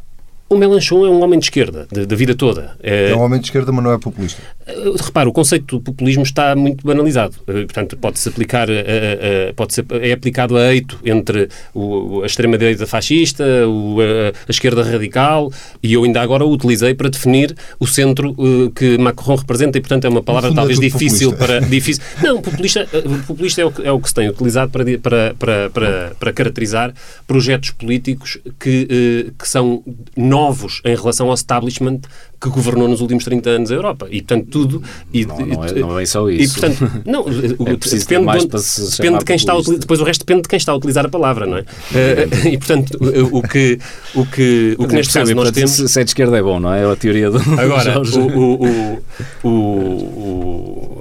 O 0.52 0.56
Melanchon 0.56 1.06
é 1.06 1.08
um 1.08 1.22
homem 1.22 1.38
de 1.38 1.44
esquerda, 1.44 1.86
da 1.92 2.16
vida 2.16 2.34
toda. 2.34 2.72
É... 2.82 3.10
é 3.10 3.16
um 3.16 3.20
homem 3.20 3.38
de 3.38 3.46
esquerda, 3.46 3.70
mas 3.70 3.84
não 3.84 3.92
é 3.92 3.98
populista. 3.98 4.42
Uh, 4.66 4.96
repara, 5.00 5.28
o 5.28 5.32
conceito 5.32 5.76
do 5.76 5.80
populismo 5.80 6.24
está 6.24 6.56
muito 6.56 6.84
banalizado. 6.84 7.36
Uh, 7.42 7.66
portanto, 7.66 7.96
pode-se 7.96 8.28
aplicar, 8.28 8.68
uh, 8.68 9.54
pode 9.54 9.74
ser, 9.74 9.86
é 10.02 10.10
aplicado 10.10 10.56
a 10.56 10.74
eito 10.74 10.98
entre 11.04 11.48
o, 11.72 12.22
a 12.24 12.26
extrema-direita 12.26 12.84
fascista, 12.84 13.44
o, 13.68 13.98
a, 14.00 14.50
esquerda 14.50 14.82
radical, 14.82 15.52
e 15.80 15.92
eu 15.92 16.02
ainda 16.02 16.20
agora 16.20 16.44
o 16.44 16.50
utilizei 16.50 16.94
para 16.94 17.08
definir 17.08 17.54
o 17.78 17.86
centro 17.86 18.34
que 18.74 18.98
Macron 18.98 19.36
representa, 19.36 19.78
e 19.78 19.80
portanto 19.80 20.04
é 20.04 20.08
uma 20.08 20.22
palavra 20.22 20.52
talvez 20.52 20.80
difícil 20.80 21.30
populista. 21.30 21.60
para. 21.60 21.68
Difícil. 21.68 22.02
Não, 22.20 22.42
populista, 22.42 22.88
populista 23.24 23.60
é, 23.62 23.66
o, 23.66 23.72
é 23.84 23.92
o 23.92 24.00
que 24.00 24.08
se 24.08 24.14
tem 24.14 24.28
utilizado 24.28 24.72
para, 24.72 24.84
para, 24.98 25.34
para, 25.38 25.70
para, 25.70 26.12
para 26.18 26.32
caracterizar 26.32 26.92
projetos 27.24 27.70
políticos 27.70 28.36
que, 28.58 29.32
que 29.38 29.48
são 29.48 29.84
novos 30.16 30.39
novos 30.40 30.80
em 30.84 30.94
relação 30.94 31.28
ao 31.28 31.34
establishment 31.34 32.00
que 32.40 32.48
governou 32.48 32.88
nos 32.88 33.00
últimos 33.00 33.24
30 33.24 33.50
anos 33.50 33.70
a 33.70 33.74
Europa. 33.74 34.06
E, 34.10 34.22
portanto, 34.22 34.48
tudo... 34.50 34.82
E, 35.12 35.26
não, 35.26 35.38
não, 35.38 35.64
é, 35.64 35.72
não 35.74 35.98
é 35.98 36.06
só 36.06 36.28
isso. 36.28 36.58
E, 36.58 36.60
portanto, 36.60 37.02
não, 37.06 37.26
é 37.68 37.76
depende, 37.76 38.24
mais 38.24 38.44
de, 38.44 38.56
onde, 38.56 38.96
depende 38.96 39.18
de 39.18 39.24
quem 39.24 39.36
está 39.36 39.52
a 39.52 39.60
depois 39.60 40.00
o 40.00 40.04
resto 40.04 40.20
depende 40.20 40.42
de 40.42 40.48
quem 40.48 40.56
está 40.56 40.72
a 40.72 40.76
utilizar 40.76 41.04
a 41.04 41.08
palavra, 41.08 41.46
não 41.46 41.58
é? 41.58 41.60
Uh, 41.60 42.48
e, 42.48 42.58
portanto, 42.58 42.98
o 43.30 43.42
que, 43.42 43.78
o 44.14 44.26
que, 44.26 44.74
o 44.78 44.88
que 44.88 44.94
neste 44.94 45.12
caso 45.12 45.34
nós 45.34 45.50
temos... 45.50 45.70
Se 45.70 46.00
é 46.00 46.04
de 46.04 46.10
esquerda 46.10 46.36
é 46.38 46.42
bom, 46.42 46.58
não 46.58 46.72
é? 46.72 46.80
É 46.80 46.90
a 46.90 46.96
teoria 46.96 47.30
do 47.30 47.38
Agora, 47.60 48.00
o, 48.00 48.28
o, 48.28 49.02
o, 49.44 49.48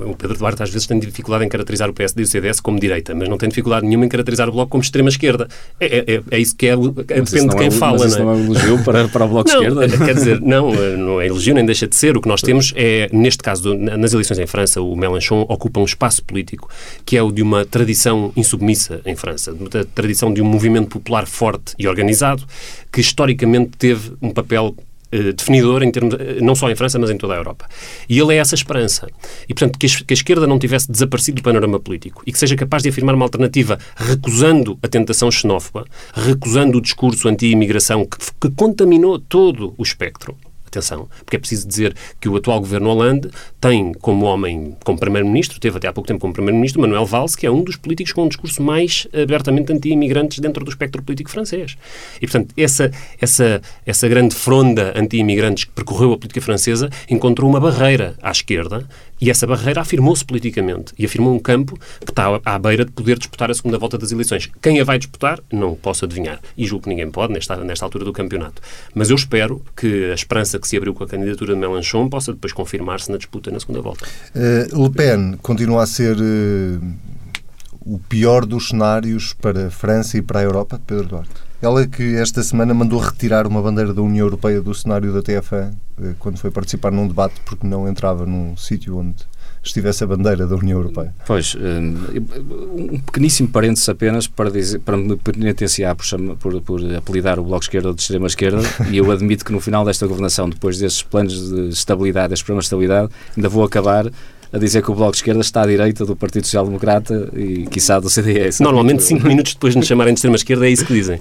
o, 0.09 0.15
Pedro 0.17 0.37
Duarte 0.37 0.61
às 0.61 0.69
vezes 0.69 0.85
tem 0.85 0.99
dificuldade 0.99 1.45
em 1.45 1.49
caracterizar 1.49 1.89
o 1.89 1.93
PSD 1.93 2.21
e 2.21 2.25
o 2.25 2.27
CDS 2.27 2.59
como 2.59 2.79
direita, 2.79 3.15
mas 3.15 3.29
não 3.29 3.37
tem 3.37 3.47
dificuldade 3.47 3.85
nenhuma 3.85 4.05
em 4.05 4.09
caracterizar 4.09 4.49
o 4.49 4.51
Bloco 4.51 4.71
como 4.71 4.83
extrema-esquerda. 4.83 5.47
É, 5.79 5.85
é, 5.85 6.15
é, 6.15 6.21
é, 6.31 6.39
isso 6.39 6.55
que 6.55 6.67
é, 6.67 6.73
é 6.73 7.21
depende 7.21 7.49
de 7.49 7.55
quem 7.55 7.71
fala, 7.71 8.05
não 8.05 8.15
é? 8.15 8.19
Não 8.19 8.29
é 8.31 8.33
um 8.33 8.45
elogio 8.45 8.83
para, 8.83 9.07
para 9.07 9.25
o 9.25 9.27
Bloco 9.29 9.49
não, 9.49 9.55
esquerda? 9.55 10.05
Quer 10.05 10.13
dizer, 10.13 10.41
não, 10.41 10.71
não 10.97 11.21
é 11.21 11.28
elogio 11.29 11.53
nem 11.53 11.65
deixa 11.65 11.87
de 11.87 11.95
ser. 11.95 12.17
O 12.17 12.21
que 12.21 12.27
nós 12.27 12.41
temos 12.41 12.73
é, 12.75 13.09
neste 13.11 13.43
caso, 13.43 13.75
nas 13.75 14.13
eleições 14.13 14.39
em 14.39 14.47
França, 14.47 14.81
o 14.81 14.95
Mélenchon 14.95 15.45
ocupa 15.47 15.79
um 15.79 15.85
espaço 15.85 16.23
político 16.23 16.69
que 17.05 17.17
é 17.17 17.23
o 17.23 17.31
de 17.31 17.41
uma 17.41 17.65
tradição 17.65 18.31
insubmissa 18.35 19.01
em 19.05 19.15
França, 19.15 19.53
uma 19.53 19.69
tradição 19.69 20.33
de 20.33 20.41
um 20.41 20.45
movimento 20.45 20.89
popular 20.89 21.25
forte 21.25 21.73
e 21.77 21.87
organizado 21.87 22.43
que 22.91 23.01
historicamente 23.01 23.71
teve 23.77 24.13
um 24.21 24.31
papel 24.31 24.75
eh, 25.11 25.33
definidor 25.33 25.81
em 25.81 25.91
termos, 25.91 26.13
eh, 26.13 26.37
não 26.39 26.53
só 26.53 26.69
em 26.69 26.75
França, 26.75 26.99
mas 26.99 27.09
em 27.09 27.17
toda 27.17 27.33
a 27.33 27.37
Europa. 27.37 27.67
E 28.07 28.19
ele 28.19 28.35
é 28.35 28.37
essa 28.37 28.53
esperança. 28.53 29.07
E, 29.47 29.53
portanto, 29.55 29.79
que 29.79 29.87
a, 29.87 30.13
esquerda 30.13 30.45
não 30.45 30.59
tivesse 30.59 30.91
desaparecido 30.91 31.37
do 31.37 31.43
panorama 31.43 31.79
político 31.79 32.21
e 32.27 32.31
que 32.31 32.37
seja 32.37 32.55
capaz 32.55 32.83
de 32.83 32.89
afirmar 32.89 33.15
uma 33.15 33.25
alternativa 33.25 33.79
recusando 33.95 34.77
a 34.83 34.87
tentação 34.87 35.31
xenófoba, 35.31 35.85
recusando 36.13 36.77
o 36.77 36.81
discurso 36.81 37.27
anti-imigração 37.27 38.05
que, 38.05 38.17
que 38.39 38.51
contaminou 38.55 39.17
todo 39.17 39.73
o 39.77 39.83
espectro 39.83 40.37
Atenção, 40.69 41.09
porque 41.25 41.35
é 41.35 41.39
preciso 41.39 41.67
dizer 41.67 41.95
que 42.21 42.29
o 42.29 42.35
atual 42.35 42.59
governo 42.59 42.89
Hollande 42.89 43.29
tem 43.59 43.91
como 43.93 44.25
homem, 44.25 44.77
como 44.83 44.99
primeiro-ministro, 44.99 45.59
teve 45.59 45.77
até 45.77 45.87
há 45.87 45.93
pouco 45.93 46.07
tempo 46.07 46.19
como 46.19 46.31
primeiro-ministro, 46.31 46.79
Manuel 46.79 47.07
Valls, 47.07 47.35
que 47.35 47.47
é 47.47 47.51
um 47.51 47.63
dos 47.63 47.75
políticos 47.75 48.13
com 48.13 48.25
um 48.25 48.27
discurso 48.27 48.61
mais 48.61 49.07
abertamente 49.11 49.73
anti-imigrantes 49.73 50.37
dentro 50.39 50.63
do 50.63 50.69
espectro 50.69 51.01
político 51.01 51.31
francês. 51.31 51.75
E, 52.17 52.27
portanto, 52.27 52.53
essa, 52.55 52.91
essa, 53.19 53.61
essa 53.83 54.07
grande 54.07 54.35
fronda 54.35 54.93
anti-imigrantes 54.95 55.63
que 55.63 55.71
percorreu 55.71 56.13
a 56.13 56.17
política 56.17 56.41
francesa 56.41 56.89
encontrou 57.09 57.49
uma 57.49 57.59
barreira 57.59 58.15
à 58.21 58.29
esquerda 58.29 58.87
e 59.21 59.29
essa 59.29 59.45
barreira 59.45 59.81
afirmou-se 59.81 60.23
politicamente 60.23 60.93
e 60.97 61.05
afirmou 61.05 61.33
um 61.33 61.39
campo 61.39 61.77
que 62.03 62.11
está 62.11 62.39
à 62.45 62.59
beira 62.59 62.85
de 62.85 62.91
poder 62.91 63.17
disputar 63.17 63.51
a 63.51 63.53
segunda 63.53 63.77
volta 63.77 63.97
das 63.97 64.11
eleições. 64.11 64.49
Quem 64.61 64.79
a 64.79 64.83
vai 64.83 64.97
disputar, 64.97 65.39
não 65.51 65.75
posso 65.75 66.05
adivinhar. 66.05 66.39
E 66.57 66.65
julgo 66.65 66.83
que 66.83 66.89
ninguém 66.89 67.09
pode 67.11 67.33
nesta, 67.33 67.57
nesta 67.57 67.85
altura 67.85 68.05
do 68.05 68.13
campeonato. 68.13 68.61
Mas 68.93 69.09
eu 69.09 69.15
espero 69.15 69.63
que 69.75 70.11
a 70.11 70.13
esperança 70.13 70.59
que 70.59 70.67
se 70.67 70.77
abriu 70.77 70.93
com 70.93 71.03
a 71.03 71.07
candidatura 71.07 71.53
de 71.53 71.59
Mélenchon 71.59 72.09
possa 72.09 72.33
depois 72.33 72.53
confirmar-se 72.53 73.11
na 73.11 73.17
disputa 73.17 73.51
na 73.51 73.59
segunda 73.59 73.81
volta. 73.81 74.05
Uh, 74.35 74.83
Le 74.83 74.89
Pen 74.89 75.37
continua 75.41 75.83
a 75.83 75.85
ser 75.85 76.15
uh, 76.15 76.81
o 77.81 77.99
pior 77.99 78.45
dos 78.45 78.69
cenários 78.69 79.33
para 79.33 79.67
a 79.67 79.71
França 79.71 80.17
e 80.17 80.21
para 80.21 80.39
a 80.39 80.43
Europa, 80.43 80.79
Pedro 80.85 81.07
Duarte? 81.07 81.48
Ela 81.61 81.85
que 81.85 82.15
esta 82.15 82.41
semana 82.41 82.73
mandou 82.73 82.99
retirar 82.99 83.45
uma 83.45 83.61
bandeira 83.61 83.93
da 83.93 84.01
União 84.01 84.25
Europeia 84.25 84.61
do 84.61 84.73
cenário 84.73 85.11
da 85.11 85.21
TFA 85.21 85.71
eh, 86.01 86.13
quando 86.17 86.37
foi 86.37 86.49
participar 86.49 86.89
num 86.89 87.05
debate 87.05 87.35
porque 87.45 87.67
não 87.67 87.85
entrava 87.85 88.25
num 88.25 88.55
sítio 88.55 88.97
onde 88.97 89.27
estivesse 89.61 90.05
a 90.05 90.07
bandeira 90.07 90.47
da 90.47 90.55
União 90.55 90.77
Europeia. 90.77 91.13
Pois, 91.27 91.57
eh, 91.59 91.79
um 92.77 92.99
pequeníssimo 92.99 93.49
parênteses 93.49 93.89
apenas 93.89 94.25
para, 94.25 94.49
dizer, 94.49 94.79
para 94.79 94.95
me 94.95 95.17
penitenciar 95.17 95.97
por, 95.97 96.05
por, 96.37 96.61
por 96.61 96.95
apelidar 96.95 97.37
o 97.37 97.43
Bloco 97.43 97.63
Esquerda 97.63 97.93
de 97.93 98.01
extrema-esquerda 98.01 98.61
e 98.89 98.97
eu 98.97 99.11
admito 99.11 99.43
que 99.43 99.51
no 99.51 99.59
final 99.59 99.83
desta 99.83 100.07
governação, 100.07 100.49
depois 100.49 100.77
destes 100.77 101.03
planos 101.03 101.49
de 101.49 101.69
estabilidade, 101.69 102.29
destes 102.29 102.45
programas 102.45 102.63
de 102.63 102.67
estabilidade, 102.67 103.09
ainda 103.35 103.49
vou 103.49 103.65
acabar 103.65 104.09
a 104.51 104.57
dizer 104.57 104.81
que 104.81 104.89
o 104.89 104.95
Bloco 104.95 105.11
de 105.11 105.17
Esquerda 105.17 105.41
está 105.41 105.61
à 105.61 105.67
direita 105.67 106.05
do 106.05 106.15
Partido 106.15 106.45
Social 106.45 106.65
Democrata 106.65 107.29
e, 107.35 107.67
quiçá, 107.67 107.99
do 107.99 108.09
CDS. 108.09 108.59
Normalmente, 108.59 109.03
cinco 109.03 109.27
minutos 109.27 109.53
depois 109.53 109.73
de 109.73 109.79
nos 109.79 109.87
chamarem 109.87 110.13
de 110.13 110.17
extrema-esquerda, 110.17 110.67
é 110.67 110.71
isso 110.71 110.85
que 110.85 110.93
dizem. 110.93 111.19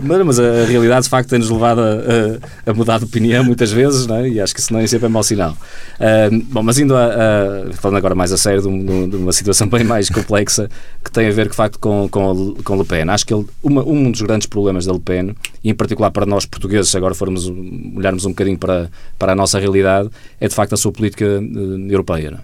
mas, 0.00 0.24
mas, 0.24 0.38
a 0.38 0.64
realidade, 0.64 1.04
de 1.04 1.08
facto, 1.08 1.30
tem-nos 1.30 1.50
levado 1.50 1.80
a, 1.80 2.68
a, 2.68 2.70
a, 2.70 2.74
mudar 2.74 2.98
de 2.98 3.04
opinião 3.04 3.42
muitas 3.42 3.72
vezes, 3.72 4.08
é? 4.08 4.28
e 4.28 4.40
acho 4.40 4.54
que 4.54 4.60
isso 4.60 4.72
não 4.72 4.80
é 4.80 4.86
sempre 4.86 5.06
é 5.06 5.08
mau 5.08 5.24
sinal. 5.24 5.56
Uh, 5.98 6.44
bom, 6.50 6.62
mas 6.62 6.78
indo 6.78 6.94
a, 6.96 7.06
a, 7.06 7.72
falando 7.72 7.96
agora 7.96 8.14
mais 8.14 8.32
a 8.32 8.38
sério 8.38 8.62
de, 8.62 8.68
um, 8.68 9.08
de, 9.08 9.16
uma 9.16 9.32
situação 9.32 9.66
bem 9.68 9.82
mais 9.82 10.08
complexa, 10.08 10.70
que 11.02 11.10
tem 11.10 11.26
a 11.26 11.32
ver, 11.32 11.48
de 11.48 11.56
facto, 11.56 11.80
com, 11.80 12.08
com, 12.08 12.54
com 12.62 12.76
Le 12.76 12.84
Pen. 12.84 13.08
Acho 13.08 13.26
que 13.26 13.34
ele, 13.34 13.44
uma, 13.60 13.84
um 13.84 14.12
dos 14.12 14.22
grandes 14.22 14.46
problemas 14.46 14.86
da 14.86 14.92
Le 14.92 15.00
Pen, 15.00 15.34
e 15.64 15.70
em 15.70 15.74
particular 15.74 16.12
para 16.12 16.26
nós 16.26 16.46
portugueses, 16.46 16.92
se 16.92 16.96
agora 16.96 17.14
formos 17.14 17.52
olharmos 17.96 18.24
um 18.24 18.30
bocadinho 18.30 18.58
para, 18.58 18.88
para 19.18 19.32
a 19.32 19.34
nossa 19.34 19.58
realidade, 19.58 20.10
é, 20.40 20.46
de 20.46 20.54
facto, 20.54 20.74
a 20.74 20.76
sua 20.76 20.92
política 20.92 21.24
uh, 21.24 21.90
europeia 21.90 22.03
europeia. 22.04 22.40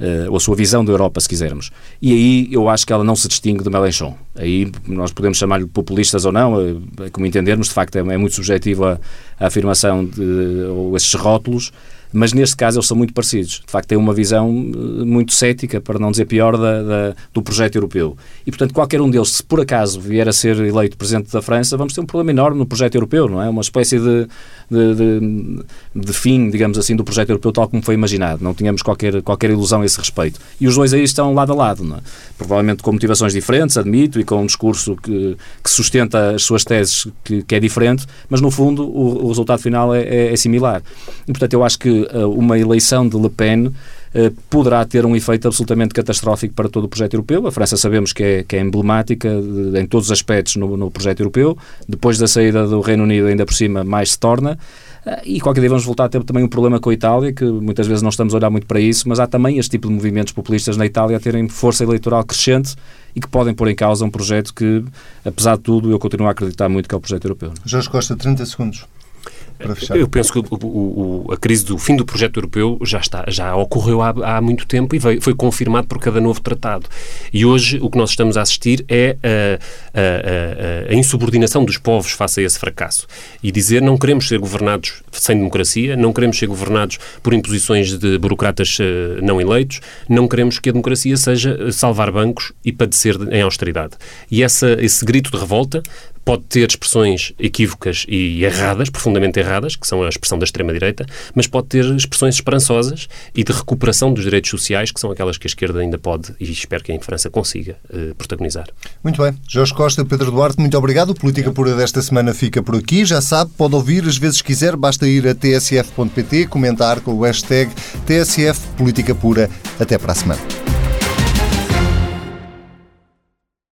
Uh, 0.00 0.30
ou 0.30 0.36
a 0.36 0.40
sua 0.40 0.56
visão 0.56 0.84
da 0.84 0.90
Europa, 0.90 1.20
se 1.20 1.28
quisermos. 1.28 1.70
E 2.00 2.12
aí 2.12 2.48
eu 2.50 2.68
acho 2.68 2.84
que 2.84 2.92
ela 2.92 3.04
não 3.04 3.14
se 3.14 3.28
distingue 3.28 3.62
de 3.62 3.70
Mélenchon. 3.70 4.16
Aí 4.34 4.72
nós 4.88 5.12
podemos 5.12 5.38
chamar-lhe 5.38 5.66
populistas 5.66 6.24
ou 6.24 6.32
não, 6.32 6.54
uh, 6.54 6.82
como 7.12 7.26
entendermos, 7.26 7.68
de 7.68 7.74
facto 7.74 7.96
é, 7.96 8.00
é 8.00 8.16
muito 8.16 8.34
subjetivo 8.34 8.84
a, 8.84 8.98
a 9.38 9.46
afirmação 9.46 10.04
de, 10.04 10.64
ou 10.70 10.96
esses 10.96 11.12
rótulos, 11.14 11.72
mas 12.12 12.32
neste 12.32 12.56
caso 12.56 12.78
eles 12.78 12.86
são 12.86 12.96
muito 12.96 13.12
parecidos. 13.12 13.62
De 13.64 13.70
facto, 13.70 13.88
têm 13.88 13.98
uma 13.98 14.12
visão 14.12 14.48
eh, 14.48 15.04
muito 15.04 15.32
cética, 15.32 15.80
para 15.80 15.98
não 15.98 16.10
dizer 16.10 16.26
pior, 16.26 16.56
da, 16.56 16.82
da, 16.82 17.14
do 17.32 17.42
projeto 17.42 17.76
europeu. 17.76 18.16
E, 18.46 18.50
portanto, 18.50 18.74
qualquer 18.74 19.00
um 19.00 19.10
deles, 19.10 19.30
se 19.36 19.42
por 19.42 19.60
acaso 19.60 20.00
vier 20.00 20.28
a 20.28 20.32
ser 20.32 20.58
eleito 20.58 20.96
presidente 20.96 21.32
da 21.32 21.40
França, 21.40 21.76
vamos 21.76 21.92
ter 21.92 22.00
um 22.00 22.06
problema 22.06 22.30
enorme 22.30 22.58
no 22.58 22.66
projeto 22.66 22.94
europeu, 22.94 23.28
não 23.28 23.42
é? 23.42 23.48
Uma 23.48 23.62
espécie 23.62 23.98
de, 23.98 24.26
de, 24.70 24.94
de, 24.94 25.64
de 25.94 26.12
fim, 26.12 26.50
digamos 26.50 26.78
assim, 26.78 26.94
do 26.94 27.04
projeto 27.04 27.30
europeu 27.30 27.52
tal 27.52 27.68
como 27.68 27.82
foi 27.82 27.94
imaginado. 27.94 28.42
Não 28.42 28.54
tínhamos 28.54 28.82
qualquer, 28.82 29.22
qualquer 29.22 29.50
ilusão 29.50 29.82
a 29.82 29.84
esse 29.84 29.98
respeito. 29.98 30.40
E 30.60 30.66
os 30.66 30.74
dois 30.74 30.92
aí 30.92 31.02
estão 31.02 31.32
lado 31.34 31.52
a 31.52 31.54
lado, 31.54 31.84
não 31.84 31.96
é? 31.96 32.00
Provavelmente 32.36 32.82
com 32.82 32.92
motivações 32.92 33.32
diferentes, 33.32 33.76
admito, 33.76 34.20
e 34.20 34.24
com 34.24 34.42
um 34.42 34.46
discurso 34.46 34.96
que, 34.96 35.36
que 35.62 35.70
sustenta 35.70 36.34
as 36.34 36.42
suas 36.42 36.64
teses 36.64 37.06
que, 37.24 37.42
que 37.42 37.54
é 37.54 37.60
diferente, 37.60 38.06
mas 38.28 38.40
no 38.40 38.50
fundo 38.50 38.84
o, 38.84 39.24
o 39.24 39.28
resultado 39.28 39.60
final 39.60 39.94
é, 39.94 40.02
é, 40.02 40.32
é 40.32 40.36
similar. 40.36 40.82
E, 41.26 41.32
portanto, 41.32 41.52
eu 41.54 41.64
acho 41.64 41.78
que 41.78 42.01
uh, 42.02 42.30
uma 42.30 42.58
eleição 42.58 43.08
de 43.08 43.16
Le 43.16 43.28
Pen 43.28 43.66
uh, 43.66 43.72
poderá 44.48 44.84
ter 44.84 45.04
um 45.06 45.14
efeito 45.16 45.48
absolutamente 45.48 45.94
catastrófico 45.94 46.54
para 46.54 46.68
todo 46.68 46.84
o 46.84 46.88
projeto 46.88 47.14
europeu. 47.14 47.46
A 47.46 47.52
França 47.52 47.76
sabemos 47.76 48.12
que 48.12 48.22
é, 48.22 48.42
que 48.42 48.56
é 48.56 48.60
emblemática 48.60 49.28
de, 49.28 49.78
em 49.78 49.86
todos 49.86 50.06
os 50.06 50.12
aspectos 50.12 50.56
no, 50.56 50.76
no, 50.76 50.90
projeto 50.90 51.20
europeu. 51.20 51.56
Depois 51.88 52.18
da 52.18 52.26
saída 52.26 52.66
do 52.66 52.80
Reino 52.80 53.04
Unido, 53.04 53.26
ainda 53.26 53.44
por 53.44 53.54
cima, 53.54 53.84
mais 53.84 54.12
se 54.12 54.18
torna. 54.18 54.58
E 55.24 55.40
qualquer 55.40 55.60
dia 55.60 55.68
vamos 55.68 55.84
voltar 55.84 56.04
a 56.04 56.08
ter 56.08 56.22
também 56.22 56.44
um 56.44 56.48
problema 56.48 56.78
com 56.78 56.88
a 56.90 56.94
Itália, 56.94 57.32
que 57.32 57.44
muitas 57.44 57.88
vezes 57.88 58.02
não 58.02 58.10
estamos 58.10 58.34
a 58.34 58.36
olhar 58.36 58.50
muito 58.50 58.68
para 58.68 58.78
isso, 58.78 59.08
mas 59.08 59.18
há 59.18 59.26
também 59.26 59.58
este 59.58 59.72
tipo 59.72 59.88
de 59.88 59.94
movimentos 59.94 60.32
populistas 60.32 60.76
na 60.76 60.86
Itália 60.86 61.16
a 61.16 61.20
terem 61.20 61.48
força 61.48 61.82
eleitoral 61.82 62.22
crescente 62.24 62.76
e 63.14 63.20
que 63.20 63.26
podem 63.26 63.52
pôr 63.52 63.68
em 63.68 63.74
causa 63.74 64.04
um 64.04 64.10
projeto 64.10 64.54
que, 64.54 64.84
apesar 65.24 65.56
de 65.56 65.62
tudo, 65.62 65.90
eu 65.90 65.98
continuo 65.98 66.28
a 66.28 66.30
acreditar 66.30 66.68
muito 66.68 66.88
que 66.88 66.94
é 66.94 66.98
o 66.98 67.00
projeto 67.00 67.24
europeu. 67.24 67.52
Jorge 67.64 67.90
Costa, 67.90 68.14
30 68.14 68.46
segundos 68.46 68.86
para 69.62 69.74
fechar? 69.74 69.96
Eu 69.96 70.08
penso 70.08 70.32
que 70.32 70.38
o, 70.38 70.44
o, 70.66 71.32
a 71.32 71.36
crise 71.36 71.64
do 71.64 71.78
fim 71.78 71.96
do 71.96 72.04
projeto 72.04 72.38
europeu 72.38 72.78
já, 72.82 72.98
está, 72.98 73.24
já 73.28 73.54
ocorreu 73.56 74.02
há, 74.02 74.36
há 74.36 74.40
muito 74.40 74.66
tempo 74.66 74.94
e 74.94 74.98
veio, 74.98 75.20
foi 75.20 75.34
confirmado 75.34 75.86
por 75.86 75.98
cada 75.98 76.20
novo 76.20 76.40
tratado. 76.40 76.86
E 77.32 77.44
hoje 77.44 77.78
o 77.80 77.88
que 77.88 77.98
nós 77.98 78.10
estamos 78.10 78.36
a 78.36 78.42
assistir 78.42 78.84
é 78.88 79.16
a, 79.22 79.58
a, 79.98 80.90
a, 80.90 80.92
a 80.92 80.94
insubordinação 80.94 81.64
dos 81.64 81.78
povos 81.78 82.12
face 82.12 82.40
a 82.40 82.42
esse 82.42 82.58
fracasso. 82.58 83.06
E 83.42 83.50
dizer 83.50 83.80
não 83.80 83.96
queremos 83.96 84.28
ser 84.28 84.38
governados 84.38 85.02
sem 85.12 85.36
democracia, 85.36 85.96
não 85.96 86.12
queremos 86.12 86.38
ser 86.38 86.46
governados 86.46 86.98
por 87.22 87.32
imposições 87.32 87.96
de 87.96 88.18
burocratas 88.18 88.78
uh, 88.78 89.22
não 89.22 89.40
eleitos, 89.40 89.80
não 90.08 90.26
queremos 90.26 90.58
que 90.58 90.68
a 90.68 90.72
democracia 90.72 91.16
seja 91.16 91.56
eh, 91.60 91.72
salvar 91.72 92.10
bancos 92.10 92.52
e 92.64 92.72
padecer 92.72 93.16
em 93.30 93.42
austeridade. 93.42 93.94
E 94.30 94.42
essa, 94.42 94.76
esse 94.80 95.04
grito 95.04 95.30
de 95.30 95.38
revolta 95.38 95.82
pode 96.24 96.44
ter 96.44 96.68
expressões 96.68 97.32
equívocas 97.38 98.04
e 98.08 98.44
erradas, 98.44 98.90
profundamente 98.90 99.38
erradas, 99.38 99.76
que 99.76 99.86
são 99.86 100.02
a 100.02 100.08
expressão 100.08 100.38
da 100.38 100.44
extrema-direita, 100.44 101.06
mas 101.34 101.46
pode 101.46 101.68
ter 101.68 101.84
expressões 101.94 102.36
esperançosas 102.36 103.08
e 103.34 103.42
de 103.44 103.52
recuperação 103.52 104.12
dos 104.12 104.24
direitos 104.24 104.50
sociais, 104.50 104.90
que 104.90 105.00
são 105.00 105.10
aquelas 105.10 105.38
que 105.38 105.46
a 105.46 105.50
esquerda 105.50 105.80
ainda 105.80 105.98
pode, 105.98 106.34
e 106.38 106.50
espero 106.50 106.82
que 106.82 106.92
em 106.92 107.00
França 107.00 107.28
consiga, 107.30 107.76
eh, 107.92 108.12
protagonizar. 108.16 108.66
Muito 109.02 109.22
bem. 109.22 109.34
Jorge 109.48 109.74
Costa, 109.74 110.04
Pedro 110.04 110.30
Duarte, 110.30 110.60
muito 110.60 110.76
obrigado. 110.76 111.10
O 111.10 111.14
Política 111.14 111.52
Pura 111.52 111.74
desta 111.74 112.00
semana 112.02 112.32
fica 112.34 112.62
por 112.62 112.76
aqui. 112.76 113.04
Já 113.04 113.20
sabe, 113.20 113.50
pode 113.56 113.74
ouvir 113.74 114.04
as 114.04 114.16
vezes 114.16 114.42
quiser, 114.42 114.76
basta 114.76 115.06
ir 115.06 115.26
a 115.26 115.34
tsf.pt, 115.34 116.46
comentar 116.46 117.00
com 117.00 117.12
o 117.14 117.22
hashtag 117.22 117.70
TSF 118.06 118.60
Política 118.76 119.14
Pura. 119.14 119.50
Até 119.78 119.98
para 119.98 120.12
a 120.12 120.14
semana. 120.14 120.71